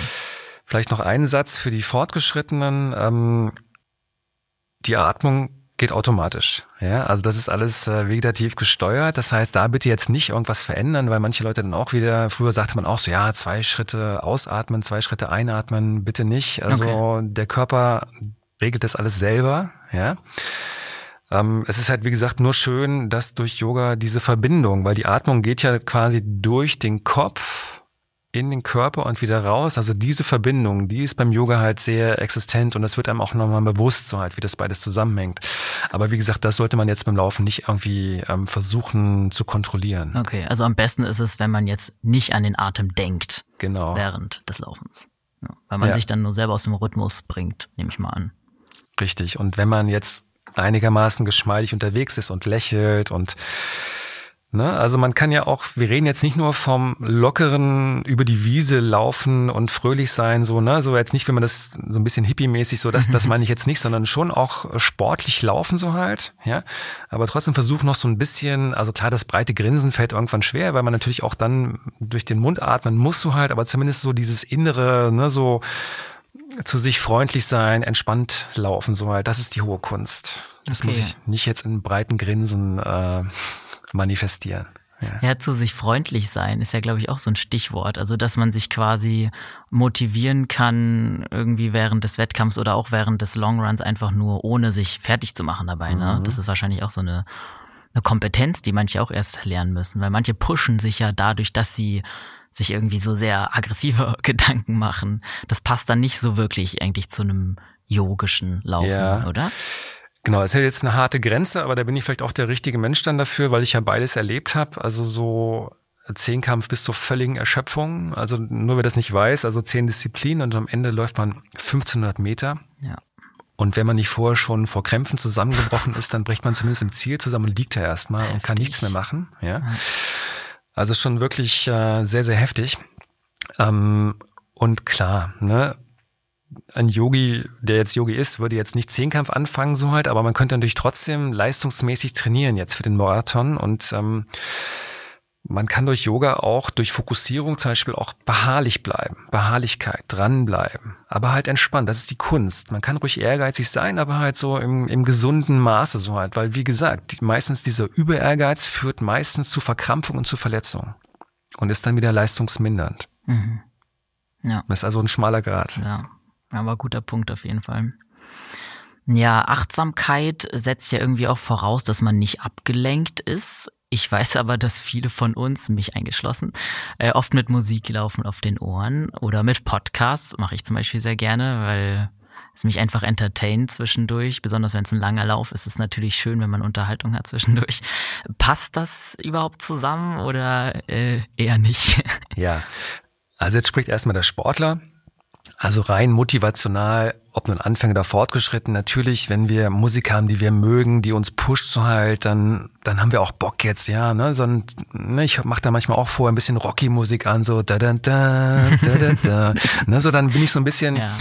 Vielleicht 0.66 0.92
noch 0.92 1.00
einen 1.00 1.28
Satz 1.28 1.58
für 1.58 1.72
die 1.72 1.82
Fortgeschrittenen. 1.82 2.94
Ähm, 2.98 3.52
die 4.80 4.98
Atmung 4.98 5.50
geht 5.78 5.92
automatisch. 5.92 6.64
Ja, 6.80 7.06
also 7.06 7.24
das 7.24 7.38
ist 7.38 7.50
alles 7.50 7.88
äh, 7.88 8.08
vegetativ 8.08 8.56
gesteuert. 8.56 9.18
Das 9.18 9.32
heißt, 9.32 9.56
da 9.56 9.68
bitte 9.68 9.90
jetzt 9.90 10.10
nicht 10.10 10.30
irgendwas 10.30 10.64
verändern, 10.64 11.10
weil 11.10 11.20
manche 11.20 11.44
Leute 11.44 11.64
dann 11.64 11.74
auch 11.74 11.92
wieder, 11.92 12.30
früher 12.30 12.54
sagte 12.54 12.76
man 12.76 12.86
auch 12.86 13.00
so, 13.00 13.10
ja, 13.10 13.34
zwei 13.34 13.64
Schritte 13.64 14.22
ausatmen, 14.24 14.84
zwei 14.84 15.02
Schritte 15.02 15.30
einatmen, 15.30 16.04
bitte 16.04 16.24
nicht. 16.24 16.64
Also 16.64 16.88
okay. 16.88 17.28
der 17.32 17.48
Körper 17.48 18.08
regelt 18.62 18.84
das 18.84 18.96
alles 18.96 19.18
selber. 19.18 19.72
Ja. 19.92 20.18
Ähm, 21.32 21.64
es 21.68 21.78
ist 21.78 21.90
halt, 21.90 22.04
wie 22.04 22.12
gesagt, 22.12 22.40
nur 22.40 22.54
schön, 22.54 23.10
dass 23.10 23.34
durch 23.34 23.58
Yoga 23.58 23.96
diese 23.96 24.20
Verbindung, 24.20 24.84
weil 24.84 24.96
die 24.96 25.06
Atmung 25.06 25.42
geht 25.42 25.64
ja 25.64 25.80
quasi 25.80 26.22
durch 26.24 26.78
den 26.78 27.04
Kopf 27.04 27.82
in 28.34 28.50
den 28.50 28.64
Körper 28.64 29.06
und 29.06 29.22
wieder 29.22 29.44
raus. 29.44 29.78
Also 29.78 29.94
diese 29.94 30.24
Verbindung, 30.24 30.88
die 30.88 31.04
ist 31.04 31.16
beim 31.16 31.32
Yoga 31.32 31.60
halt 31.60 31.80
sehr 31.80 32.22
existent 32.22 32.76
und 32.76 32.82
das 32.82 32.96
wird 32.96 33.10
einem 33.10 33.20
auch 33.20 33.34
nochmal 33.34 33.62
bewusst, 33.62 34.08
so 34.08 34.20
halt, 34.20 34.38
wie 34.38 34.42
das 34.42 34.56
beides 34.56 34.80
zusammenhängt. 34.80 35.40
Aber 35.92 36.12
wie 36.12 36.18
gesagt, 36.18 36.46
das 36.46 36.58
sollte 36.58 36.78
man 36.78 36.88
jetzt 36.88 37.06
beim 37.06 37.16
Laufen 37.16 37.44
nicht 37.44 37.68
irgendwie 37.68 38.24
ähm, 38.28 38.48
versuchen 38.48 39.32
zu 39.32 39.44
kontrollieren. 39.44 40.16
Okay, 40.16 40.46
also 40.46 40.64
am 40.64 40.76
besten 40.76 41.04
ist 41.04 41.20
es, 41.20 41.40
wenn 41.40 41.52
man 41.52 41.68
jetzt 41.68 41.94
nicht 42.02 42.34
an 42.34 42.44
den 42.44 42.58
Atem 42.58 42.94
denkt. 42.96 43.46
Genau. 43.58 43.96
Während 43.96 44.48
des 44.50 44.60
Laufens. 44.60 45.10
Ja, 45.42 45.50
weil 45.68 45.80
man 45.80 45.90
ja. 45.90 45.96
sich 45.96 46.06
dann 46.06 46.22
nur 46.22 46.34
selber 46.34 46.54
aus 46.54 46.64
dem 46.64 46.74
Rhythmus 46.74 47.24
bringt, 47.24 47.70
nehme 47.76 47.90
ich 47.90 48.00
mal 48.00 48.10
an. 48.10 48.32
Richtig. 49.00 49.40
Und 49.40 49.58
wenn 49.58 49.68
man 49.68 49.88
jetzt 49.88 50.31
einigermaßen 50.56 51.26
geschmeidig 51.26 51.74
unterwegs 51.74 52.18
ist 52.18 52.32
und 52.32 52.46
lächelt 52.46 53.12
und 53.12 53.36
Ne? 54.54 54.70
Also 54.74 54.98
man 54.98 55.14
kann 55.14 55.32
ja 55.32 55.48
auch, 55.48 55.64
wir 55.76 55.90
reden 55.90 56.06
jetzt 56.06 56.24
nicht 56.24 56.36
nur 56.36 56.54
vom 56.54 56.98
lockeren 57.00 58.04
über 58.04 58.26
die 58.26 58.44
Wiese 58.44 58.80
laufen 58.80 59.50
und 59.50 59.72
fröhlich 59.72 60.12
sein, 60.12 60.44
so, 60.44 60.60
ne, 60.60 60.82
so 60.82 60.98
jetzt 60.98 61.14
nicht, 61.14 61.26
wenn 61.30 61.36
man 61.36 61.42
das 61.42 61.72
so 61.90 61.98
ein 61.98 62.04
bisschen 62.04 62.26
hippie-mäßig, 62.26 62.82
so, 62.82 62.92
das, 62.92 63.10
das 63.10 63.28
meine 63.30 63.44
ich 63.44 63.50
jetzt 63.50 63.66
nicht, 63.66 63.80
sondern 63.80 64.06
schon 64.06 64.30
auch 64.30 64.78
sportlich 64.78 65.42
laufen 65.42 65.78
so 65.78 65.94
halt, 65.94 66.34
ja. 66.44 66.66
Aber 67.08 67.28
trotzdem 67.28 67.54
versuchen 67.54 67.86
noch 67.86 67.96
so 67.96 68.10
ein 68.10 68.18
bisschen, 68.18 68.74
also 68.74 68.92
klar, 68.92 69.10
das 69.10 69.24
breite 69.24 69.54
Grinsen 69.54 69.92
fällt 69.92 70.12
irgendwann 70.12 70.42
schwer, 70.42 70.74
weil 70.74 70.84
man 70.84 70.92
natürlich 70.92 71.24
auch 71.24 71.34
dann 71.34 71.80
durch 72.02 72.26
den 72.26 72.40
Mund 72.40 72.62
atmen 72.62 72.98
muss 72.98 73.22
so 73.22 73.34
halt, 73.34 73.54
aber 73.54 73.66
zumindest 73.66 74.02
so 74.02 74.12
dieses 74.12 74.44
innere, 74.44 75.14
ne, 75.14 75.30
so 75.30 75.62
zu 76.64 76.80
sich 76.80 77.00
freundlich 77.00 77.46
sein, 77.46 77.84
entspannt 77.84 78.48
laufen, 78.56 78.96
so 78.96 79.10
halt, 79.10 79.28
das 79.28 79.40
ist 79.40 79.56
die 79.56 79.62
hohe 79.62 79.80
Kunst. 79.80 80.42
Das 80.66 80.80
okay. 80.80 80.88
muss 80.88 81.00
ich 81.00 81.18
nicht 81.26 81.46
jetzt 81.46 81.66
in 81.66 81.82
breiten 81.82 82.18
Grinsen 82.18 82.80
äh, 82.80 83.24
manifestieren. 83.94 84.68
Ja. 85.02 85.30
ja, 85.30 85.40
zu 85.40 85.54
sich 85.54 85.74
freundlich 85.74 86.30
sein 86.30 86.62
ist 86.62 86.74
ja, 86.74 86.80
glaube 86.80 87.00
ich, 87.00 87.10
auch 87.10 87.18
so 87.18 87.32
ein 87.32 87.36
Stichwort. 87.36 87.98
Also, 87.98 88.18
dass 88.18 88.38
man 88.38 88.52
sich 88.52 88.70
quasi 88.70 89.32
motivieren 89.72 90.48
kann, 90.48 91.26
irgendwie 91.32 91.74
während 91.74 92.04
des 92.04 92.20
Wettkampfs 92.20 92.60
oder 92.60 92.76
auch 92.76 92.92
während 92.92 93.22
des 93.22 93.36
Longruns 93.36 93.82
einfach 93.82 94.12
nur 94.12 94.44
ohne 94.44 94.72
sich 94.72 95.00
fertig 95.00 95.34
zu 95.34 95.44
machen 95.44 95.66
dabei. 95.66 95.96
Ne? 95.96 96.18
Mhm. 96.20 96.24
Das 96.24 96.38
ist 96.38 96.48
wahrscheinlich 96.48 96.84
auch 96.84 96.92
so 96.92 97.02
eine, 97.02 97.26
eine 97.94 98.04
Kompetenz, 98.04 98.62
die 98.62 98.74
manche 98.74 99.02
auch 99.02 99.10
erst 99.10 99.44
lernen 99.44 99.74
müssen, 99.74 100.02
weil 100.02 100.12
manche 100.12 100.36
pushen 100.36 100.78
sich 100.78 101.00
ja 101.00 101.12
dadurch, 101.12 101.52
dass 101.52 101.76
sie 101.76 102.04
sich 102.52 102.72
irgendwie 102.72 103.00
so 103.00 103.16
sehr 103.16 103.56
aggressive 103.56 104.16
Gedanken 104.24 104.78
machen. 104.78 105.24
Das 105.48 105.62
passt 105.62 105.90
dann 105.90 106.00
nicht 106.00 106.20
so 106.20 106.38
wirklich 106.38 106.82
eigentlich 106.82 107.10
zu 107.10 107.22
einem 107.22 107.58
yogischen 107.88 108.62
Laufen, 108.64 108.90
ja. 108.90 109.28
oder? 109.28 109.52
Genau, 110.24 110.44
es 110.44 110.52
ist 110.52 110.56
ja 110.56 110.62
jetzt 110.62 110.84
eine 110.84 110.94
harte 110.94 111.20
Grenze, 111.20 111.64
aber 111.64 111.76
da 111.76 111.84
bin 111.84 111.96
ich 111.96 112.04
vielleicht 112.04 112.22
auch 112.22 112.32
der 112.32 112.48
richtige 112.48 112.78
Mensch 112.78 113.02
dann 113.02 113.18
dafür, 113.18 113.52
weil 113.52 113.64
ich 113.64 113.74
ja 113.74 113.80
beides 113.80 114.16
erlebt 114.16 114.54
habe. 114.54 114.84
Also 114.84 115.04
so 115.04 115.76
Zehnkampf 116.14 116.68
bis 116.68 116.84
zur 116.84 116.94
völligen 116.94 117.38
Erschöpfung. 117.38 118.14
Also 118.14 118.38
nur 118.38 118.76
wer 118.76 118.84
das 118.84 118.96
nicht 118.96 119.12
weiß, 119.12 119.46
also 119.46 119.62
zehn 119.62 119.88
Disziplinen 119.88 120.44
und 120.44 120.56
am 120.56 120.68
Ende 120.68 120.92
läuft 120.92 121.18
man 121.18 121.42
1500 121.56 122.20
Meter. 122.20 122.60
Ja. 122.82 122.98
Und 123.56 123.76
wenn 123.78 123.86
man 123.86 123.96
nicht 123.96 124.10
vorher 124.10 124.36
schon 124.36 124.66
vor 124.66 124.84
Krämpfen 124.84 125.20
zusammengebrochen 125.20 125.94
ist, 125.94 126.14
dann 126.14 126.24
bricht 126.24 126.44
man 126.46 126.56
zumindest 126.56 126.82
im 126.82 126.92
Ziel 126.92 127.20
zusammen 127.20 127.46
und 127.46 127.60
liegt 127.60 127.76
da 127.76 127.82
erstmal 127.82 128.32
und 128.32 128.42
kann 128.42 128.58
nichts 128.58 128.82
mehr 128.82 128.92
machen. 128.92 129.30
Ja. 129.42 129.62
Also 130.74 130.94
schon 130.94 131.20
wirklich 131.20 131.68
äh, 131.68 132.06
sehr, 132.06 132.24
sehr 132.24 132.36
heftig. 132.36 132.78
Ähm, 133.60 134.16
und 134.54 134.86
klar, 134.86 135.34
ne, 135.40 135.76
ein 136.74 136.90
Yogi, 136.90 137.46
der 137.62 137.78
jetzt 137.78 137.96
Yogi 137.96 138.14
ist, 138.16 138.40
würde 138.40 138.56
jetzt 138.56 138.76
nicht 138.76 138.92
Zehnkampf 138.92 139.30
anfangen, 139.30 139.76
so 139.76 139.92
halt, 139.92 140.08
aber 140.08 140.24
man 140.24 140.34
könnte 140.34 140.56
natürlich 140.56 140.74
trotzdem 140.74 141.34
leistungsmäßig 141.34 142.14
trainieren 142.14 142.58
jetzt 142.58 142.76
für 142.76 142.84
den 142.84 142.96
Marathon 142.96 143.58
und 143.58 143.92
ähm, 143.94 144.26
man 145.52 145.68
kann 145.68 145.86
durch 145.86 146.04
Yoga 146.04 146.36
auch 146.36 146.70
durch 146.70 146.92
Fokussierung 146.92 147.58
zum 147.58 147.72
Beispiel 147.72 147.94
auch 147.94 148.14
beharrlich 148.26 148.84
bleiben, 148.84 149.18
Beharrlichkeit, 149.32 150.04
dranbleiben, 150.08 150.96
aber 151.08 151.34
halt 151.34 151.48
entspannt. 151.48 151.90
Das 151.90 151.98
ist 151.98 152.12
die 152.12 152.18
Kunst. 152.18 152.72
Man 152.72 152.82
kann 152.82 152.98
ruhig 152.98 153.20
ehrgeizig 153.20 153.70
sein, 153.70 154.00
aber 154.00 154.20
halt 154.20 154.38
so 154.38 154.58
im, 154.58 154.88
im 154.88 155.04
gesunden 155.04 155.60
Maße 155.60 156.00
so 156.00 156.16
halt, 156.16 156.36
weil 156.36 156.56
wie 156.56 156.64
gesagt, 156.64 157.12
die, 157.12 157.24
meistens 157.24 157.62
dieser 157.62 157.86
Überehrgeiz 157.94 158.66
führt 158.66 159.02
meistens 159.02 159.50
zu 159.50 159.62
Verkrampfung 159.62 160.18
und 160.18 160.28
zu 160.28 160.38
Verletzung 160.38 160.96
und 161.58 161.70
ist 161.70 161.86
dann 161.86 161.96
wieder 161.96 162.12
leistungsmindernd. 162.12 163.10
Mhm. 163.26 163.62
Ja. 164.44 164.64
Das 164.68 164.80
ist 164.80 164.86
also 164.86 165.00
ein 165.00 165.08
schmaler 165.08 165.42
Grad. 165.42 165.78
Ja, 165.78 166.10
aber 166.52 166.78
guter 166.78 167.02
Punkt 167.02 167.32
auf 167.32 167.46
jeden 167.46 167.62
Fall. 167.62 167.94
Ja, 169.06 169.44
Achtsamkeit 169.46 170.48
setzt 170.54 170.92
ja 170.92 171.00
irgendwie 171.00 171.28
auch 171.28 171.38
voraus, 171.38 171.84
dass 171.84 172.02
man 172.02 172.18
nicht 172.18 172.42
abgelenkt 172.42 173.20
ist. 173.20 173.72
Ich 173.94 174.10
weiß 174.10 174.38
aber, 174.38 174.58
dass 174.58 174.80
viele 174.80 175.10
von 175.10 175.34
uns, 175.34 175.68
mich 175.68 175.98
eingeschlossen, 175.98 176.54
äh, 176.98 177.12
oft 177.12 177.34
mit 177.34 177.50
Musik 177.50 177.90
laufen 177.90 178.26
auf 178.26 178.40
den 178.40 178.58
Ohren 178.58 179.10
oder 179.20 179.44
mit 179.44 179.66
Podcasts, 179.66 180.38
mache 180.38 180.56
ich 180.56 180.64
zum 180.64 180.78
Beispiel 180.78 181.02
sehr 181.02 181.18
gerne, 181.18 181.62
weil 181.62 182.10
es 182.56 182.64
mich 182.64 182.80
einfach 182.80 183.04
entertaint 183.04 183.70
zwischendurch. 183.70 184.42
Besonders 184.42 184.74
wenn 184.74 184.86
es 184.86 184.94
ein 184.94 185.00
langer 185.00 185.26
Lauf 185.26 185.52
ist, 185.52 185.68
ist 185.68 185.74
es 185.74 185.78
natürlich 185.80 186.16
schön, 186.16 186.40
wenn 186.40 186.50
man 186.50 186.62
Unterhaltung 186.62 187.16
hat 187.16 187.28
zwischendurch. 187.28 187.82
Passt 188.38 188.78
das 188.78 189.18
überhaupt 189.22 189.62
zusammen 189.62 190.22
oder 190.22 190.88
äh, 190.90 191.20
eher 191.36 191.58
nicht? 191.58 192.02
Ja, 192.38 192.64
also 193.38 193.58
jetzt 193.58 193.68
spricht 193.68 193.90
erstmal 193.90 194.14
der 194.14 194.24
Sportler. 194.24 194.80
Also 195.58 195.82
rein 195.82 196.12
motivational, 196.12 197.16
ob 197.34 197.48
nun 197.48 197.60
Anfänger 197.60 197.92
oder 197.92 198.04
fortgeschritten, 198.04 198.74
natürlich, 198.74 199.30
wenn 199.30 199.48
wir 199.48 199.70
Musik 199.70 200.12
haben, 200.12 200.28
die 200.28 200.40
wir 200.40 200.52
mögen, 200.52 201.02
die 201.02 201.14
uns 201.14 201.32
pusht 201.32 201.72
so 201.72 201.84
halt, 201.84 202.26
dann, 202.26 202.70
dann 202.84 203.00
haben 203.00 203.12
wir 203.12 203.22
auch 203.22 203.32
Bock 203.32 203.64
jetzt, 203.64 203.88
ja, 203.88 204.14
ne, 204.14 204.34
so 204.34 204.44
ein, 204.44 204.64
ne 204.92 205.24
ich 205.24 205.44
mach 205.44 205.60
da 205.60 205.72
manchmal 205.72 205.98
auch 205.98 206.08
vorher 206.08 206.32
ein 206.32 206.36
bisschen 206.36 206.58
Rocky-Musik 206.58 207.28
an, 207.28 207.44
so 207.44 207.62
da 207.62 207.78
da 207.78 207.94
da 207.94 208.70
da 208.82 208.96
da 208.96 209.14
da, 209.24 209.54
ne, 209.86 210.02
so 210.02 210.12
dann 210.12 210.32
bin 210.32 210.44
ich 210.44 210.52
so 210.52 210.60
ein 210.60 210.64
bisschen 210.64 210.96
ja. 210.96 211.16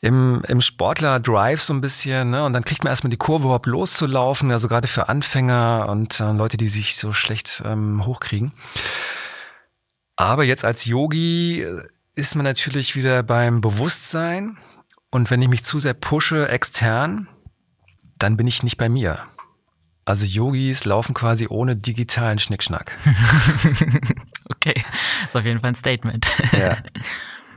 im, 0.00 0.42
im 0.48 0.60
Sportler-Drive 0.60 1.60
so 1.60 1.72
ein 1.72 1.80
bisschen, 1.80 2.30
ne, 2.30 2.44
und 2.44 2.52
dann 2.52 2.64
kriegt 2.64 2.84
man 2.84 2.90
erstmal 2.90 3.10
die 3.10 3.16
Kurve 3.16 3.44
überhaupt 3.44 3.66
loszulaufen, 3.66 4.50
also 4.50 4.68
gerade 4.68 4.88
für 4.88 5.08
Anfänger 5.08 5.88
und 5.88 6.20
äh, 6.20 6.32
Leute, 6.32 6.56
die 6.56 6.68
sich 6.68 6.96
so 6.96 7.12
schlecht 7.12 7.62
ähm, 7.64 8.04
hochkriegen. 8.04 8.52
Aber 10.16 10.44
jetzt 10.44 10.64
als 10.66 10.84
Yogi 10.84 11.64
ist 12.20 12.34
man 12.34 12.44
natürlich 12.44 12.96
wieder 12.96 13.22
beim 13.22 13.62
Bewusstsein. 13.62 14.58
Und 15.10 15.30
wenn 15.30 15.40
ich 15.40 15.48
mich 15.48 15.64
zu 15.64 15.78
sehr 15.78 15.94
pushe 15.94 16.48
extern, 16.48 17.28
dann 18.18 18.36
bin 18.36 18.46
ich 18.46 18.62
nicht 18.62 18.76
bei 18.76 18.90
mir. 18.90 19.18
Also 20.04 20.26
Yogis 20.26 20.84
laufen 20.84 21.14
quasi 21.14 21.46
ohne 21.48 21.76
digitalen 21.76 22.38
Schnickschnack. 22.38 22.96
okay, 24.50 24.74
ist 25.26 25.34
auf 25.34 25.44
jeden 25.44 25.60
Fall 25.60 25.70
ein 25.70 25.74
Statement. 25.74 26.30
Ja. 26.52 26.76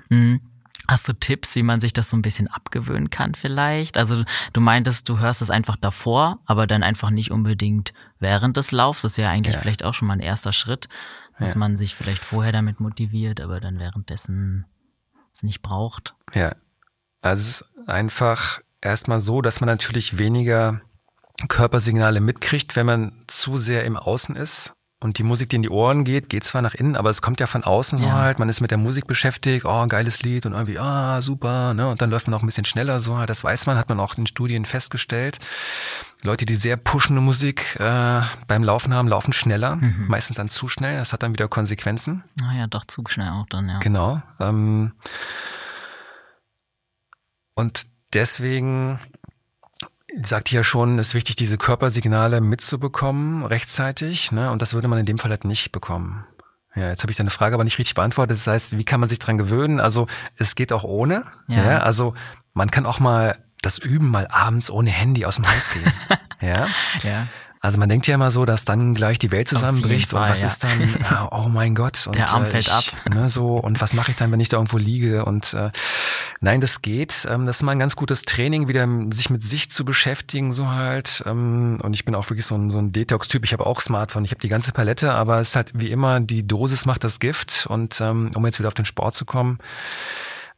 Hm. 0.09 0.41
Hast 0.85 1.07
du 1.07 1.13
Tipps, 1.13 1.55
wie 1.55 1.63
man 1.63 1.79
sich 1.79 1.93
das 1.93 2.09
so 2.09 2.17
ein 2.17 2.21
bisschen 2.21 2.49
abgewöhnen 2.49 3.09
kann 3.09 3.35
vielleicht? 3.35 3.97
Also 3.97 4.25
du 4.51 4.59
meintest, 4.59 5.07
du 5.07 5.17
hörst 5.17 5.41
es 5.41 5.49
einfach 5.49 5.77
davor, 5.77 6.39
aber 6.45 6.67
dann 6.67 6.83
einfach 6.83 7.09
nicht 7.09 7.31
unbedingt 7.31 7.93
während 8.19 8.57
des 8.57 8.73
Laufs. 8.73 9.01
Das 9.01 9.13
ist 9.13 9.17
ja 9.17 9.29
eigentlich 9.29 9.55
ja. 9.55 9.61
vielleicht 9.61 9.85
auch 9.85 9.93
schon 9.93 10.09
mal 10.09 10.15
ein 10.15 10.19
erster 10.19 10.51
Schritt 10.51 10.89
dass 11.39 11.53
ja. 11.53 11.59
man 11.59 11.77
sich 11.77 11.95
vielleicht 11.95 12.23
vorher 12.23 12.51
damit 12.51 12.79
motiviert, 12.79 13.41
aber 13.41 13.59
dann 13.59 13.79
währenddessen 13.79 14.65
es 15.33 15.43
nicht 15.43 15.61
braucht. 15.61 16.15
Ja, 16.33 16.55
also 17.21 17.41
es 17.41 17.61
ist 17.61 17.87
einfach 17.87 18.61
erstmal 18.81 19.19
so, 19.19 19.41
dass 19.41 19.61
man 19.61 19.67
natürlich 19.67 20.17
weniger 20.17 20.81
Körpersignale 21.47 22.21
mitkriegt, 22.21 22.75
wenn 22.75 22.85
man 22.85 23.23
zu 23.27 23.57
sehr 23.57 23.83
im 23.85 23.97
Außen 23.97 24.35
ist. 24.35 24.73
Und 24.99 25.17
die 25.17 25.23
Musik, 25.23 25.49
die 25.49 25.57
in 25.57 25.63
die 25.63 25.69
Ohren 25.69 26.05
geht, 26.05 26.29
geht 26.29 26.45
zwar 26.45 26.61
nach 26.61 26.75
innen, 26.75 26.95
aber 26.95 27.09
es 27.09 27.21
kommt 27.21 27.41
ja 27.41 27.47
von 27.47 27.65
außen 27.65 27.97
so 27.97 28.05
ja. 28.05 28.13
halt. 28.13 28.39
Man 28.39 28.47
ist 28.47 28.61
mit 28.61 28.71
der 28.71 28.77
Musik 28.77 29.05
beschäftigt, 29.05 29.65
oh, 29.65 29.85
geiles 29.87 30.21
Lied 30.23 30.45
und 30.45 30.53
irgendwie, 30.53 30.79
ah, 30.79 31.21
super, 31.21 31.73
ne? 31.73 31.89
Und 31.89 32.01
dann 32.01 32.09
läuft 32.09 32.27
man 32.27 32.33
auch 32.35 32.41
ein 32.41 32.45
bisschen 32.45 32.63
schneller 32.63 33.01
so 33.01 33.17
halt. 33.17 33.29
Das 33.29 33.43
weiß 33.43 33.65
man, 33.65 33.77
hat 33.77 33.89
man 33.89 33.99
auch 33.99 34.17
in 34.17 34.27
Studien 34.27 34.63
festgestellt. 34.63 35.39
Leute, 36.23 36.45
die 36.45 36.55
sehr 36.55 36.77
pushende 36.77 37.21
Musik 37.21 37.77
äh, 37.79 38.21
beim 38.47 38.63
Laufen 38.63 38.93
haben, 38.93 39.07
laufen 39.07 39.33
schneller, 39.33 39.75
mhm. 39.75 40.05
meistens 40.07 40.37
dann 40.37 40.47
zu 40.47 40.67
schnell. 40.67 40.97
Das 40.97 41.11
hat 41.11 41.21
dann 41.21 41.33
wieder 41.33 41.49
Konsequenzen. 41.49 42.23
Ah 42.41 42.53
ja, 42.53 42.67
doch 42.67 42.85
zu 42.85 43.03
schnell 43.07 43.29
auch 43.29 43.45
dann, 43.49 43.67
ja. 43.67 43.79
Genau. 43.79 44.21
Ähm, 44.39 44.93
und 47.55 47.85
deswegen 48.13 48.99
sagt 50.21 50.51
ja 50.51 50.63
schon, 50.63 50.99
es 50.99 51.09
ist 51.09 51.13
wichtig, 51.15 51.35
diese 51.35 51.57
Körpersignale 51.57 52.39
mitzubekommen 52.39 53.45
rechtzeitig. 53.45 54.31
Ne? 54.31 54.51
Und 54.51 54.61
das 54.61 54.73
würde 54.73 54.87
man 54.87 54.99
in 54.99 55.05
dem 55.05 55.17
Fall 55.17 55.31
halt 55.31 55.43
nicht 55.43 55.71
bekommen. 55.71 56.25
Ja, 56.75 56.89
jetzt 56.89 57.03
habe 57.03 57.11
ich 57.11 57.17
deine 57.17 57.29
Frage 57.29 57.53
aber 57.53 57.63
nicht 57.63 57.77
richtig 57.77 57.95
beantwortet. 57.95 58.37
Das 58.37 58.47
heißt, 58.47 58.77
wie 58.77 58.85
kann 58.85 58.99
man 58.99 59.09
sich 59.09 59.19
dran 59.19 59.37
gewöhnen? 59.37 59.79
Also 59.79 60.07
es 60.37 60.55
geht 60.55 60.71
auch 60.71 60.83
ohne. 60.83 61.25
Ja. 61.47 61.63
ja 61.63 61.79
also 61.79 62.15
man 62.53 62.71
kann 62.71 62.85
auch 62.85 62.99
mal 62.99 63.37
das 63.65 63.77
üben, 63.77 64.09
mal 64.09 64.27
abends 64.27 64.69
ohne 64.69 64.91
Handy 64.91 65.25
aus 65.25 65.37
dem 65.37 65.47
Haus 65.47 65.71
gehen. 65.71 65.91
ja. 66.41 66.67
ja. 67.03 67.27
Also 67.63 67.77
man 67.77 67.87
denkt 67.87 68.07
ja 68.07 68.15
immer 68.15 68.29
so, 68.29 68.43
dass 68.43 68.65
dann 68.65 68.93
gleich 68.93 69.19
die 69.19 69.31
Welt 69.31 69.47
zusammenbricht 69.47 70.11
Fall, 70.11 70.23
und 70.23 70.29
was 70.29 70.41
ja. 70.41 70.47
ist 70.47 70.65
dann, 70.65 71.29
oh 71.31 71.47
mein 71.47 71.75
Gott. 71.75 72.07
Und, 72.07 72.17
Der 72.17 72.29
Arm 72.33 72.43
äh, 72.43 72.47
fällt 72.47 72.67
ich, 72.67 72.73
ab. 72.73 72.83
Ne, 73.09 73.29
so, 73.29 73.55
und 73.55 73.79
was 73.79 73.93
mache 73.93 74.11
ich 74.11 74.17
dann, 74.17 74.33
wenn 74.33 74.41
ich 74.41 74.49
da 74.49 74.57
irgendwo 74.57 74.77
liege? 74.77 75.23
Und 75.23 75.53
äh, 75.53 75.71
nein, 76.41 76.59
das 76.59 76.81
geht. 76.81 77.25
Ähm, 77.31 77.45
das 77.45 77.55
ist 77.55 77.63
mal 77.63 77.71
ein 77.71 77.79
ganz 77.79 77.95
gutes 77.95 78.23
Training, 78.23 78.67
wieder 78.67 78.85
sich 79.11 79.29
mit 79.29 79.45
sich 79.45 79.71
zu 79.71 79.85
beschäftigen, 79.85 80.51
so 80.51 80.71
halt. 80.71 81.23
Ähm, 81.25 81.79
und 81.81 81.93
ich 81.93 82.03
bin 82.03 82.15
auch 82.15 82.29
wirklich 82.29 82.45
so 82.45 82.55
ein, 82.55 82.69
so 82.69 82.79
ein 82.79 82.91
Detox-Typ. 82.91 83.45
Ich 83.45 83.53
habe 83.53 83.65
auch 83.65 83.79
Smartphone, 83.79 84.25
ich 84.25 84.31
habe 84.31 84.41
die 84.41 84.49
ganze 84.49 84.73
Palette, 84.73 85.13
aber 85.13 85.39
es 85.39 85.51
ist 85.51 85.55
halt 85.55 85.71
wie 85.73 85.89
immer, 85.89 86.19
die 86.19 86.45
Dosis 86.45 86.85
macht 86.85 87.05
das 87.05 87.21
Gift. 87.21 87.65
Und 87.69 88.01
ähm, 88.01 88.31
um 88.35 88.45
jetzt 88.45 88.59
wieder 88.59 88.67
auf 88.67 88.73
den 88.73 88.83
Sport 88.83 89.15
zu 89.15 89.23
kommen, 89.23 89.59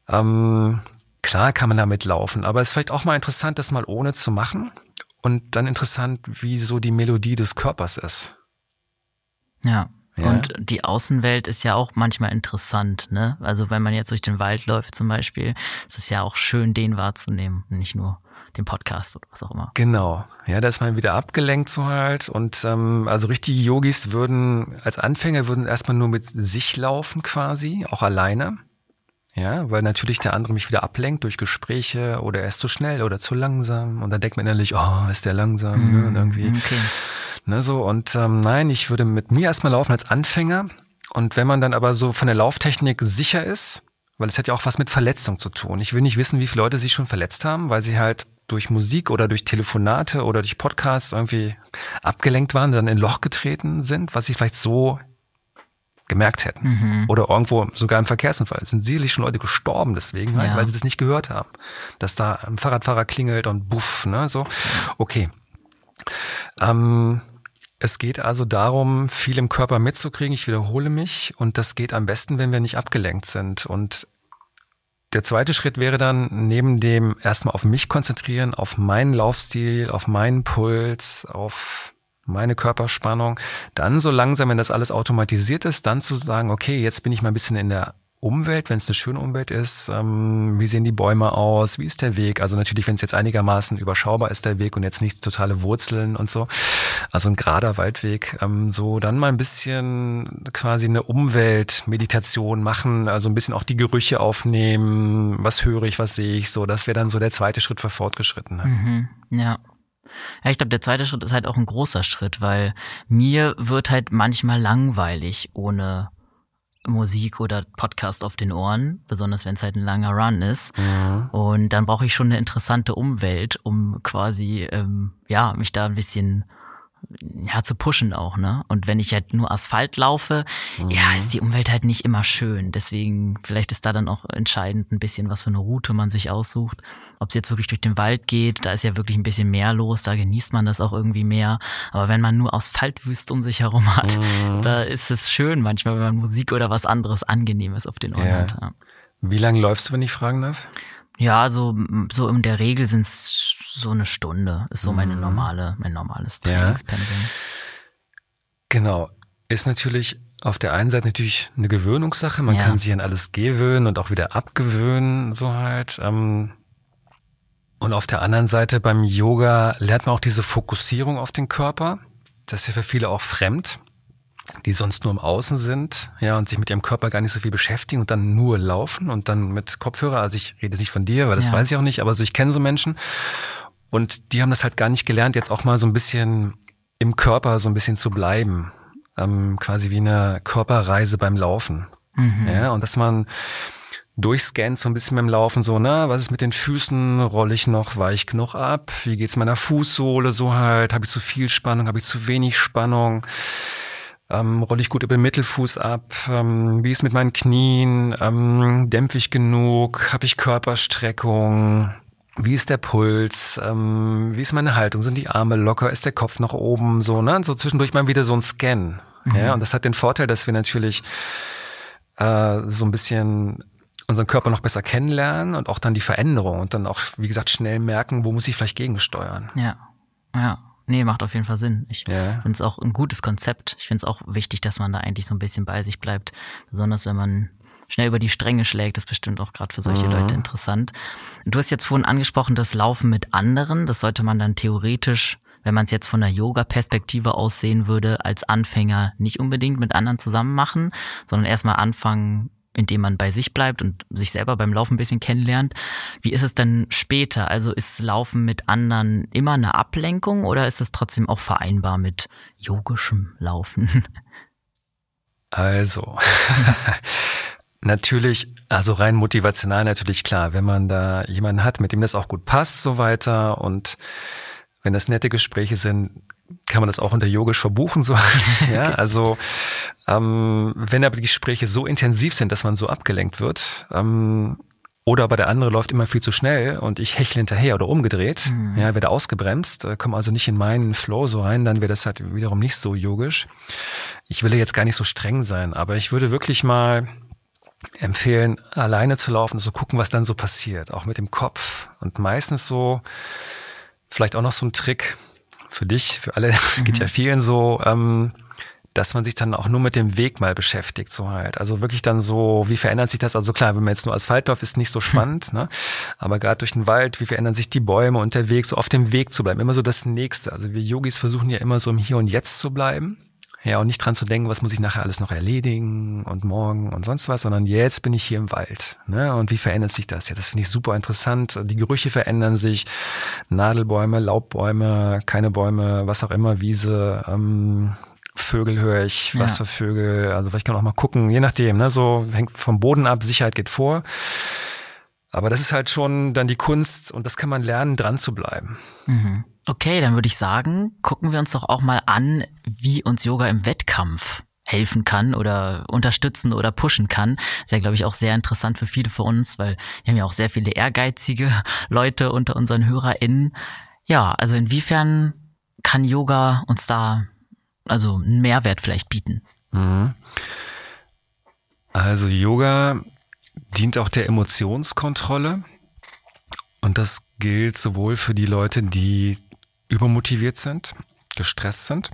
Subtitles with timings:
[0.09, 0.81] ähm,
[1.25, 4.13] klar kann man damit laufen, aber es ist vielleicht auch mal interessant, das mal ohne
[4.13, 4.71] zu machen
[5.21, 8.35] und dann interessant, wie so die Melodie des Körpers ist.
[9.63, 9.89] Ja.
[10.17, 10.29] Ja.
[10.29, 13.37] Und die Außenwelt ist ja auch manchmal interessant, ne?
[13.41, 15.55] Also wenn man jetzt durch den Wald läuft zum Beispiel,
[15.89, 18.21] ist es ja auch schön, den wahrzunehmen, nicht nur
[18.55, 19.71] den Podcast oder was auch immer.
[19.73, 22.29] Genau, ja, da ist man wieder abgelenkt so halt.
[22.29, 27.85] Und ähm, also richtige Yogis würden als Anfänger würden erstmal nur mit sich laufen quasi,
[27.89, 28.57] auch alleine.
[29.35, 33.01] Ja, weil natürlich der andere mich wieder ablenkt durch Gespräche oder er ist zu schnell
[33.01, 36.15] oder zu langsam und dann denkt man innerlich, oh, ist der langsam mm, ne, und
[36.15, 36.47] irgendwie.
[36.47, 36.79] Okay.
[37.45, 40.69] Ne, so und ähm, nein, ich würde mit mir erstmal laufen als Anfänger
[41.13, 43.83] und wenn man dann aber so von der Lauftechnik sicher ist,
[44.17, 45.79] weil es hat ja auch was mit Verletzung zu tun.
[45.79, 48.69] Ich will nicht wissen, wie viele Leute sich schon verletzt haben, weil sie halt durch
[48.69, 51.55] Musik oder durch Telefonate oder durch Podcasts irgendwie
[52.03, 54.99] abgelenkt waren, dann in Loch getreten sind, was sie vielleicht so
[56.07, 56.67] gemerkt hätten.
[56.67, 57.05] Mhm.
[57.07, 58.59] Oder irgendwo sogar im Verkehrsunfall.
[58.61, 60.57] Es sind sicherlich schon Leute gestorben deswegen, halt, ja.
[60.57, 61.49] weil sie das nicht gehört haben.
[61.99, 64.45] Dass da ein Fahrradfahrer klingelt und buff, ne, so.
[64.97, 65.29] Okay.
[66.59, 67.21] Ähm,
[67.79, 70.33] es geht also darum, viel im Körper mitzukriegen.
[70.33, 71.33] Ich wiederhole mich.
[71.37, 73.65] Und das geht am besten, wenn wir nicht abgelenkt sind.
[73.65, 74.07] Und
[75.13, 80.07] der zweite Schritt wäre dann, neben dem erstmal auf mich konzentrieren, auf meinen Laufstil, auf
[80.07, 81.94] meinen Puls, auf
[82.25, 83.39] meine Körperspannung,
[83.73, 87.21] dann so langsam, wenn das alles automatisiert ist, dann zu sagen, okay, jetzt bin ich
[87.21, 87.95] mal ein bisschen in der
[88.25, 92.01] Umwelt, wenn es eine schöne Umwelt ist, ähm, wie sehen die Bäume aus, wie ist
[92.01, 92.41] der Weg?
[92.41, 96.15] Also natürlich, wenn es jetzt einigermaßen überschaubar ist, der Weg und jetzt nicht totale Wurzeln
[96.15, 96.47] und so,
[97.11, 103.29] also ein gerader Waldweg, ähm, so dann mal ein bisschen quasi eine Umweltmeditation machen, also
[103.29, 106.95] ein bisschen auch die Gerüche aufnehmen, was höre ich, was sehe ich, so, das wäre
[106.95, 108.65] dann so der zweite Schritt für Fortgeschrittene.
[108.65, 109.59] Mhm, ja.
[110.43, 112.73] Ja, ich glaube, der zweite Schritt ist halt auch ein großer Schritt, weil
[113.07, 116.09] mir wird halt manchmal langweilig ohne
[116.87, 120.77] Musik oder Podcast auf den Ohren, besonders wenn es halt ein langer Run ist.
[120.77, 121.29] Mhm.
[121.31, 125.95] Und dann brauche ich schon eine interessante Umwelt, um quasi ähm, ja mich da ein
[125.95, 126.45] bisschen
[127.45, 128.63] ja, zu pushen auch, ne?
[128.67, 130.45] Und wenn ich halt nur Asphalt laufe,
[130.77, 130.89] mhm.
[130.89, 132.71] ja, ist die Umwelt halt nicht immer schön.
[132.71, 136.29] Deswegen, vielleicht ist da dann auch entscheidend ein bisschen, was für eine Route man sich
[136.29, 136.81] aussucht.
[137.19, 139.73] Ob es jetzt wirklich durch den Wald geht, da ist ja wirklich ein bisschen mehr
[139.73, 141.59] los, da genießt man das auch irgendwie mehr.
[141.91, 144.61] Aber wenn man nur Asphaltwüste um sich herum hat, mhm.
[144.61, 148.27] da ist es schön manchmal, wenn man Musik oder was anderes Angenehmes auf den Ohren
[148.27, 148.37] ja.
[148.39, 148.57] hat.
[148.59, 148.71] Ja.
[149.21, 150.67] Wie lange läufst du, wenn ich fragen darf?
[151.17, 151.75] Ja, so,
[152.11, 155.21] so in der Regel sind es so eine Stunde, ist so meine mhm.
[155.21, 157.07] normale, mein normales Trainingspensum.
[157.07, 157.29] Ja.
[158.69, 159.09] Genau.
[159.47, 162.41] Ist natürlich auf der einen Seite natürlich eine Gewöhnungssache.
[162.41, 162.63] Man ja.
[162.63, 165.99] kann sich an alles gewöhnen und auch wieder abgewöhnen, so halt.
[166.01, 166.53] Ähm.
[167.79, 171.99] Und auf der anderen Seite beim Yoga lernt man auch diese Fokussierung auf den Körper.
[172.45, 173.79] Das ist ja für viele auch fremd
[174.65, 177.39] die sonst nur im Außen sind, ja, und sich mit ihrem Körper gar nicht so
[177.39, 181.05] viel beschäftigen und dann nur laufen und dann mit Kopfhörer, also ich rede nicht von
[181.05, 181.53] dir, weil das ja.
[181.53, 182.97] weiß ich auch nicht, aber so ich kenne so Menschen
[183.89, 186.55] und die haben das halt gar nicht gelernt, jetzt auch mal so ein bisschen
[186.99, 188.71] im Körper so ein bisschen zu bleiben,
[189.17, 192.47] ähm, quasi wie eine Körperreise beim Laufen, mhm.
[192.47, 193.27] ja, und dass man
[194.17, 197.67] durchscannt so ein bisschen beim Laufen so, ne, was ist mit den Füßen, rolle ich
[197.67, 201.87] noch weich genug ab, wie geht's meiner Fußsohle so halt, habe ich zu viel Spannung,
[201.87, 203.25] habe ich zu wenig Spannung,
[204.29, 206.13] ähm, rolle ich gut über den Mittelfuß ab?
[206.29, 208.15] Ähm, wie ist mit meinen Knien?
[208.19, 210.13] Ähm, dämpfe ich genug?
[210.13, 211.93] Habe ich Körperstreckung?
[212.37, 213.59] Wie ist der Puls?
[213.63, 215.03] Ähm, wie ist meine Haltung?
[215.03, 215.89] Sind die Arme locker?
[215.89, 217.01] Ist der Kopf nach oben?
[217.01, 217.41] So, ne?
[217.43, 218.99] So zwischendurch mal wieder so ein Scan.
[219.23, 219.35] Mhm.
[219.35, 221.01] Ja, und das hat den Vorteil, dass wir natürlich
[222.17, 223.63] äh, so ein bisschen
[224.07, 227.49] unseren Körper noch besser kennenlernen und auch dann die Veränderung und dann auch, wie gesagt,
[227.49, 229.51] schnell merken, wo muss ich vielleicht gegensteuern.
[229.55, 229.77] Ja,
[230.35, 230.59] ja.
[230.87, 231.87] Nee, macht auf jeden Fall Sinn.
[231.89, 232.33] Ich ja.
[232.41, 233.75] finde es auch ein gutes Konzept.
[233.79, 236.31] Ich finde es auch wichtig, dass man da eigentlich so ein bisschen bei sich bleibt.
[236.69, 237.49] Besonders wenn man
[237.87, 240.11] schnell über die Stränge schlägt, ist bestimmt auch gerade für solche mhm.
[240.11, 240.91] Leute interessant.
[241.45, 243.85] Du hast jetzt vorhin angesprochen, das Laufen mit anderen.
[243.85, 248.43] Das sollte man dann theoretisch, wenn man es jetzt von der Yoga-Perspektive aussehen würde, als
[248.43, 250.91] Anfänger nicht unbedingt mit anderen zusammen machen,
[251.27, 255.19] sondern erstmal anfangen, indem man bei sich bleibt und sich selber beim Laufen ein bisschen
[255.19, 255.73] kennenlernt.
[256.21, 257.49] Wie ist es denn später?
[257.49, 262.27] Also ist Laufen mit anderen immer eine Ablenkung oder ist es trotzdem auch vereinbar mit
[262.57, 264.03] yogischem Laufen?
[265.51, 266.17] Also,
[267.81, 272.27] natürlich, also rein motivational natürlich klar, wenn man da jemanden hat, mit dem das auch
[272.27, 273.97] gut passt, so weiter und
[274.83, 276.11] wenn das nette Gespräche sind,
[276.67, 278.43] kann man das auch unter yogisch verbuchen, so halt.
[278.71, 279.37] Ja, also
[280.07, 284.57] ähm, wenn aber die Gespräche so intensiv sind, dass man so abgelenkt wird, ähm,
[285.07, 288.49] oder aber der andere läuft immer viel zu schnell und ich hechle hinterher oder umgedreht,
[288.51, 288.75] mhm.
[288.75, 292.07] ja, werde ausgebremst, äh, komme also nicht in meinen Flow so rein, dann wäre das
[292.07, 293.47] halt wiederum nicht so yogisch.
[294.27, 297.07] Ich will jetzt gar nicht so streng sein, aber ich würde wirklich mal
[297.99, 301.87] empfehlen, alleine zu laufen, so gucken, was dann so passiert, auch mit dem Kopf.
[301.99, 303.01] Und meistens so,
[304.09, 305.17] vielleicht auch noch so ein Trick,
[305.69, 307.09] für dich, für alle, es geht ja mhm.
[307.09, 308.31] vielen so, ähm,
[308.93, 311.57] dass man sich dann auch nur mit dem Weg mal beschäftigt, so halt.
[311.59, 313.35] Also wirklich dann so, wie verändert sich das?
[313.35, 315.67] Also klar, wenn man jetzt nur Asphalt läuft, ist nicht so spannend, ne?
[316.17, 318.87] Aber gerade durch den Wald, wie verändern sich die Bäume und der Weg, so auf
[318.87, 320.53] dem Weg zu bleiben, immer so das Nächste.
[320.53, 323.17] Also wir Yogis versuchen ja immer so im Hier und Jetzt zu bleiben
[323.65, 326.93] ja, und nicht dran zu denken, was muss ich nachher alles noch erledigen und morgen
[326.93, 328.97] und sonst was, sondern jetzt bin ich hier im Wald.
[329.07, 329.35] Ne?
[329.35, 330.37] Und wie verändert sich das jetzt?
[330.37, 331.59] Das finde ich super interessant.
[331.63, 332.85] Die Gerüche verändern sich.
[333.49, 337.95] Nadelbäume, Laubbäume, keine Bäume, was auch immer, Wiese, ähm,
[338.35, 339.65] Vögel höre ich, was ja.
[339.65, 340.31] für Vögel.
[340.31, 341.77] Also ich kann auch mal gucken, je nachdem.
[341.77, 341.89] Ne?
[341.89, 344.03] So hängt vom Boden ab, Sicherheit geht vor.
[345.31, 348.35] Aber das ist halt schon dann die Kunst und das kann man lernen, dran zu
[348.35, 348.77] bleiben.
[349.07, 349.43] Mhm.
[349.65, 353.47] Okay, dann würde ich sagen, gucken wir uns doch auch mal an, wie uns Yoga
[353.47, 357.37] im Wettkampf helfen kann oder unterstützen oder pushen kann.
[357.65, 360.25] ist ja, glaube ich, auch sehr interessant für viele von uns, weil wir haben ja
[360.25, 361.51] auch sehr viele ehrgeizige
[361.89, 363.55] Leute unter unseren HörerInnen.
[364.05, 365.33] Ja, also inwiefern
[365.83, 367.25] kann Yoga uns da
[367.85, 369.41] also einen Mehrwert vielleicht bieten?
[369.71, 370.15] Mhm.
[371.93, 373.01] Also Yoga
[373.77, 375.63] dient auch der Emotionskontrolle.
[376.81, 379.37] Und das gilt sowohl für die Leute, die
[379.87, 380.93] übermotiviert sind,
[381.35, 382.11] gestresst sind,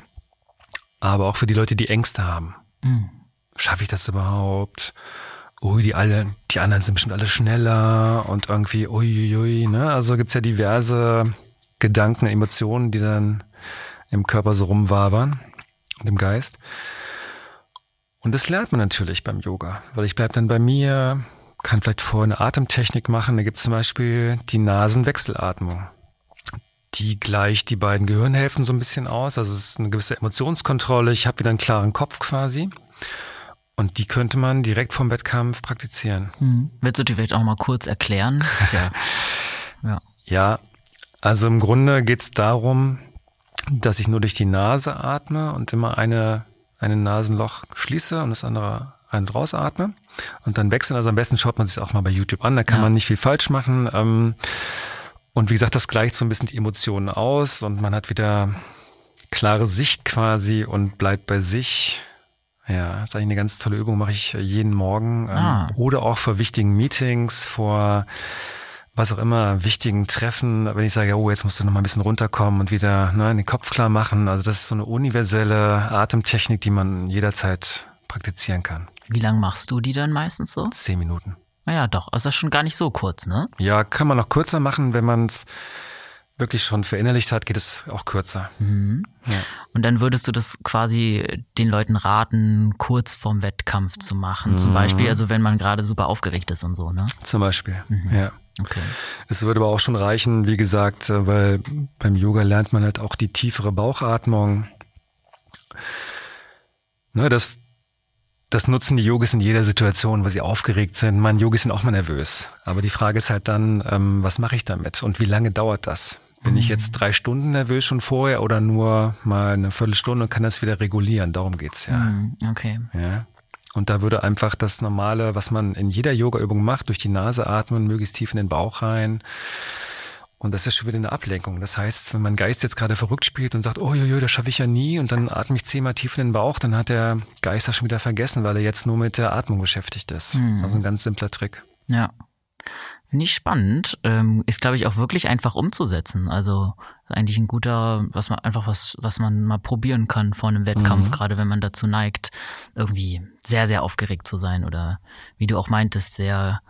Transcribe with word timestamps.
aber 1.02 1.28
auch 1.28 1.36
für 1.36 1.48
die 1.48 1.54
Leute, 1.54 1.76
die 1.76 1.90
Ängste 1.90 2.26
haben. 2.26 2.56
Mhm. 2.84 3.10
Schaffe 3.58 3.84
ich 3.84 3.90
das 3.90 4.08
überhaupt? 4.08 4.94
Ui, 5.62 5.84
die 5.84 5.94
alle, 5.94 6.34
die 6.50 6.60
anderen 6.60 6.82
sind 6.82 6.94
bestimmt 6.94 7.14
alle 7.14 7.26
schneller 7.26 8.30
und 8.30 8.50
irgendwie, 8.50 8.88
uiuiui, 8.88 9.68
ne? 9.68 9.92
Also 9.92 10.16
gibt's 10.16 10.34
ja 10.34 10.42
diverse 10.42 11.34
Gedanken, 11.80 12.28
Emotionen, 12.28 12.92
die 12.92 13.00
dann 13.00 13.44
im 14.10 14.26
Körper 14.26 14.56
so 14.56 14.66
rumwabern 14.66 15.40
und 16.00 16.08
im 16.08 16.18
Geist. 16.18 16.58
Und 18.20 18.34
das 18.34 18.50
lernt 18.50 18.72
man 18.72 18.80
natürlich 18.80 19.24
beim 19.24 19.40
Yoga, 19.40 19.82
weil 19.96 20.06
ich 20.06 20.16
bleib 20.16 20.34
dann 20.34 20.48
bei 20.48 20.60
mir, 20.60 21.24
kann 21.64 21.82
vielleicht 21.82 22.02
vorher 22.02 22.26
eine 22.26 22.40
Atemtechnik 22.40 23.10
machen. 23.10 23.38
Da 23.38 23.44
gibt's 23.44 23.64
zum 23.64 23.74
Beispiel 23.74 24.38
die 24.50 24.60
Nasenwechselatmung 24.60 25.88
die 26.96 27.20
gleicht 27.20 27.70
die 27.70 27.76
beiden 27.76 28.06
Gehirnhälften 28.08 28.66
so 28.66 28.74
ein 28.74 28.80
bisschen 28.80 29.08
aus. 29.08 29.38
Also 29.38 29.54
es 29.54 29.72
ist 29.72 29.80
eine 29.80 29.90
gewisse 29.90 30.18
Emotionskontrolle. 30.18 31.12
Ich 31.12 31.28
habe 31.28 31.40
wieder 31.40 31.50
einen 31.50 31.58
klaren 31.58 31.94
Kopf 31.94 32.20
quasi. 32.20 32.70
Und 33.76 33.98
die 33.98 34.06
könnte 34.06 34.38
man 34.38 34.64
direkt 34.64 34.94
vom 34.94 35.10
Wettkampf 35.10 35.62
praktizieren. 35.62 36.32
Mhm. 36.40 36.72
Willst 36.82 37.00
du 37.00 37.04
die 37.04 37.16
vielleicht 37.16 37.34
auch 37.34 37.44
mal 37.44 37.56
kurz 37.56 37.88
erklären? 37.88 38.44
Ja, 38.72 38.92
ja. 39.84 40.02
ja 40.26 40.60
also 41.22 41.48
im 41.48 41.60
Grunde 41.60 42.04
geht 42.04 42.22
es 42.22 42.32
darum, 42.32 43.00
dass 43.72 44.00
ich 44.00 44.08
nur 44.08 44.20
durch 44.20 44.34
die 44.34 44.46
Nase 44.46 44.96
atme 44.96 45.54
und 45.54 45.72
immer 45.72 45.98
eine, 45.98 46.46
eine 46.80 46.96
Nasenloch 46.96 47.64
schließe 47.76 48.22
und 48.22 48.32
das 48.32 48.44
andere 48.44 48.94
rein 49.10 49.24
und 49.24 49.36
raus 49.36 49.54
atme 49.54 49.94
und 50.46 50.58
dann 50.58 50.72
wechseln. 50.72 50.98
Also 50.98 51.10
am 51.10 51.16
besten 51.16 51.38
schaut 51.38 51.58
man 51.58 51.68
sich 51.68 51.80
auch 51.80 51.94
mal 51.94 52.02
bei 52.02 52.10
YouTube 52.10 52.44
an, 52.44 52.56
da 52.56 52.64
kann 52.64 52.80
ja. 52.80 52.84
man 52.84 52.94
nicht 52.94 53.06
viel 53.06 53.18
falsch 53.18 53.50
machen. 53.50 53.90
Ähm, 53.94 54.36
und 55.34 55.50
wie 55.50 55.54
gesagt, 55.54 55.76
das 55.76 55.88
gleicht 55.88 56.16
so 56.16 56.26
ein 56.26 56.30
bisschen 56.30 56.48
die 56.48 56.58
Emotionen 56.58 57.10
aus 57.10 57.62
und 57.62 57.82
man 57.82 57.96
hat 57.96 58.10
wieder 58.10 58.50
klare 59.32 59.66
Sicht 59.68 60.06
quasi 60.06 60.66
und 60.66 60.98
bleibt 60.98 61.26
bei 61.26 61.40
sich. 61.40 62.02
Ja, 62.68 63.00
das 63.00 63.10
ist 63.10 63.16
eigentlich 63.16 63.28
eine 63.28 63.36
ganz 63.36 63.58
tolle 63.58 63.78
Übung, 63.78 63.98
mache 63.98 64.12
ich 64.12 64.34
jeden 64.34 64.74
Morgen. 64.74 65.30
Ähm, 65.30 65.36
ah. 65.36 65.70
Oder 65.76 66.04
auch 66.04 66.18
vor 66.18 66.38
wichtigen 66.38 66.76
Meetings, 66.76 67.46
vor 67.46 68.06
was 68.94 69.14
auch 69.14 69.18
immer, 69.18 69.64
wichtigen 69.64 70.06
Treffen, 70.06 70.66
wenn 70.66 70.86
ich 70.86 70.94
sage, 70.94 71.18
oh, 71.18 71.30
jetzt 71.30 71.46
musst 71.46 71.60
du 71.60 71.64
noch 71.64 71.72
mal 71.72 71.80
ein 71.80 71.84
bisschen 71.84 72.02
runterkommen 72.02 72.60
und 72.60 72.72
wieder 72.72 73.14
ne, 73.14 73.34
den 73.34 73.46
Kopf 73.46 73.70
klar 73.70 73.90
machen. 73.90 74.28
Also 74.28 74.44
das 74.44 74.58
ist 74.58 74.68
so 74.68 74.76
eine 74.76 74.86
universelle 74.86 75.90
Atemtechnik, 75.92 76.60
die 76.60 76.72
man 76.72 77.10
jederzeit 77.10 77.88
praktizieren 78.10 78.64
kann. 78.64 78.90
Wie 79.08 79.22
lange 79.22 79.40
machst 79.40 79.72
du 79.72 79.80
die 79.80 79.94
dann 79.94 80.12
meistens 80.12 80.54
so? 80.54 80.68
Zehn 80.70 81.00
Minuten. 81.00 81.38
Naja, 81.66 81.88
doch. 81.88 82.08
Also 82.12 82.28
das 82.28 82.36
ist 82.36 82.40
schon 82.40 82.50
gar 82.50 82.64
nicht 82.64 82.76
so 82.76 82.92
kurz, 82.92 83.28
ne? 83.28 83.50
Ja, 83.58 83.84
kann 83.84 84.08
man 84.08 84.18
noch 84.18 84.30
kürzer 84.30 84.60
machen, 84.60 84.94
wenn 84.94 85.06
man 85.06 85.26
es 85.26 85.46
wirklich 86.38 86.64
schon 86.64 86.84
verinnerlicht 86.84 87.32
hat, 87.32 87.46
geht 87.46 87.56
es 87.56 87.86
auch 87.90 88.04
kürzer. 88.04 88.50
Mhm. 88.60 89.06
Ja. 89.28 89.38
Und 89.74 89.84
dann 89.84 90.00
würdest 90.00 90.28
du 90.28 90.32
das 90.32 90.58
quasi 90.64 91.46
den 91.58 91.70
Leuten 91.70 91.96
raten, 91.96 92.74
kurz 92.78 93.16
vorm 93.16 93.44
Wettkampf 93.44 93.98
zu 94.00 94.16
machen. 94.16 94.54
Mhm. 94.54 94.58
Zum 94.58 94.74
Beispiel, 94.74 95.08
also 95.08 95.30
wenn 95.30 95.42
man 95.42 95.58
gerade 95.58 95.84
super 95.84 96.08
aufgeregt 96.08 96.52
ist 96.52 96.64
und 96.64 96.76
so, 96.76 96.92
ne? 96.92 97.06
Zum 97.24 97.40
Beispiel, 97.40 97.82
mhm. 97.88 98.10
ja. 98.14 98.32
Okay. 98.60 98.82
Es 99.30 99.44
würde 99.44 99.62
aber 99.62 99.70
auch 99.70 99.80
schon 99.80 99.96
reichen, 99.96 100.46
wie 100.46 100.58
gesagt, 100.58 101.10
äh, 101.10 101.26
weil 101.26 101.62
beim 102.00 102.16
Yoga 102.16 102.42
lernt 102.44 102.74
man 102.74 102.84
halt 102.84 103.00
auch 103.00 103.16
die 103.16 103.32
tiefere 103.32 103.72
Bauchatmung. 103.72 104.68
Ne, 107.14 107.30
das, 107.30 107.58
das 108.52 108.68
nutzen 108.68 108.98
die 108.98 109.04
Yogis 109.04 109.34
in 109.34 109.40
jeder 109.40 109.64
Situation, 109.64 110.26
wo 110.26 110.30
sie 110.30 110.42
aufgeregt 110.42 110.98
sind. 110.98 111.20
Man, 111.20 111.40
Yogis 111.40 111.64
sind 111.64 111.72
auch 111.72 111.84
mal 111.84 111.92
nervös. 111.92 112.50
Aber 112.66 112.82
die 112.82 112.90
Frage 112.90 113.18
ist 113.18 113.30
halt 113.30 113.48
dann, 113.48 113.82
ähm, 113.90 114.24
was 114.24 114.40
mache 114.40 114.56
ich 114.58 114.66
damit 114.66 115.02
und 115.02 115.20
wie 115.20 115.26
lange 115.26 115.52
dauert 115.52 115.88
das? 115.88 116.20
Bin 116.44 116.54
mhm. 116.54 116.60
ich 116.60 116.68
jetzt 116.68 116.92
drei 116.92 117.14
Stunden 117.14 117.52
nervös 117.52 117.86
schon 117.86 118.02
vorher 118.02 118.44
oder 118.44 118.60
nur 118.60 119.16
mal 119.24 119.54
eine 119.54 119.72
Viertelstunde 119.72 120.24
und 120.24 120.30
kann 120.30 120.44
das 120.44 120.62
wieder 120.62 120.82
regulieren? 120.82 121.32
Darum 121.32 121.58
geht's 121.58 121.86
ja. 121.86 121.98
Mhm, 121.98 122.38
okay. 122.50 122.80
Ja. 122.94 123.26
Und 123.74 123.90
da 123.90 124.02
würde 124.02 124.22
einfach 124.22 124.56
das 124.56 124.82
Normale, 124.82 125.34
was 125.34 125.50
man 125.50 125.74
in 125.76 125.90
jeder 125.90 126.12
Yoga-Übung 126.12 126.62
macht, 126.62 126.90
durch 126.90 126.98
die 126.98 127.10
Nase 127.10 127.48
atmen, 127.48 127.88
möglichst 127.88 128.16
tief 128.16 128.34
in 128.34 128.38
den 128.38 128.50
Bauch 128.50 128.82
rein. 128.82 129.24
Und 130.42 130.56
das 130.56 130.66
ist 130.66 130.76
schon 130.76 130.88
wieder 130.88 130.98
eine 130.98 131.12
Ablenkung. 131.12 131.62
Das 131.62 131.78
heißt, 131.78 132.16
wenn 132.16 132.22
mein 132.24 132.36
Geist 132.36 132.64
jetzt 132.64 132.76
gerade 132.76 132.96
verrückt 132.96 133.26
spielt 133.26 133.54
und 133.54 133.62
sagt, 133.62 133.78
oh 133.78 133.94
jojo, 133.94 134.20
das 134.20 134.32
schaffe 134.32 134.50
ich 134.50 134.58
ja 134.58 134.66
nie, 134.66 134.98
und 134.98 135.12
dann 135.12 135.30
atme 135.30 135.56
ich 135.56 135.66
zehnmal 135.66 135.94
tief 135.94 136.18
in 136.18 136.30
den 136.30 136.34
Bauch, 136.34 136.58
dann 136.58 136.76
hat 136.76 136.90
der 136.90 137.20
Geist 137.44 137.68
das 137.68 137.76
schon 137.76 137.86
wieder 137.86 138.00
vergessen, 138.00 138.44
weil 138.44 138.56
er 138.56 138.64
jetzt 138.64 138.88
nur 138.88 138.98
mit 138.98 139.20
der 139.20 139.34
Atmung 139.34 139.62
beschäftigt 139.62 140.10
ist. 140.10 140.40
Mhm. 140.40 140.64
Also 140.64 140.78
ein 140.78 140.82
ganz 140.82 141.04
simpler 141.04 141.30
Trick. 141.30 141.62
Ja. 141.86 142.10
Finde 143.08 143.26
ich 143.26 143.36
spannend. 143.36 144.00
Ähm, 144.02 144.44
ist, 144.48 144.62
glaube 144.62 144.76
ich, 144.78 144.88
auch 144.88 144.96
wirklich 144.96 145.28
einfach 145.28 145.54
umzusetzen. 145.54 146.28
Also 146.28 146.74
eigentlich 147.06 147.38
ein 147.38 147.48
guter, 147.48 148.06
was 148.10 148.32
man 148.32 148.40
einfach 148.40 148.66
was, 148.66 148.98
was 149.00 149.20
man 149.20 149.44
mal 149.44 149.60
probieren 149.60 150.08
kann 150.08 150.34
vor 150.34 150.50
einem 150.50 150.66
Wettkampf, 150.66 151.10
mhm. 151.10 151.12
gerade 151.12 151.38
wenn 151.38 151.50
man 151.50 151.62
dazu 151.62 151.86
neigt, 151.86 152.32
irgendwie 152.74 153.22
sehr, 153.46 153.68
sehr 153.68 153.84
aufgeregt 153.84 154.28
zu 154.28 154.38
sein 154.38 154.66
oder 154.66 155.02
wie 155.38 155.46
du 155.46 155.60
auch 155.60 155.70
meintest, 155.70 156.16
sehr 156.16 156.62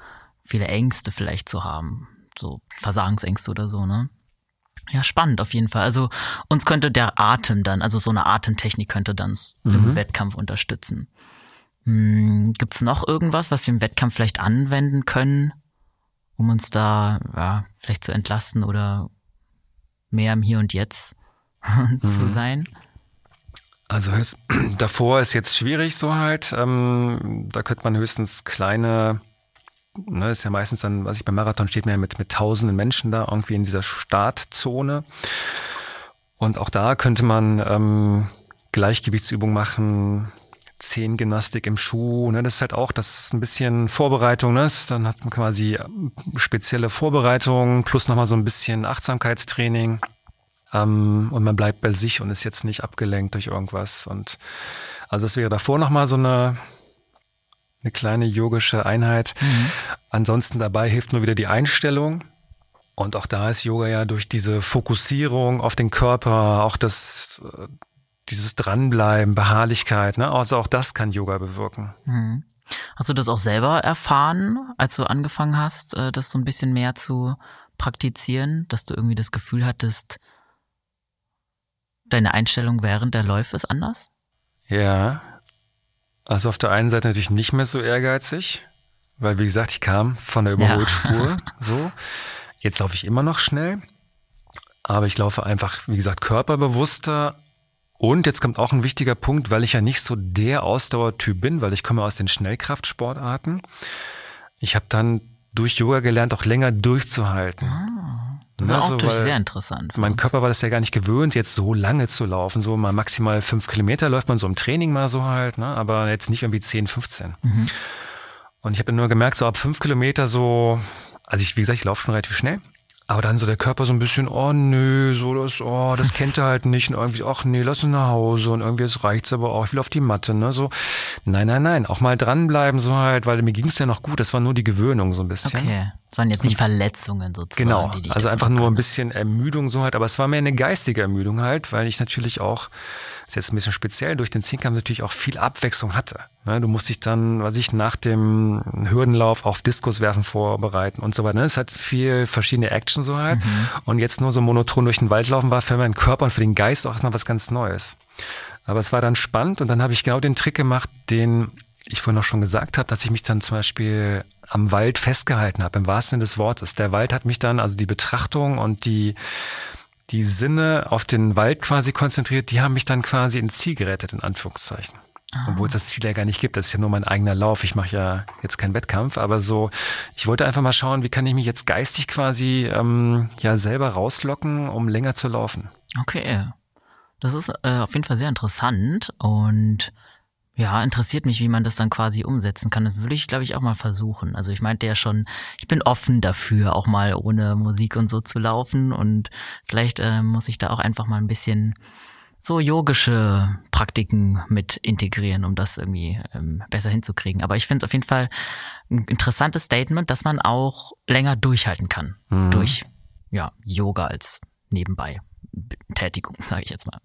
viele 0.43 0.67
Ängste 0.67 1.13
vielleicht 1.13 1.47
zu 1.47 1.63
haben. 1.63 2.09
So 2.37 2.61
Versagensängste 2.77 3.51
oder 3.51 3.69
so, 3.69 3.85
ne? 3.85 4.09
Ja, 4.91 5.03
spannend 5.03 5.41
auf 5.41 5.53
jeden 5.53 5.67
Fall. 5.67 5.83
Also 5.83 6.09
uns 6.47 6.65
könnte 6.65 6.91
der 6.91 7.19
Atem 7.19 7.63
dann, 7.63 7.81
also 7.81 7.99
so 7.99 8.09
eine 8.09 8.25
Atemtechnik 8.25 8.89
könnte 8.89 9.13
dann 9.13 9.37
mhm. 9.63 9.73
im 9.73 9.95
Wettkampf 9.95 10.35
unterstützen. 10.35 11.07
Hm, 11.83 12.53
Gibt 12.57 12.75
es 12.75 12.81
noch 12.81 13.07
irgendwas, 13.07 13.51
was 13.51 13.65
wir 13.67 13.73
im 13.73 13.81
Wettkampf 13.81 14.15
vielleicht 14.15 14.39
anwenden 14.39 15.05
können, 15.05 15.53
um 16.35 16.49
uns 16.49 16.69
da 16.69 17.19
ja, 17.35 17.65
vielleicht 17.75 18.03
zu 18.03 18.11
entlasten 18.11 18.63
oder 18.63 19.09
mehr 20.09 20.33
im 20.33 20.41
Hier 20.41 20.59
und 20.59 20.73
Jetzt 20.73 21.15
zu 22.01 22.25
mhm. 22.25 22.31
sein? 22.31 22.67
Also 23.87 24.11
davor 24.77 25.19
ist 25.19 25.33
jetzt 25.33 25.57
schwierig 25.57 25.95
so 25.95 26.15
halt. 26.15 26.53
Ähm, 26.57 27.49
da 27.51 27.63
könnte 27.63 27.83
man 27.83 27.97
höchstens 27.97 28.43
kleine, 28.43 29.21
ne, 29.97 30.29
ist 30.29 30.43
ja 30.43 30.49
meistens 30.49 30.81
dann, 30.81 31.05
was 31.05 31.17
ich 31.17 31.25
beim 31.25 31.35
Marathon 31.35 31.67
steht 31.67 31.85
man 31.85 31.93
ja 31.93 31.97
mit, 31.97 32.19
mit 32.19 32.29
tausenden 32.29 32.75
Menschen 32.75 33.11
da 33.11 33.27
irgendwie 33.29 33.55
in 33.55 33.63
dieser 33.63 33.83
Startzone. 33.83 35.03
Und 36.37 36.57
auch 36.57 36.69
da 36.69 36.95
könnte 36.95 37.23
man 37.23 37.59
ähm, 37.59 38.27
Gleichgewichtsübungen 38.71 39.53
machen, 39.53 40.31
Zehengymnastik 40.79 41.67
im 41.67 41.77
Schuh. 41.77 42.31
Ne? 42.31 42.41
Das 42.43 42.55
ist 42.55 42.61
halt 42.61 42.73
auch 42.73 42.91
das 42.91 43.19
ist 43.19 43.33
ein 43.33 43.39
bisschen 43.39 43.87
Vorbereitung. 43.87 44.53
Ne? 44.53 44.67
Dann 44.89 45.07
hat 45.07 45.19
man 45.21 45.29
quasi 45.29 45.77
spezielle 46.35 46.89
Vorbereitung 46.89 47.83
plus 47.83 48.07
nochmal 48.07 48.25
so 48.25 48.35
ein 48.35 48.43
bisschen 48.43 48.85
Achtsamkeitstraining. 48.85 49.99
Ähm, 50.73 51.29
und 51.31 51.43
man 51.43 51.55
bleibt 51.55 51.81
bei 51.81 51.91
sich 51.91 52.21
und 52.21 52.29
ist 52.29 52.43
jetzt 52.43 52.63
nicht 52.63 52.83
abgelenkt 52.83 53.35
durch 53.35 53.47
irgendwas. 53.47 54.07
Und 54.07 54.37
also 55.09 55.25
das 55.25 55.37
wäre 55.37 55.49
davor 55.49 55.77
nochmal 55.77 56.07
so 56.07 56.15
eine, 56.15 56.57
eine 57.83 57.91
kleine 57.91 58.25
yogische 58.25 58.85
Einheit. 58.85 59.33
Mhm. 59.39 59.71
Ansonsten 60.09 60.59
dabei 60.59 60.89
hilft 60.89 61.13
nur 61.13 61.21
wieder 61.21 61.35
die 61.35 61.47
Einstellung. 61.47 62.23
Und 62.95 63.15
auch 63.15 63.25
da 63.25 63.49
ist 63.49 63.63
Yoga 63.63 63.87
ja 63.87 64.05
durch 64.05 64.29
diese 64.29 64.61
Fokussierung 64.61 65.61
auf 65.61 65.75
den 65.75 65.89
Körper, 65.89 66.63
auch 66.63 66.77
das, 66.77 67.41
dieses 68.29 68.55
Dranbleiben, 68.55 69.33
Beharrlichkeit, 69.33 70.17
ne? 70.17 70.29
Also 70.29 70.57
auch 70.57 70.67
das 70.67 70.93
kann 70.93 71.11
Yoga 71.11 71.37
bewirken. 71.37 71.95
Mhm. 72.05 72.43
Hast 72.95 73.09
du 73.09 73.13
das 73.13 73.27
auch 73.27 73.37
selber 73.37 73.79
erfahren, 73.79 74.57
als 74.77 74.95
du 74.95 75.03
angefangen 75.03 75.57
hast, 75.57 75.95
äh, 75.95 76.11
das 76.11 76.29
so 76.29 76.37
ein 76.37 76.45
bisschen 76.45 76.73
mehr 76.73 76.95
zu 76.95 77.35
praktizieren, 77.77 78.65
dass 78.69 78.85
du 78.85 78.93
irgendwie 78.93 79.15
das 79.15 79.31
Gefühl 79.31 79.65
hattest, 79.65 80.19
deine 82.05 82.33
Einstellung 82.33 82.83
während 82.83 83.15
der 83.15 83.23
Läufe 83.23 83.55
ist 83.55 83.65
anders? 83.65 84.11
Ja. 84.67 85.21
Also 86.31 86.47
auf 86.47 86.57
der 86.57 86.71
einen 86.71 86.89
Seite 86.89 87.09
natürlich 87.09 87.29
nicht 87.29 87.51
mehr 87.51 87.65
so 87.65 87.81
ehrgeizig, 87.81 88.61
weil 89.17 89.37
wie 89.37 89.43
gesagt, 89.43 89.71
ich 89.71 89.81
kam 89.81 90.15
von 90.15 90.45
der 90.45 90.53
Überholspur 90.53 91.25
ja. 91.25 91.37
so. 91.59 91.91
Jetzt 92.57 92.79
laufe 92.79 92.95
ich 92.95 93.03
immer 93.03 93.21
noch 93.21 93.37
schnell, 93.37 93.81
aber 94.81 95.07
ich 95.07 95.17
laufe 95.17 95.45
einfach, 95.45 95.85
wie 95.89 95.97
gesagt, 95.97 96.21
körperbewusster. 96.21 97.35
Und 97.97 98.25
jetzt 98.27 98.39
kommt 98.39 98.59
auch 98.59 98.71
ein 98.71 98.81
wichtiger 98.81 99.13
Punkt, 99.13 99.51
weil 99.51 99.65
ich 99.65 99.73
ja 99.73 99.81
nicht 99.81 99.99
so 100.03 100.15
der 100.17 100.63
Ausdauertyp 100.63 101.41
bin, 101.41 101.59
weil 101.59 101.73
ich 101.73 101.83
komme 101.83 102.01
aus 102.01 102.15
den 102.15 102.29
Schnellkraftsportarten. 102.29 103.61
Ich 104.61 104.75
habe 104.75 104.85
dann 104.87 105.19
durch 105.51 105.79
Yoga 105.79 105.99
gelernt, 105.99 106.33
auch 106.33 106.45
länger 106.45 106.71
durchzuhalten. 106.71 107.67
Ah. 107.67 108.30
Das 108.67 108.85
ist 108.85 108.91
auch 108.91 108.99
so, 108.99 109.09
sehr 109.09 109.37
interessant. 109.37 109.97
Mein 109.97 110.15
Körper 110.15 110.41
war 110.41 110.49
das 110.49 110.61
ja 110.61 110.69
gar 110.69 110.79
nicht 110.79 110.91
gewöhnt, 110.91 111.35
jetzt 111.35 111.55
so 111.55 111.73
lange 111.73 112.07
zu 112.07 112.25
laufen. 112.25 112.61
So 112.61 112.77
mal 112.77 112.91
maximal 112.91 113.41
fünf 113.41 113.67
Kilometer 113.67 114.09
läuft 114.09 114.27
man 114.27 114.37
so 114.37 114.47
im 114.47 114.55
Training 114.55 114.91
mal 114.91 115.09
so 115.09 115.23
halt, 115.23 115.57
ne? 115.57 115.65
aber 115.65 116.09
jetzt 116.09 116.29
nicht 116.29 116.43
irgendwie 116.43 116.59
10, 116.59 116.87
15. 116.87 117.35
Mhm. 117.41 117.67
Und 118.61 118.73
ich 118.73 118.79
habe 118.79 118.91
nur 118.91 119.07
gemerkt, 119.07 119.37
so 119.37 119.45
ab 119.45 119.57
fünf 119.57 119.79
Kilometer 119.79 120.27
so, 120.27 120.79
also 121.25 121.41
ich, 121.41 121.57
wie 121.57 121.61
gesagt, 121.61 121.79
ich 121.79 121.83
laufe 121.85 122.03
schon 122.03 122.13
relativ 122.13 122.35
schnell. 122.35 122.61
Aber 123.11 123.21
dann 123.21 123.37
so 123.37 123.45
der 123.45 123.57
Körper 123.57 123.83
so 123.83 123.91
ein 123.91 123.99
bisschen, 123.99 124.29
oh 124.29 124.53
nö, 124.53 125.13
so 125.13 125.35
das, 125.35 125.59
oh, 125.59 125.95
das 125.97 126.13
kennt 126.13 126.37
er 126.37 126.45
halt 126.45 126.65
nicht. 126.65 126.89
Und 126.91 126.95
irgendwie, 126.95 127.23
ach 127.25 127.43
nee, 127.43 127.61
lass 127.61 127.83
uns 127.83 127.91
nach 127.91 128.07
Hause. 128.07 128.51
Und 128.51 128.61
irgendwie, 128.61 128.83
jetzt 128.83 129.03
reicht's 129.03 129.33
aber 129.33 129.51
auch, 129.51 129.65
ich 129.65 129.73
will 129.73 129.81
auf 129.81 129.89
die 129.89 129.99
Matte, 129.99 130.33
ne? 130.33 130.53
So, 130.53 130.69
nein, 131.25 131.47
nein, 131.47 131.61
nein, 131.61 131.85
auch 131.85 131.99
mal 131.99 132.15
dranbleiben, 132.15 132.79
so 132.79 132.95
halt, 132.95 133.25
weil 133.25 133.41
mir 133.41 133.51
ging's 133.51 133.77
ja 133.79 133.85
noch 133.85 134.01
gut. 134.01 134.21
Das 134.21 134.33
war 134.33 134.39
nur 134.39 134.53
die 134.53 134.63
Gewöhnung 134.63 135.11
so 135.11 135.23
ein 135.23 135.27
bisschen. 135.27 135.59
Okay. 135.59 135.91
Sondern 136.15 136.31
jetzt 136.31 136.45
nicht 136.45 136.55
Verletzungen 136.55 137.35
sozusagen. 137.35 137.69
Genau. 137.69 138.13
also 138.13 138.29
einfach 138.29 138.47
nur 138.47 138.67
ein 138.67 138.75
bisschen 138.75 139.11
Ermüdung 139.11 139.67
so 139.67 139.81
halt. 139.81 139.95
Aber 139.95 140.05
es 140.05 140.17
war 140.17 140.29
mehr 140.29 140.37
eine 140.37 140.53
geistige 140.53 141.01
Ermüdung 141.01 141.41
halt, 141.41 141.73
weil 141.73 141.87
ich 141.87 141.99
natürlich 141.99 142.39
auch 142.39 142.69
ist 143.31 143.35
jetzt 143.35 143.53
ein 143.53 143.55
bisschen 143.55 143.71
speziell, 143.71 144.17
durch 144.17 144.29
den 144.29 144.43
Zehnkampf 144.43 144.75
natürlich 144.75 145.03
auch 145.03 145.13
viel 145.13 145.37
Abwechslung 145.37 145.95
hatte. 145.95 146.19
Ne, 146.43 146.59
du 146.59 146.67
musst 146.67 146.89
dich 146.89 146.99
dann, 146.99 147.41
was 147.41 147.55
ich, 147.55 147.71
nach 147.71 147.95
dem 147.95 148.61
Hürdenlauf 148.89 149.45
auf 149.45 149.61
Diskuswerfen 149.61 150.23
vorbereiten 150.23 151.01
und 151.01 151.15
so 151.15 151.23
weiter. 151.23 151.39
Ne, 151.39 151.45
es 151.45 151.55
hat 151.55 151.71
viel 151.71 152.27
verschiedene 152.27 152.71
Action 152.71 153.03
so 153.03 153.17
halt. 153.17 153.39
Mhm. 153.39 153.67
Und 153.85 153.99
jetzt 153.99 154.19
nur 154.19 154.33
so 154.33 154.41
monoton 154.41 154.83
durch 154.83 154.97
den 154.97 155.09
Wald 155.09 155.29
laufen 155.29 155.49
war 155.49 155.61
für 155.61 155.77
meinen 155.77 155.93
Körper 155.93 156.25
und 156.25 156.31
für 156.31 156.41
den 156.41 156.55
Geist 156.55 156.85
auch 156.85 157.01
mal 157.03 157.13
was 157.13 157.23
ganz 157.23 157.51
Neues. 157.51 157.95
Aber 158.65 158.81
es 158.81 158.91
war 158.91 158.99
dann 158.99 159.15
spannend 159.15 159.61
und 159.61 159.69
dann 159.69 159.81
habe 159.81 159.93
ich 159.93 160.03
genau 160.03 160.19
den 160.19 160.35
Trick 160.35 160.55
gemacht, 160.55 160.89
den 161.09 161.51
ich 161.85 162.01
vorhin 162.01 162.19
auch 162.19 162.23
schon 162.23 162.41
gesagt 162.41 162.77
habe, 162.77 162.87
dass 162.87 163.05
ich 163.05 163.11
mich 163.11 163.23
dann 163.23 163.39
zum 163.39 163.57
Beispiel 163.57 164.25
am 164.49 164.73
Wald 164.73 164.99
festgehalten 164.99 165.63
habe, 165.63 165.79
im 165.79 165.87
wahrsten 165.87 166.17
Sinne 166.17 166.23
des 166.23 166.37
Wortes. 166.37 166.75
Der 166.75 166.91
Wald 166.91 167.13
hat 167.13 167.23
mich 167.23 167.39
dann, 167.39 167.61
also 167.61 167.77
die 167.77 167.85
Betrachtung 167.85 168.57
und 168.57 168.83
die 168.83 169.15
die 170.11 170.25
Sinne 170.25 170.87
auf 170.89 171.05
den 171.05 171.35
Wald 171.35 171.61
quasi 171.61 171.91
konzentriert, 171.91 172.51
die 172.51 172.61
haben 172.61 172.73
mich 172.73 172.85
dann 172.85 173.01
quasi 173.01 173.39
ins 173.39 173.57
Ziel 173.57 173.75
gerettet, 173.75 174.13
in 174.13 174.21
Anführungszeichen. 174.21 174.95
Ah. 175.33 175.47
Obwohl 175.49 175.67
es 175.67 175.73
das 175.73 175.85
Ziel 175.85 176.03
ja 176.03 176.11
gar 176.11 176.25
nicht 176.25 176.41
gibt, 176.41 176.57
das 176.57 176.67
ist 176.67 176.73
ja 176.73 176.79
nur 176.79 176.89
mein 176.89 177.05
eigener 177.05 177.33
Lauf. 177.33 177.63
Ich 177.63 177.75
mache 177.75 177.95
ja 177.95 178.25
jetzt 178.41 178.57
keinen 178.57 178.73
Wettkampf, 178.73 179.17
aber 179.17 179.39
so, 179.39 179.69
ich 180.15 180.27
wollte 180.27 180.45
einfach 180.45 180.61
mal 180.61 180.73
schauen, 180.73 181.03
wie 181.03 181.09
kann 181.09 181.25
ich 181.25 181.33
mich 181.33 181.45
jetzt 181.45 181.65
geistig 181.65 182.07
quasi 182.07 182.69
ähm, 182.71 183.29
ja 183.39 183.57
selber 183.57 183.89
rauslocken, 183.89 184.67
um 184.67 184.89
länger 184.89 185.15
zu 185.15 185.29
laufen. 185.29 185.69
Okay. 186.01 186.47
Das 187.21 187.33
ist 187.33 187.49
äh, 187.63 187.77
auf 187.77 187.93
jeden 187.93 188.03
Fall 188.03 188.17
sehr 188.17 188.29
interessant 188.29 189.13
und 189.19 189.93
ja, 190.55 190.83
interessiert 190.83 191.25
mich, 191.25 191.39
wie 191.39 191.47
man 191.47 191.63
das 191.63 191.75
dann 191.75 191.89
quasi 191.89 192.23
umsetzen 192.23 192.69
kann. 192.69 192.85
Das 192.85 192.97
würde 192.97 193.15
ich, 193.15 193.27
glaube 193.27 193.43
ich, 193.43 193.55
auch 193.55 193.61
mal 193.61 193.75
versuchen. 193.75 194.35
Also 194.35 194.51
ich 194.51 194.61
meinte 194.61 194.85
ja 194.85 194.95
schon, 194.95 195.25
ich 195.57 195.67
bin 195.67 195.81
offen 195.81 196.21
dafür, 196.21 196.75
auch 196.75 196.87
mal 196.87 197.15
ohne 197.15 197.55
Musik 197.55 197.95
und 197.95 198.09
so 198.09 198.21
zu 198.21 198.37
laufen. 198.37 198.91
Und 198.91 199.29
vielleicht 199.63 199.99
äh, 199.99 200.21
muss 200.21 200.49
ich 200.49 200.57
da 200.57 200.69
auch 200.69 200.79
einfach 200.79 201.07
mal 201.07 201.17
ein 201.17 201.27
bisschen 201.27 201.73
so 202.37 202.59
yogische 202.59 203.59
Praktiken 203.71 204.41
mit 204.49 204.77
integrieren, 204.77 205.45
um 205.45 205.55
das 205.55 205.77
irgendwie 205.77 206.19
ähm, 206.33 206.63
besser 206.69 206.89
hinzukriegen. 206.89 207.43
Aber 207.43 207.55
ich 207.55 207.67
finde 207.67 207.85
es 207.85 207.89
auf 207.89 207.93
jeden 207.93 208.05
Fall 208.05 208.29
ein 208.89 209.05
interessantes 209.05 209.63
Statement, 209.63 210.09
dass 210.09 210.23
man 210.23 210.39
auch 210.39 210.93
länger 211.07 211.35
durchhalten 211.35 211.87
kann 211.87 212.15
mhm. 212.29 212.51
durch 212.51 212.83
ja, 213.29 213.53
Yoga 213.63 214.07
als 214.07 214.41
nebenbei 214.69 215.21
Tätigung, 215.93 216.35
sage 216.39 216.63
ich 216.63 216.71
jetzt 216.71 216.87
mal. 216.87 216.99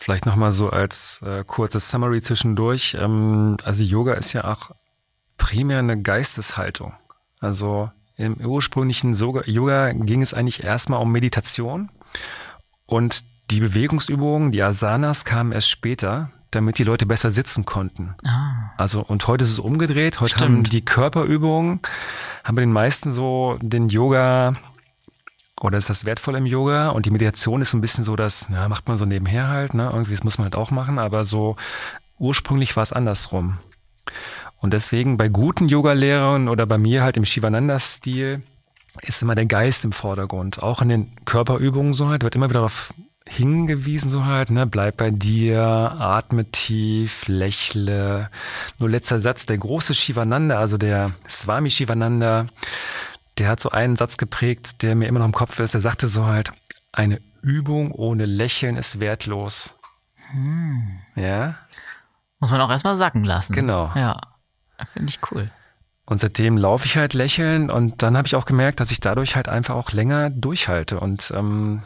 Vielleicht 0.00 0.24
nochmal 0.24 0.50
so 0.50 0.70
als 0.70 1.20
äh, 1.20 1.44
kurzes 1.46 1.90
Summary 1.90 2.22
zwischendurch. 2.22 2.96
Ähm, 2.98 3.58
also 3.64 3.82
Yoga 3.82 4.14
ist 4.14 4.32
ja 4.32 4.44
auch 4.44 4.70
primär 5.36 5.80
eine 5.80 6.00
Geisteshaltung. 6.00 6.94
Also 7.38 7.90
im 8.16 8.38
ursprünglichen 8.38 9.12
Yoga 9.12 9.92
ging 9.92 10.22
es 10.22 10.32
eigentlich 10.32 10.64
erstmal 10.64 11.02
um 11.02 11.12
Meditation 11.12 11.90
und 12.86 13.24
die 13.50 13.60
Bewegungsübungen, 13.60 14.52
die 14.52 14.62
Asanas 14.62 15.26
kamen 15.26 15.52
erst 15.52 15.68
später, 15.68 16.30
damit 16.50 16.78
die 16.78 16.84
Leute 16.84 17.04
besser 17.04 17.30
sitzen 17.30 17.66
konnten. 17.66 18.14
Ah. 18.24 18.72
Also 18.78 19.02
und 19.02 19.26
heute 19.26 19.44
ist 19.44 19.50
es 19.50 19.58
umgedreht. 19.58 20.20
Heute 20.20 20.36
Stimmt. 20.36 20.42
haben 20.42 20.64
die 20.64 20.82
Körperübungen, 20.82 21.80
haben 22.44 22.54
bei 22.54 22.62
den 22.62 22.72
meisten 22.72 23.12
so 23.12 23.58
den 23.60 23.90
Yoga 23.90 24.54
oder 25.60 25.78
ist 25.78 25.90
das 25.90 26.04
wertvoll 26.04 26.36
im 26.36 26.46
Yoga? 26.46 26.88
Und 26.88 27.06
die 27.06 27.10
Meditation 27.10 27.60
ist 27.60 27.70
so 27.70 27.78
ein 27.78 27.80
bisschen 27.80 28.04
so, 28.04 28.16
das 28.16 28.48
ja, 28.50 28.68
macht 28.68 28.88
man 28.88 28.96
so 28.96 29.04
nebenher 29.04 29.48
halt, 29.48 29.74
ne? 29.74 29.90
Irgendwie 29.92 30.14
das 30.14 30.24
muss 30.24 30.38
man 30.38 30.44
halt 30.44 30.56
auch 30.56 30.70
machen, 30.70 30.98
aber 30.98 31.24
so 31.24 31.56
ursprünglich 32.18 32.76
war 32.76 32.82
es 32.82 32.92
andersrum. 32.92 33.58
Und 34.58 34.72
deswegen 34.72 35.16
bei 35.16 35.28
guten 35.28 35.68
Yoga-Lehrern 35.68 36.48
oder 36.48 36.66
bei 36.66 36.78
mir 36.78 37.02
halt 37.02 37.16
im 37.16 37.24
Shivananda-Stil 37.24 38.42
ist 39.02 39.22
immer 39.22 39.34
der 39.34 39.46
Geist 39.46 39.84
im 39.84 39.92
Vordergrund. 39.92 40.62
Auch 40.62 40.82
in 40.82 40.88
den 40.88 41.12
Körperübungen 41.24 41.94
so 41.94 42.08
halt, 42.08 42.22
wird 42.22 42.34
immer 42.34 42.50
wieder 42.50 42.60
darauf 42.60 42.92
hingewiesen 43.26 44.10
so 44.10 44.24
halt, 44.26 44.50
ne, 44.50 44.66
bleib 44.66 44.96
bei 44.96 45.10
dir, 45.10 45.62
atme 45.62 46.50
tief, 46.50 47.28
lächle. 47.28 48.28
Nur 48.78 48.90
letzter 48.90 49.20
Satz, 49.20 49.46
der 49.46 49.58
große 49.58 49.94
Shivananda, 49.94 50.58
also 50.58 50.76
der 50.76 51.12
Swami 51.28 51.70
Shivananda, 51.70 52.46
der 53.38 53.48
hat 53.48 53.60
so 53.60 53.70
einen 53.70 53.96
Satz 53.96 54.16
geprägt, 54.16 54.82
der 54.82 54.94
mir 54.94 55.08
immer 55.08 55.20
noch 55.20 55.26
im 55.26 55.32
Kopf 55.32 55.58
ist. 55.60 55.74
Der 55.74 55.80
sagte 55.80 56.08
so 56.08 56.26
halt, 56.26 56.52
eine 56.92 57.20
Übung 57.42 57.92
ohne 57.92 58.26
Lächeln 58.26 58.76
ist 58.76 59.00
wertlos. 59.00 59.74
Hm. 60.32 61.00
Ja. 61.16 61.56
Muss 62.38 62.50
man 62.50 62.60
auch 62.60 62.70
erstmal 62.70 62.96
sacken 62.96 63.24
lassen. 63.24 63.52
Genau. 63.52 63.92
Ja. 63.94 64.20
Finde 64.92 65.10
ich 65.10 65.20
cool. 65.30 65.50
Und 66.06 66.18
seitdem 66.18 66.56
laufe 66.56 66.86
ich 66.86 66.96
halt 66.96 67.14
lächeln 67.14 67.70
und 67.70 68.02
dann 68.02 68.16
habe 68.16 68.26
ich 68.26 68.34
auch 68.34 68.44
gemerkt, 68.44 68.80
dass 68.80 68.90
ich 68.90 69.00
dadurch 69.00 69.36
halt 69.36 69.48
einfach 69.48 69.76
auch 69.76 69.92
länger 69.92 70.30
durchhalte. 70.30 70.98
Und, 70.98 71.32
ähm, 71.36 71.82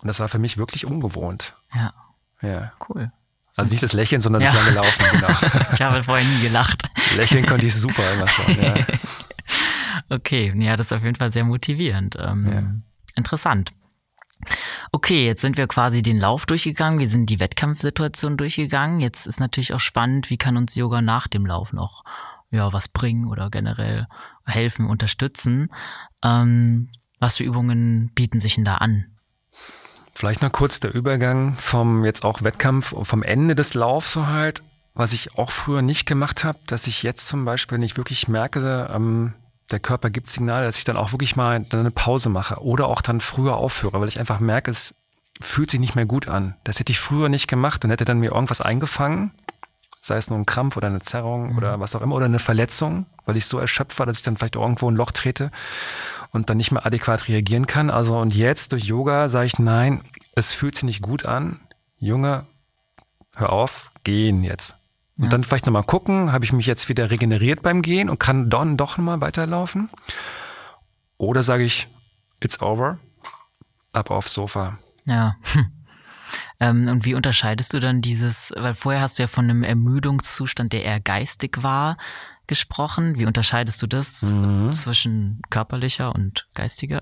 und 0.00 0.08
das 0.08 0.20
war 0.20 0.28
für 0.28 0.38
mich 0.38 0.58
wirklich 0.58 0.84
ungewohnt. 0.84 1.54
Ja. 1.74 1.94
Ja. 2.42 2.72
Cool. 2.88 3.10
Also 3.54 3.70
nicht 3.70 3.82
das 3.82 3.92
Lächeln, 3.92 4.20
sondern 4.20 4.42
ja. 4.42 4.50
das 4.50 4.62
lange 4.64 4.76
Laufen, 4.76 5.04
genau. 5.12 5.64
ich 5.72 5.82
habe 5.82 6.02
vorher 6.02 6.26
nie 6.26 6.40
gelacht. 6.40 6.82
Lächeln 7.16 7.46
konnte 7.46 7.66
ich 7.66 7.74
super 7.74 8.02
immer 8.14 8.28
schon, 8.28 8.62
ja. 8.62 8.74
Okay, 10.12 10.52
ja, 10.56 10.76
das 10.76 10.88
ist 10.88 10.92
auf 10.92 11.04
jeden 11.04 11.16
Fall 11.16 11.32
sehr 11.32 11.44
motivierend. 11.44 12.16
Ähm, 12.20 12.52
ja. 12.52 12.62
Interessant. 13.16 13.72
Okay, 14.90 15.24
jetzt 15.24 15.40
sind 15.40 15.56
wir 15.56 15.66
quasi 15.66 16.02
den 16.02 16.18
Lauf 16.18 16.44
durchgegangen, 16.44 16.98
wir 16.98 17.08
sind 17.08 17.30
die 17.30 17.40
Wettkampfsituation 17.40 18.36
durchgegangen. 18.36 19.00
Jetzt 19.00 19.26
ist 19.26 19.40
natürlich 19.40 19.72
auch 19.72 19.80
spannend, 19.80 20.28
wie 20.28 20.36
kann 20.36 20.58
uns 20.58 20.74
Yoga 20.74 21.00
nach 21.00 21.28
dem 21.28 21.46
Lauf 21.46 21.72
noch 21.72 22.04
ja 22.50 22.70
was 22.74 22.88
bringen 22.88 23.26
oder 23.26 23.48
generell 23.48 24.06
helfen, 24.44 24.86
unterstützen. 24.86 25.70
Ähm, 26.22 26.90
was 27.18 27.38
für 27.38 27.44
Übungen 27.44 28.10
bieten 28.14 28.40
sich 28.40 28.56
denn 28.56 28.66
da 28.66 28.76
an? 28.76 29.06
Vielleicht 30.12 30.42
noch 30.42 30.52
kurz 30.52 30.78
der 30.78 30.92
Übergang 30.94 31.54
vom 31.54 32.04
jetzt 32.04 32.26
auch 32.26 32.42
Wettkampf, 32.42 32.94
vom 33.02 33.22
Ende 33.22 33.54
des 33.54 33.72
Laufs 33.72 34.12
so 34.12 34.26
halt, 34.26 34.62
was 34.92 35.14
ich 35.14 35.38
auch 35.38 35.50
früher 35.50 35.80
nicht 35.80 36.04
gemacht 36.04 36.44
habe, 36.44 36.58
dass 36.66 36.86
ich 36.86 37.02
jetzt 37.02 37.26
zum 37.26 37.46
Beispiel 37.46 37.78
nicht 37.78 37.96
wirklich 37.96 38.28
merke, 38.28 38.90
ähm, 38.92 39.32
der 39.72 39.80
Körper 39.80 40.10
gibt 40.10 40.30
Signale, 40.30 40.66
dass 40.66 40.78
ich 40.78 40.84
dann 40.84 40.96
auch 40.96 41.12
wirklich 41.12 41.36
mal 41.36 41.64
eine 41.70 41.90
Pause 41.90 42.28
mache 42.28 42.62
oder 42.62 42.86
auch 42.86 43.00
dann 43.00 43.20
früher 43.20 43.56
aufhöre, 43.56 44.00
weil 44.00 44.08
ich 44.08 44.20
einfach 44.20 44.40
merke, 44.40 44.70
es 44.70 44.94
fühlt 45.40 45.70
sich 45.70 45.80
nicht 45.80 45.96
mehr 45.96 46.06
gut 46.06 46.28
an. 46.28 46.54
Das 46.64 46.78
hätte 46.78 46.92
ich 46.92 47.00
früher 47.00 47.28
nicht 47.28 47.48
gemacht 47.48 47.84
und 47.84 47.90
hätte 47.90 48.04
dann 48.04 48.18
mir 48.18 48.32
irgendwas 48.32 48.60
eingefangen, 48.60 49.32
sei 50.00 50.16
es 50.16 50.28
nur 50.28 50.38
ein 50.38 50.46
Krampf 50.46 50.76
oder 50.76 50.88
eine 50.88 51.00
Zerrung 51.00 51.52
mhm. 51.52 51.58
oder 51.58 51.80
was 51.80 51.96
auch 51.96 52.02
immer 52.02 52.14
oder 52.14 52.26
eine 52.26 52.38
Verletzung, 52.38 53.06
weil 53.24 53.36
ich 53.36 53.46
so 53.46 53.58
erschöpft 53.58 53.98
war, 53.98 54.06
dass 54.06 54.18
ich 54.18 54.22
dann 54.24 54.36
vielleicht 54.36 54.56
irgendwo 54.56 54.90
ein 54.90 54.96
Loch 54.96 55.12
trete 55.12 55.50
und 56.32 56.50
dann 56.50 56.56
nicht 56.56 56.72
mehr 56.72 56.84
adäquat 56.84 57.28
reagieren 57.28 57.66
kann. 57.66 57.90
Also 57.90 58.18
und 58.18 58.34
jetzt 58.34 58.72
durch 58.72 58.84
Yoga 58.84 59.28
sage 59.28 59.46
ich, 59.46 59.58
nein, 59.58 60.02
es 60.34 60.52
fühlt 60.52 60.74
sich 60.74 60.84
nicht 60.84 61.02
gut 61.02 61.26
an. 61.26 61.60
Junge, 61.98 62.46
hör 63.34 63.52
auf, 63.52 63.90
gehen 64.04 64.42
jetzt. 64.44 64.74
Und 65.18 65.24
ja. 65.24 65.30
dann 65.30 65.44
vielleicht 65.44 65.66
nochmal 65.66 65.84
gucken, 65.84 66.32
habe 66.32 66.44
ich 66.44 66.52
mich 66.52 66.66
jetzt 66.66 66.88
wieder 66.88 67.10
regeneriert 67.10 67.62
beim 67.62 67.82
Gehen 67.82 68.08
und 68.08 68.18
kann 68.18 68.48
dann 68.48 68.76
doch 68.76 68.96
nochmal 68.96 69.20
weiterlaufen? 69.20 69.90
Oder 71.18 71.42
sage 71.42 71.64
ich, 71.64 71.88
it's 72.40 72.60
over, 72.60 72.98
ab 73.92 74.10
aufs 74.10 74.34
Sofa. 74.34 74.78
Ja. 75.04 75.36
Ähm, 76.60 76.86
und 76.86 77.04
wie 77.04 77.14
unterscheidest 77.14 77.74
du 77.74 77.80
dann 77.80 78.02
dieses, 78.02 78.52
weil 78.56 78.74
vorher 78.74 79.00
hast 79.00 79.18
du 79.18 79.24
ja 79.24 79.26
von 79.26 79.50
einem 79.50 79.64
Ermüdungszustand, 79.64 80.72
der 80.72 80.84
eher 80.84 81.00
geistig 81.00 81.64
war, 81.64 81.96
gesprochen. 82.46 83.18
Wie 83.18 83.26
unterscheidest 83.26 83.82
du 83.82 83.88
das 83.88 84.22
mhm. 84.22 84.70
zwischen 84.70 85.42
körperlicher 85.50 86.14
und 86.14 86.48
geistiger? 86.54 87.00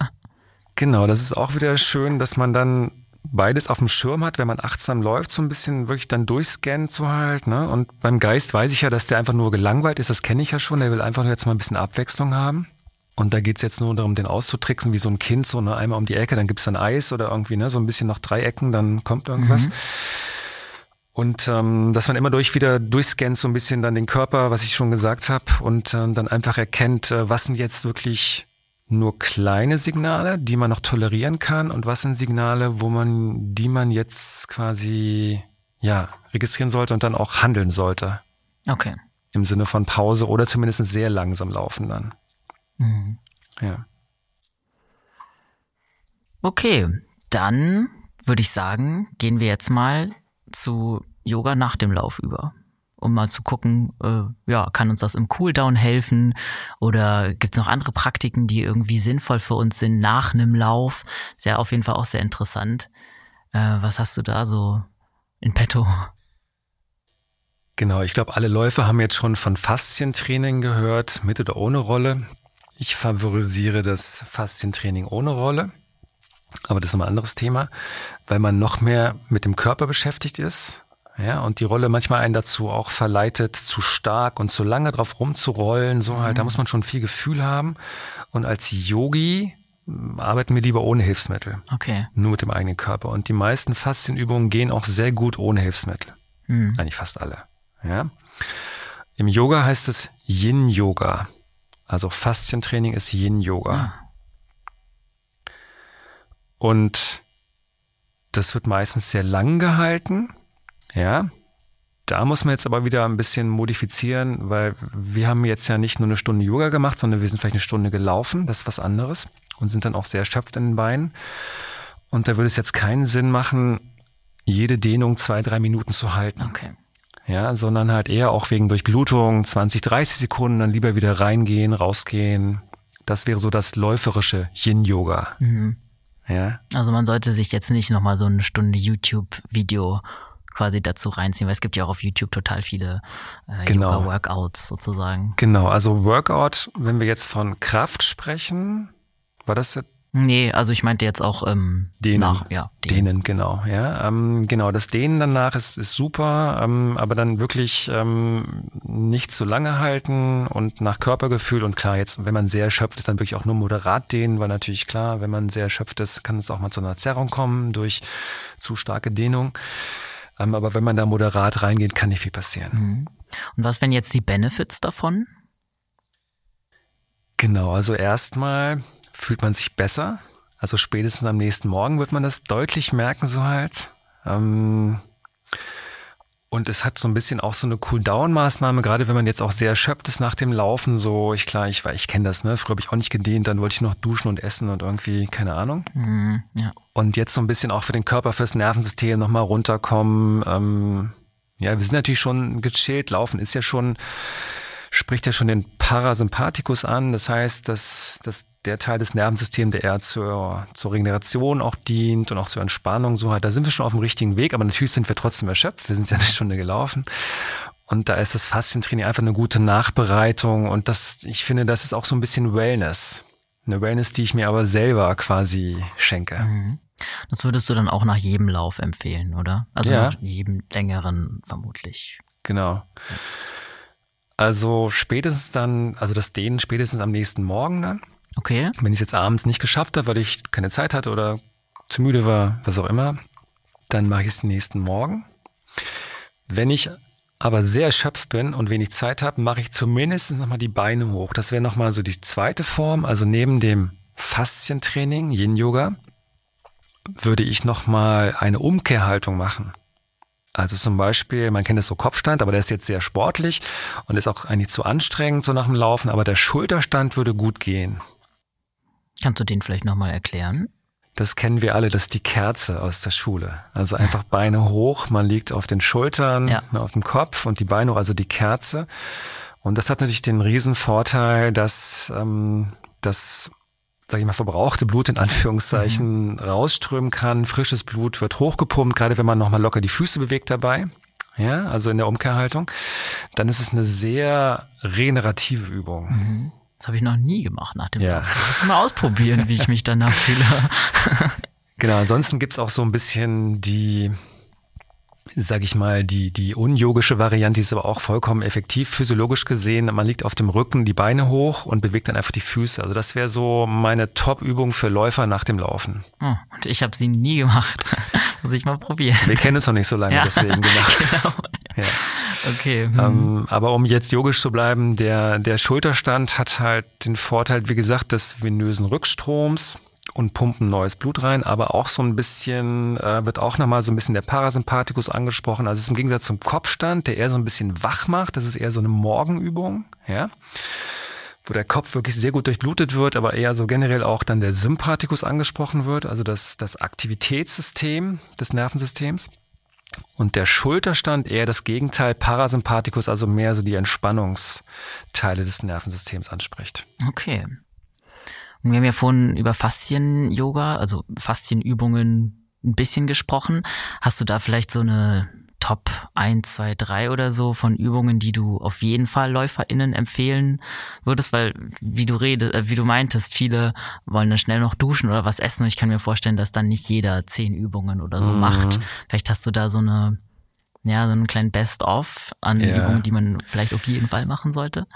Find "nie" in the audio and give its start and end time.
297.17-297.43, 317.09-317.39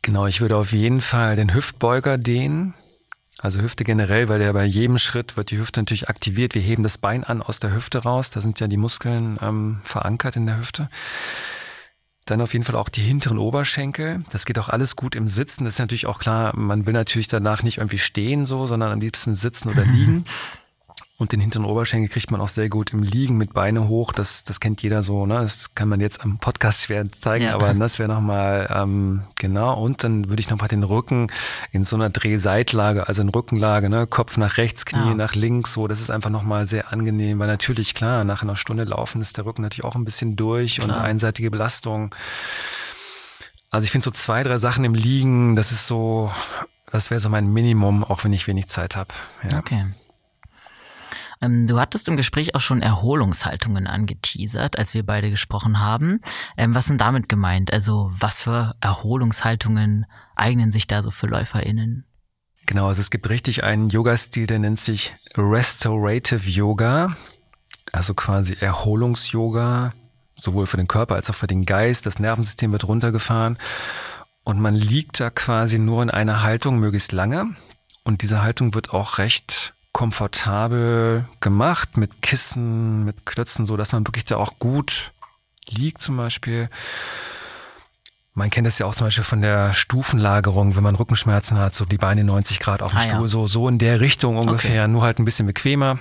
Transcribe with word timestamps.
Genau, 0.00 0.26
ich 0.26 0.40
würde 0.40 0.56
auf 0.56 0.72
jeden 0.72 1.00
Fall 1.00 1.36
den 1.36 1.54
Hüftbeuger 1.54 2.18
dehnen. 2.18 2.74
Also 3.42 3.60
Hüfte 3.60 3.82
generell, 3.82 4.28
weil 4.28 4.38
der 4.38 4.52
bei 4.52 4.64
jedem 4.64 4.98
Schritt 4.98 5.36
wird 5.36 5.50
die 5.50 5.58
Hüfte 5.58 5.80
natürlich 5.80 6.08
aktiviert. 6.08 6.54
Wir 6.54 6.62
heben 6.62 6.84
das 6.84 6.96
Bein 6.96 7.24
an 7.24 7.42
aus 7.42 7.58
der 7.58 7.74
Hüfte 7.74 7.98
raus. 7.98 8.30
Da 8.30 8.40
sind 8.40 8.60
ja 8.60 8.68
die 8.68 8.76
Muskeln 8.76 9.36
ähm, 9.42 9.80
verankert 9.82 10.36
in 10.36 10.46
der 10.46 10.60
Hüfte. 10.60 10.88
Dann 12.24 12.40
auf 12.40 12.52
jeden 12.52 12.64
Fall 12.64 12.76
auch 12.76 12.88
die 12.88 13.00
hinteren 13.00 13.38
Oberschenkel. 13.38 14.22
Das 14.30 14.46
geht 14.46 14.60
auch 14.60 14.68
alles 14.68 14.94
gut 14.94 15.16
im 15.16 15.26
Sitzen. 15.26 15.64
Das 15.64 15.74
ist 15.74 15.80
natürlich 15.80 16.06
auch 16.06 16.20
klar, 16.20 16.56
man 16.56 16.86
will 16.86 16.92
natürlich 16.92 17.26
danach 17.26 17.64
nicht 17.64 17.78
irgendwie 17.78 17.98
stehen 17.98 18.46
so, 18.46 18.68
sondern 18.68 18.92
am 18.92 19.00
liebsten 19.00 19.34
sitzen 19.34 19.70
oder 19.70 19.84
liegen. 19.86 20.24
Und 21.22 21.30
den 21.30 21.38
hinteren 21.38 21.66
Oberschenkel 21.66 22.08
kriegt 22.08 22.32
man 22.32 22.40
auch 22.40 22.48
sehr 22.48 22.68
gut 22.68 22.92
im 22.92 23.04
Liegen 23.04 23.36
mit 23.36 23.54
Beine 23.54 23.86
hoch. 23.86 24.12
Das, 24.12 24.42
das 24.42 24.58
kennt 24.58 24.82
jeder 24.82 25.04
so. 25.04 25.24
Ne? 25.24 25.34
Das 25.34 25.72
kann 25.76 25.88
man 25.88 26.00
jetzt 26.00 26.20
am 26.20 26.38
Podcast 26.38 26.82
schwer 26.82 27.12
zeigen, 27.12 27.44
ja. 27.44 27.54
aber 27.54 27.72
das 27.74 28.00
wäre 28.00 28.12
nochmal 28.12 28.68
ähm, 28.74 29.22
genau. 29.36 29.80
Und 29.80 30.02
dann 30.02 30.28
würde 30.30 30.40
ich 30.40 30.50
nochmal 30.50 30.66
den 30.66 30.82
Rücken 30.82 31.28
in 31.70 31.84
so 31.84 31.94
einer 31.94 32.10
Drehseitlage, 32.10 33.06
also 33.06 33.22
in 33.22 33.28
Rückenlage, 33.28 33.88
ne? 33.88 34.08
Kopf 34.08 34.36
nach 34.36 34.56
rechts, 34.56 34.84
Knie 34.84 35.10
ja. 35.10 35.14
nach 35.14 35.36
links. 35.36 35.74
So, 35.74 35.86
das 35.86 36.00
ist 36.00 36.10
einfach 36.10 36.28
nochmal 36.28 36.66
sehr 36.66 36.92
angenehm, 36.92 37.38
weil 37.38 37.46
natürlich 37.46 37.94
klar, 37.94 38.24
nach 38.24 38.42
einer 38.42 38.56
Stunde 38.56 38.82
laufen 38.82 39.22
ist 39.22 39.36
der 39.36 39.46
Rücken 39.46 39.62
natürlich 39.62 39.84
auch 39.84 39.94
ein 39.94 40.04
bisschen 40.04 40.34
durch 40.34 40.80
klar. 40.80 40.88
und 40.88 40.94
einseitige 40.94 41.52
Belastung. 41.52 42.12
Also 43.70 43.84
ich 43.84 43.92
finde 43.92 44.06
so 44.06 44.10
zwei, 44.10 44.42
drei 44.42 44.58
Sachen 44.58 44.84
im 44.84 44.94
Liegen, 44.94 45.54
das 45.54 45.70
ist 45.70 45.86
so, 45.86 46.32
das 46.90 47.12
wäre 47.12 47.20
so 47.20 47.28
mein 47.28 47.46
Minimum, 47.52 48.02
auch 48.02 48.24
wenn 48.24 48.32
ich 48.32 48.48
wenig 48.48 48.66
Zeit 48.66 48.96
habe. 48.96 49.14
Ja. 49.48 49.60
Okay. 49.60 49.84
Ähm, 51.42 51.66
du 51.66 51.78
hattest 51.78 52.08
im 52.08 52.16
Gespräch 52.16 52.54
auch 52.54 52.60
schon 52.60 52.80
Erholungshaltungen 52.80 53.86
angeteasert, 53.86 54.78
als 54.78 54.94
wir 54.94 55.04
beide 55.04 55.28
gesprochen 55.28 55.80
haben. 55.80 56.20
Ähm, 56.56 56.74
was 56.74 56.86
sind 56.86 57.00
damit 57.00 57.28
gemeint? 57.28 57.72
Also 57.72 58.10
was 58.12 58.42
für 58.42 58.74
Erholungshaltungen 58.80 60.06
eignen 60.36 60.72
sich 60.72 60.86
da 60.86 61.02
so 61.02 61.10
für 61.10 61.26
LäuferInnen? 61.26 62.06
Genau, 62.66 62.86
also 62.86 63.00
es 63.00 63.10
gibt 63.10 63.28
richtig 63.28 63.64
einen 63.64 63.88
Yoga-Stil, 63.88 64.46
der 64.46 64.60
nennt 64.60 64.80
sich 64.80 65.12
Restorative 65.36 66.48
Yoga, 66.48 67.16
also 67.90 68.14
quasi 68.14 68.56
Erholungs-Yoga, 68.60 69.92
sowohl 70.36 70.66
für 70.66 70.76
den 70.76 70.86
Körper 70.86 71.16
als 71.16 71.28
auch 71.28 71.34
für 71.34 71.48
den 71.48 71.66
Geist. 71.66 72.06
Das 72.06 72.20
Nervensystem 72.20 72.70
wird 72.70 72.86
runtergefahren 72.86 73.58
und 74.44 74.60
man 74.60 74.76
liegt 74.76 75.18
da 75.18 75.30
quasi 75.30 75.80
nur 75.80 76.02
in 76.02 76.10
einer 76.10 76.42
Haltung 76.42 76.78
möglichst 76.78 77.12
lange. 77.12 77.56
Und 78.04 78.22
diese 78.22 78.42
Haltung 78.42 78.74
wird 78.74 78.90
auch 78.90 79.18
recht 79.18 79.74
komfortabel 79.92 81.26
gemacht 81.40 81.96
mit 81.96 82.22
Kissen, 82.22 83.04
mit 83.04 83.26
Klötzen, 83.26 83.66
so 83.66 83.76
dass 83.76 83.92
man 83.92 84.06
wirklich 84.06 84.24
da 84.24 84.36
auch 84.36 84.58
gut 84.58 85.12
liegt 85.68 86.02
zum 86.02 86.16
Beispiel. 86.16 86.68
Man 88.34 88.48
kennt 88.48 88.66
das 88.66 88.78
ja 88.78 88.86
auch 88.86 88.94
zum 88.94 89.08
Beispiel 89.08 89.24
von 89.24 89.42
der 89.42 89.74
Stufenlagerung, 89.74 90.74
wenn 90.74 90.82
man 90.82 90.94
Rückenschmerzen 90.94 91.58
hat, 91.58 91.74
so 91.74 91.84
die 91.84 91.98
Beine 91.98 92.24
90 92.24 92.60
Grad 92.60 92.80
auf 92.80 92.92
dem 92.92 92.98
ah, 92.98 93.02
Stuhl, 93.02 93.22
ja. 93.22 93.28
so, 93.28 93.46
so 93.46 93.68
in 93.68 93.76
der 93.76 94.00
Richtung 94.00 94.38
ungefähr, 94.38 94.84
okay. 94.84 94.92
nur 94.92 95.02
halt 95.02 95.18
ein 95.18 95.26
bisschen 95.26 95.46
bequemer. 95.46 95.98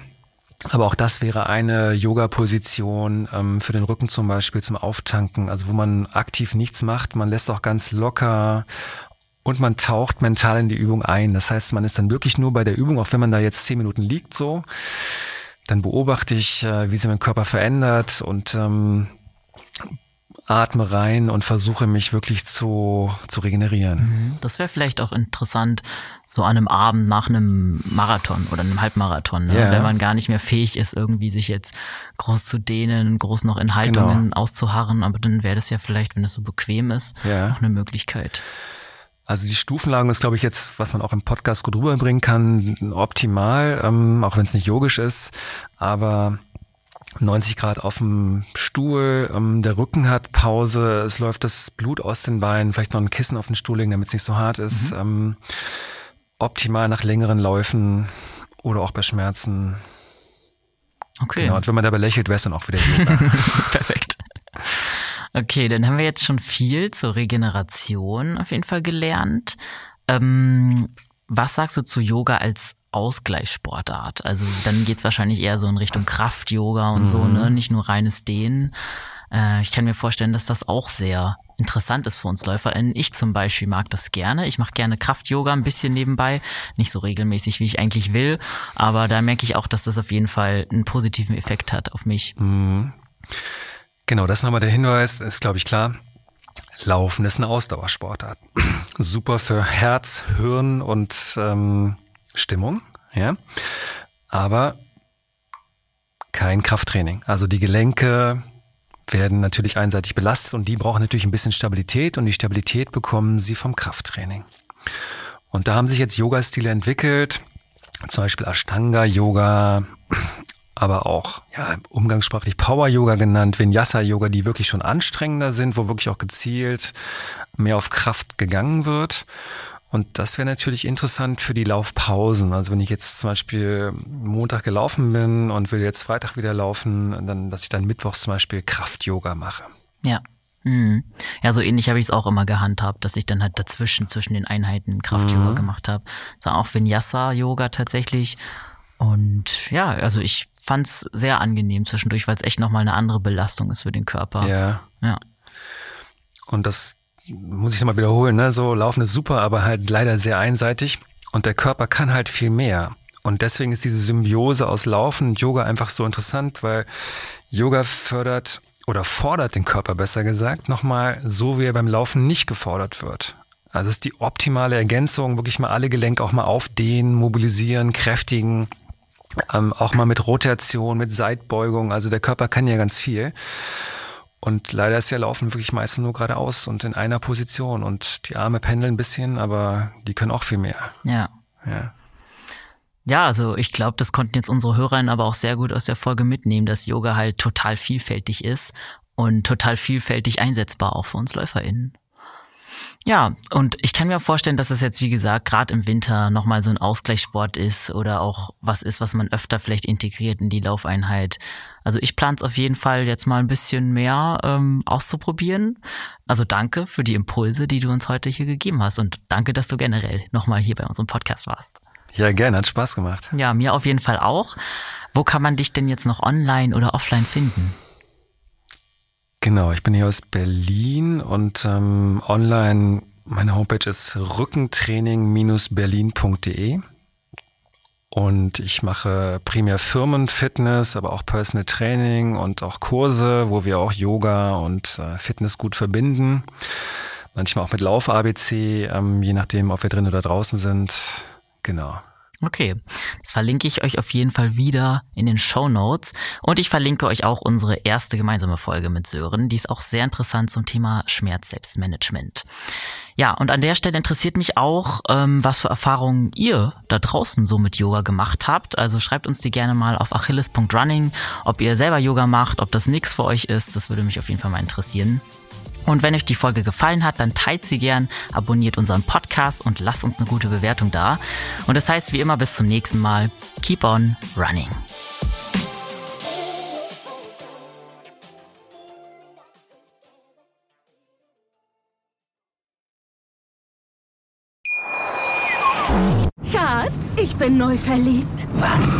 Aber 0.70 0.86
auch 0.86 0.96
das 0.96 1.22
wäre 1.22 1.48
eine 1.48 1.94
Yoga-Position 1.94 3.28
ähm, 3.34 3.62
für 3.62 3.74
den 3.74 3.84
Rücken 3.84 4.08
zum 4.08 4.28
Beispiel 4.28 4.62
zum 4.62 4.78
Auftanken, 4.78 5.50
also 5.50 5.68
wo 5.68 5.74
man 5.74 6.06
aktiv 6.06 6.56
nichts 6.56 6.84
macht, 6.84 7.16
man 7.16 7.30
lässt 7.30 7.50
auch 7.50 7.62
ganz 7.62 7.92
locker 7.92 8.66
und 9.44 9.60
man 9.60 9.76
taucht 9.78 10.22
mental 10.22 10.60
in 10.60 10.70
die 10.70 10.76
Übung 10.76 11.04
ein. 11.04 11.34
Das 11.34 11.52
heißt, 11.52 11.74
man 11.74 11.84
ist 11.84 11.98
dann 11.98 12.12
wirklich 12.12 12.38
nur 12.38 12.54
bei 12.54 12.64
der 12.64 12.78
Übung, 12.78 13.00
auch 13.00 13.12
wenn 13.12 13.20
man 13.20 13.32
da 13.32 13.40
jetzt 13.40 13.66
zehn 13.66 13.78
Minuten 13.78 14.02
liegt, 14.02 14.34
so. 14.34 14.64
Dann 15.68 15.82
beobachte 15.82 16.36
ich, 16.36 16.64
äh, 16.64 16.92
wie 16.92 16.98
sich 16.98 17.08
mein 17.08 17.20
Körper 17.20 17.46
verändert 17.46 18.22
und 18.22 18.56
ähm, 18.56 19.08
atme 20.48 20.92
rein 20.92 21.30
und 21.30 21.44
versuche 21.44 21.88
mich 21.88 22.14
wirklich 22.14 22.46
zu, 22.46 23.12
zu 23.28 23.42
regenerieren. 23.42 24.00
Mhm. 24.00 24.38
Das 24.42 24.60
wäre 24.60 24.70
vielleicht 24.70 25.00
auch 25.00 25.12
interessant, 25.12 25.82
so 26.26 26.44
an 26.44 26.58
einem 26.58 26.68
Abend 26.68 27.08
nach 27.08 27.30
einem 27.30 27.82
Marathon 27.86 28.48
oder 28.52 28.62
einem 28.62 28.82
Halbmarathon, 28.82 29.46
ne? 29.46 29.54
yeah. 29.54 29.72
wenn 29.72 29.84
man 29.84 29.98
gar 29.98 30.14
nicht 30.14 30.30
mehr 30.30 30.40
fähig 30.40 30.78
ist, 30.78 30.94
irgendwie 30.94 31.32
sich 31.32 31.48
jetzt 31.48 31.74
groß 32.18 32.46
zu 32.46 32.58
dehnen, 32.58 33.18
groß 33.18 33.44
noch 33.44 33.58
in 33.58 33.76
Haltungen 33.76 34.24
genau. 34.30 34.42
auszuharren, 34.42 35.04
aber 35.04 35.20
dann 35.20 35.44
wäre 35.44 35.56
das 35.56 35.70
ja 35.70 35.78
vielleicht, 35.78 36.16
wenn 36.16 36.24
es 36.24 36.34
so 36.34 36.42
bequem 36.42 36.92
ist, 36.92 37.16
yeah. 37.26 37.52
auch 37.52 37.58
eine 37.58 37.70
Möglichkeit. 37.70 38.42
Also 39.32 39.48
die 39.48 39.56
Stufenlagen 39.56 40.10
ist, 40.10 40.20
glaube 40.20 40.36
ich, 40.36 40.42
jetzt, 40.42 40.78
was 40.78 40.92
man 40.92 41.02
auch 41.02 41.14
im 41.14 41.22
Podcast 41.22 41.64
gut 41.64 41.78
rüberbringen 41.78 42.20
kann, 42.20 42.92
optimal, 42.92 43.80
ähm, 43.82 44.26
auch 44.26 44.36
wenn 44.36 44.44
es 44.44 44.54
nicht 44.54 44.68
yogisch 44.68 45.00
ist. 45.00 45.32
Aber 45.78 46.38
90 47.20 47.56
Grad 47.56 47.80
auf 47.80 48.00
dem 48.00 48.44
Stuhl, 48.56 49.32
ähm, 49.34 49.62
der 49.62 49.78
Rücken 49.78 50.10
hat 50.10 50.34
Pause, 50.34 51.04
es 51.06 51.20
läuft 51.20 51.46
das 51.46 51.72
Blut 51.72 52.02
aus 52.02 52.24
den 52.24 52.42
Beinen, 52.42 52.74
vielleicht 52.74 52.92
noch 52.92 53.00
ein 53.00 53.10
Kissen 53.10 53.38
auf 53.38 53.48
den 53.48 53.56
Stuhl 53.56 53.78
legen, 53.78 53.92
damit 53.92 54.10
es 54.10 54.14
nicht 54.14 54.24
so 54.24 54.36
hart 54.36 54.60
ist. 54.60 54.92
Mhm. 54.92 54.98
Ähm, 55.00 55.38
optimal 56.38 56.90
nach 56.90 57.04
längeren 57.04 57.40
Läufen 57.40 58.10
oder 58.64 58.82
auch 58.82 58.92
bei 58.92 59.02
Schmerzen. 59.02 59.78
Okay. 61.22 61.44
Genau, 61.44 61.56
und 61.56 61.68
wenn 61.68 61.76
man 61.76 61.86
dabei 61.86 62.00
lächelt, 62.00 62.28
wäre 62.28 62.36
es 62.36 62.44
dann 62.44 62.52
auch 62.52 62.68
wieder 62.68 62.80
Yoga. 62.80 63.16
Perfekt. 63.72 64.18
Okay, 65.34 65.70
dann 65.70 65.88
haben 65.88 65.98
wir 65.98 66.06
jetzt 66.06 66.26
schon 66.26 66.40
viel 66.40 66.92
zur 66.92 67.16
Regeneration 67.16 68.38
auf 68.38 68.52
jeden 68.52 68.64
Fall 68.64 68.82
gelernt. 68.82 69.56
Ähm, 70.08 70.90
was 71.28 71.56
sagst 71.56 71.78
du 71.78 71.84
zu 71.84 72.02
Yoga 72.02 72.38
als 72.38 72.76
Ausgleichssportart? 72.92 74.26
Also 74.26 74.46
dann 74.66 74.84
geht's 74.84 75.06
wahrscheinlich 75.06 75.42
eher 75.42 75.58
so 75.58 75.68
in 75.68 75.78
Richtung 75.78 76.06
Kraft-Yoga 76.06 76.90
und 76.90 77.02
mhm. 77.02 77.06
so, 77.06 77.24
ne? 77.24 77.50
Nicht 77.50 77.72
nur 77.72 77.88
reines 77.88 78.26
Dehnen. 78.26 78.76
Äh, 79.32 79.62
ich 79.62 79.72
kann 79.72 79.86
mir 79.86 79.94
vorstellen, 79.94 80.34
dass 80.34 80.46
das 80.46 80.68
auch 80.68 80.90
sehr 80.90 81.38
interessant 81.58 82.08
ist 82.08 82.18
für 82.18 82.28
uns 82.28 82.46
LäuferInnen. 82.46 82.94
Ich 82.96 83.14
zum 83.14 83.32
Beispiel 83.32 83.68
mag 83.68 83.90
das 83.90 84.12
gerne. 84.12 84.48
Ich 84.48 84.58
mache 84.58 84.72
gerne 84.72 84.98
Kraft-Yoga 84.98 85.54
ein 85.54 85.64
bisschen 85.64 85.94
nebenbei. 85.94 86.42
Nicht 86.76 86.92
so 86.92 87.00
regelmäßig, 87.00 87.62
wie 87.62 87.66
ich 87.66 87.80
eigentlich 87.80 88.12
will. 88.12 88.40
Aber 88.76 89.08
da 89.08 89.22
merke 89.22 89.44
ich 89.44 89.56
auch, 89.56 89.68
dass 89.68 89.84
das 89.84 89.98
auf 89.98 90.12
jeden 90.12 90.28
Fall 90.28 90.68
einen 90.70 90.84
positiven 90.84 91.38
Effekt 91.38 91.72
hat 91.72 91.94
auf 91.94 92.06
mich. 92.06 92.36
Mhm. 92.38 92.94
Genau, 94.12 94.28
das 94.28 94.40
ist 94.40 94.44
nochmal 94.44 94.60
der 94.60 94.70
Hinweis, 94.70 95.22
ist 95.22 95.40
glaube 95.40 95.58
ich 95.58 95.64
klar. 95.64 95.96
Laufen 96.84 97.24
ist 97.24 97.38
eine 97.38 97.48
Ausdauersportart. 97.48 98.38
Super 98.98 99.40
für 99.40 99.64
Herz, 99.64 100.26
Hirn 100.36 100.82
und 100.82 101.36
ähm, 101.38 101.96
Stimmung, 102.34 102.82
ja. 103.14 103.38
Aber 104.28 104.76
kein 106.34 106.62
Krafttraining. 106.62 107.24
Also 107.26 107.48
die 107.48 107.60
Gelenke 107.60 108.44
werden 109.10 109.40
natürlich 109.40 109.78
einseitig 109.78 110.14
belastet 110.14 110.56
und 110.56 110.68
die 110.68 110.76
brauchen 110.76 111.00
natürlich 111.00 111.24
ein 111.24 111.32
bisschen 111.32 111.54
Stabilität 111.54 112.18
und 112.18 112.26
die 112.26 112.34
Stabilität 112.34 112.92
bekommen 112.92 113.40
sie 113.40 113.56
vom 113.56 113.78
Krafttraining. 113.78 114.44
Und 115.52 115.70
da 115.70 115.76
haben 115.76 115.88
sich 115.88 116.00
jetzt 116.00 116.18
Yoga-Stile 116.18 116.70
entwickelt, 116.70 117.44
zum 118.10 118.26
Beispiel 118.26 118.46
Ashtanga-Yoga, 118.46 119.84
aber 120.76 121.06
auch 121.06 121.42
ja, 121.56 121.78
umgangssprachlich 121.90 122.58
Power-Yoga 122.58 123.16
genannt, 123.16 123.60
Vinyasa-Yoga, 123.60 124.30
die 124.30 124.46
wirklich 124.46 124.68
schon 124.68 124.82
anstrengender 124.82 125.52
sind, 125.52 125.78
wo 125.78 125.88
wirklich 125.88 126.10
auch 126.10 126.18
gezielt 126.18 126.94
mehr 127.58 127.78
auf 127.78 127.90
Kraft 127.90 128.38
gegangen 128.38 128.86
wird. 128.86 129.26
Und 129.90 130.08
das 130.18 130.38
wäre 130.38 130.46
natürlich 130.46 130.86
interessant 130.86 131.42
für 131.42 131.54
die 131.54 131.66
Laufpausen. 131.66 132.54
Also 132.54 132.72
wenn 132.72 132.80
ich 132.80 132.90
jetzt 132.90 133.20
zum 133.20 133.30
Beispiel 133.30 133.92
Montag 134.08 134.64
gelaufen 134.64 135.12
bin 135.12 135.52
und 135.52 135.72
will 135.74 135.82
jetzt 135.82 136.04
Freitag 136.04 136.38
wieder 136.38 136.54
laufen, 136.54 137.28
dann, 137.28 137.50
dass 137.50 137.64
ich 137.64 137.70
dann 137.70 137.84
Mittwochs 137.84 138.22
zum 138.22 138.32
Beispiel 138.32 138.62
Kraft-Yoga 138.62 139.36
mache. 139.36 139.64
Ja. 140.06 140.22
Mhm. 140.64 141.04
Ja, 141.44 141.52
so 141.52 141.60
ähnlich 141.60 141.90
habe 141.90 142.00
ich 142.00 142.06
es 142.06 142.12
auch 142.12 142.26
immer 142.26 142.46
gehandhabt, 142.46 143.04
dass 143.04 143.18
ich 143.18 143.26
dann 143.26 143.42
halt 143.42 143.60
dazwischen, 143.60 144.08
zwischen 144.08 144.34
den 144.34 144.46
Einheiten 144.46 145.02
Kraft-Yoga 145.02 145.52
mhm. 145.52 145.56
gemacht 145.56 145.90
habe. 145.90 146.06
So 146.40 146.52
auch 146.52 146.74
Vinyasa-Yoga 146.74 147.70
tatsächlich. 147.70 148.38
Und 148.98 149.72
ja, 149.72 149.90
also 149.90 150.22
ich 150.22 150.48
fand 150.62 150.88
es 150.88 151.10
sehr 151.12 151.42
angenehm 151.42 151.86
zwischendurch, 151.86 152.28
weil 152.28 152.36
es 152.36 152.44
echt 152.44 152.60
nochmal 152.60 152.82
eine 152.82 152.94
andere 152.94 153.20
Belastung 153.20 153.72
ist 153.72 153.82
für 153.82 153.92
den 153.92 154.06
Körper. 154.06 154.48
Ja. 154.48 154.82
Ja. 155.02 155.18
Und 156.48 156.66
das 156.66 156.98
muss 157.28 157.74
ich 157.74 157.82
nochmal 157.82 157.98
wiederholen, 157.98 158.36
ne? 158.36 158.52
So 158.52 158.74
Laufen 158.74 159.02
ist 159.02 159.14
super, 159.14 159.42
aber 159.42 159.64
halt 159.64 159.90
leider 159.90 160.20
sehr 160.20 160.38
einseitig. 160.38 161.00
Und 161.32 161.46
der 161.46 161.54
Körper 161.54 161.88
kann 161.88 162.14
halt 162.14 162.30
viel 162.30 162.50
mehr. 162.50 162.96
Und 163.24 163.42
deswegen 163.42 163.72
ist 163.72 163.84
diese 163.84 164.00
Symbiose 164.00 164.68
aus 164.68 164.86
Laufen 164.86 165.30
und 165.30 165.42
Yoga 165.42 165.64
einfach 165.64 165.90
so 165.90 166.06
interessant, 166.06 166.64
weil 166.64 166.86
Yoga 167.50 167.84
fördert 167.84 168.62
oder 168.88 169.04
fordert 169.04 169.56
den 169.56 169.66
Körper 169.66 169.96
besser 169.96 170.24
gesagt 170.24 170.68
nochmal 170.70 171.22
so, 171.26 171.60
wie 171.60 171.66
er 171.66 171.74
beim 171.74 171.88
Laufen 171.88 172.26
nicht 172.26 172.48
gefordert 172.48 173.04
wird. 173.04 173.36
Also 173.70 173.90
es 173.90 173.98
ist 173.98 174.06
die 174.06 174.20
optimale 174.20 174.76
Ergänzung, 174.76 175.38
wirklich 175.38 175.60
mal 175.60 175.70
alle 175.70 175.90
Gelenke 175.90 176.24
auch 176.24 176.34
mal 176.34 176.44
aufdehnen, 176.44 177.14
mobilisieren, 177.14 177.94
kräftigen. 177.94 178.68
Ähm, 179.54 179.74
auch 179.74 179.94
mal 179.94 180.06
mit 180.06 180.26
Rotation, 180.28 180.98
mit 180.98 181.14
Seitbeugung. 181.14 181.92
Also 181.92 182.10
der 182.10 182.20
Körper 182.20 182.48
kann 182.48 182.68
ja 182.68 182.78
ganz 182.78 183.00
viel. 183.00 183.34
Und 184.40 184.74
leider 184.74 184.98
ist 184.98 185.12
ja 185.12 185.20
Laufen 185.20 185.54
wirklich 185.54 185.72
meistens 185.72 186.04
nur 186.04 186.14
geradeaus 186.14 186.68
und 186.68 186.84
in 186.84 186.96
einer 186.96 187.20
Position. 187.20 187.84
Und 187.84 188.28
die 188.30 188.36
Arme 188.36 188.60
pendeln 188.60 188.96
ein 188.96 188.98
bisschen, 188.98 189.38
aber 189.38 189.92
die 190.08 190.14
können 190.14 190.32
auch 190.32 190.44
viel 190.44 190.58
mehr. 190.58 190.78
Ja. 191.04 191.30
Ja. 191.66 191.94
Ja, 193.06 193.26
also 193.26 193.58
ich 193.58 193.72
glaube, 193.72 193.98
das 193.98 194.12
konnten 194.12 194.36
jetzt 194.36 194.50
unsere 194.50 194.76
Hörerinnen 194.76 195.10
aber 195.10 195.26
auch 195.26 195.34
sehr 195.34 195.56
gut 195.56 195.74
aus 195.74 195.86
der 195.86 195.96
Folge 195.96 196.24
mitnehmen, 196.24 196.66
dass 196.66 196.86
Yoga 196.86 197.16
halt 197.16 197.38
total 197.40 197.76
vielfältig 197.78 198.44
ist 198.44 198.74
und 199.16 199.46
total 199.46 199.76
vielfältig 199.78 200.40
einsetzbar 200.40 200.96
auch 200.96 201.06
für 201.06 201.18
uns 201.18 201.34
LäuferInnen. 201.34 201.98
Ja, 203.04 203.36
und 203.50 203.78
ich 203.82 203.94
kann 203.94 204.10
mir 204.10 204.20
vorstellen, 204.20 204.58
dass 204.58 204.70
es 204.70 204.82
jetzt, 204.82 205.02
wie 205.02 205.10
gesagt, 205.10 205.46
gerade 205.46 205.74
im 205.74 205.88
Winter 205.88 206.30
nochmal 206.30 206.62
so 206.62 206.70
ein 206.70 206.78
Ausgleichssport 206.78 207.58
ist 207.58 207.90
oder 207.92 208.22
auch 208.22 208.52
was 208.62 208.84
ist, 208.84 209.02
was 209.02 209.16
man 209.16 209.28
öfter 209.30 209.58
vielleicht 209.58 209.86
integriert 209.86 210.40
in 210.40 210.50
die 210.50 210.60
Laufeinheit. 210.60 211.40
Also 211.84 211.98
ich 212.00 212.16
plane 212.16 212.36
es 212.38 212.44
auf 212.44 212.58
jeden 212.58 212.76
Fall 212.76 213.04
jetzt 213.04 213.26
mal 213.26 213.40
ein 213.40 213.48
bisschen 213.48 213.92
mehr 213.92 214.38
ähm, 214.44 214.84
auszuprobieren. 214.86 215.80
Also 216.28 216.44
danke 216.46 216.86
für 216.86 217.04
die 217.04 217.16
Impulse, 217.16 217.68
die 217.68 217.80
du 217.80 217.90
uns 217.90 218.08
heute 218.08 218.30
hier 218.30 218.46
gegeben 218.46 218.84
hast 218.84 219.00
und 219.00 219.20
danke, 219.30 219.54
dass 219.54 219.68
du 219.68 219.78
generell 219.78 220.24
nochmal 220.32 220.60
hier 220.60 220.76
bei 220.76 220.86
unserem 220.86 221.08
Podcast 221.08 221.48
warst. 221.48 221.82
Ja, 222.14 222.32
gerne, 222.34 222.58
hat 222.58 222.68
Spaß 222.68 222.94
gemacht. 222.94 223.30
Ja, 223.36 223.56
mir 223.56 223.74
auf 223.74 223.88
jeden 223.88 224.00
Fall 224.00 224.20
auch. 224.20 224.58
Wo 225.14 225.24
kann 225.24 225.42
man 225.42 225.56
dich 225.56 225.74
denn 225.74 225.88
jetzt 225.88 226.06
noch 226.06 226.22
online 226.22 226.76
oder 226.76 226.94
offline 226.94 227.26
finden? 227.26 227.74
Genau, 229.44 229.72
ich 229.72 229.82
bin 229.82 229.96
hier 229.96 230.08
aus 230.08 230.22
Berlin 230.22 231.20
und 231.20 231.66
ähm, 231.66 232.22
online, 232.28 233.02
meine 233.26 233.56
Homepage 233.56 233.90
ist 233.90 234.16
rückentraining-berlin.de 234.16 236.80
und 238.12 238.60
ich 238.60 238.84
mache 238.84 239.42
primär 239.44 239.80
Firmenfitness, 239.80 240.96
aber 240.96 241.12
auch 241.12 241.26
Personal 241.26 241.66
Training 241.66 242.36
und 242.36 242.62
auch 242.62 242.80
Kurse, 242.80 243.50
wo 243.50 243.66
wir 243.66 243.80
auch 243.80 243.94
Yoga 243.94 244.58
und 244.58 245.00
äh, 245.00 245.18
Fitness 245.18 245.58
gut 245.58 245.76
verbinden. 245.76 246.44
Manchmal 247.34 247.66
auch 247.66 247.72
mit 247.72 247.82
Lauf-ABC, 247.82 248.90
ähm, 248.94 249.24
je 249.24 249.34
nachdem, 249.34 249.72
ob 249.72 249.82
wir 249.82 249.90
drin 249.90 250.06
oder 250.06 250.22
draußen 250.22 250.60
sind. 250.60 251.26
Genau. 251.64 252.00
Okay, 252.44 252.76
das 253.22 253.32
verlinke 253.32 253.68
ich 253.68 253.84
euch 253.84 254.00
auf 254.00 254.12
jeden 254.14 254.32
Fall 254.32 254.56
wieder 254.56 255.04
in 255.14 255.28
den 255.28 255.38
Show 255.38 255.70
Notes 255.70 256.14
und 256.42 256.58
ich 256.58 256.70
verlinke 256.70 257.06
euch 257.06 257.24
auch 257.24 257.40
unsere 257.42 257.76
erste 257.76 258.18
gemeinsame 258.18 258.58
Folge 258.58 258.90
mit 258.90 259.06
Sören. 259.06 259.48
Die 259.48 259.56
ist 259.56 259.70
auch 259.70 259.82
sehr 259.82 260.04
interessant 260.04 260.50
zum 260.50 260.66
Thema 260.66 261.04
Schmerz-Selbstmanagement. 261.06 262.44
Ja, 263.16 263.34
und 263.34 263.52
an 263.52 263.62
der 263.62 263.76
Stelle 263.76 263.98
interessiert 263.98 264.38
mich 264.38 264.58
auch, 264.58 265.02
ähm, 265.08 265.44
was 265.44 265.60
für 265.60 265.70
Erfahrungen 265.70 266.32
ihr 266.34 266.74
da 266.88 266.98
draußen 266.98 267.46
so 267.46 267.60
mit 267.60 267.76
Yoga 267.76 268.02
gemacht 268.02 268.48
habt. 268.48 268.80
Also 268.80 269.00
schreibt 269.00 269.28
uns 269.28 269.40
die 269.40 269.52
gerne 269.52 269.76
mal 269.76 269.96
auf 269.96 270.16
achilles.running, 270.16 271.12
ob 271.46 271.62
ihr 271.62 271.78
selber 271.78 272.00
Yoga 272.00 272.26
macht, 272.26 272.60
ob 272.60 272.72
das 272.72 272.88
nichts 272.88 273.14
für 273.14 273.26
euch 273.26 273.46
ist. 273.46 273.76
Das 273.76 273.90
würde 273.90 274.04
mich 274.04 274.18
auf 274.18 274.30
jeden 274.30 274.42
Fall 274.42 274.50
mal 274.50 274.60
interessieren. 274.60 275.22
Und 275.86 276.04
wenn 276.04 276.16
euch 276.16 276.26
die 276.26 276.36
Folge 276.36 276.62
gefallen 276.62 277.04
hat, 277.04 277.20
dann 277.20 277.34
teilt 277.34 277.66
sie 277.66 277.80
gern, 277.80 278.10
abonniert 278.34 278.78
unseren 278.78 279.04
Podcast 279.04 279.66
und 279.66 279.80
lasst 279.80 280.04
uns 280.04 280.20
eine 280.20 280.28
gute 280.28 280.48
Bewertung 280.48 280.92
da. 280.92 281.20
Und 281.68 281.76
das 281.76 281.90
heißt 281.90 282.14
wie 282.14 282.20
immer 282.20 282.38
bis 282.38 282.56
zum 282.56 282.68
nächsten 282.68 283.00
Mal. 283.00 283.30
Keep 283.62 283.84
on 283.84 284.16
running. 284.38 284.70
Schatz, 296.52 297.16
ich 297.18 297.36
bin 297.36 297.58
neu 297.58 297.78
verliebt. 297.78 298.48
Was? 298.56 299.00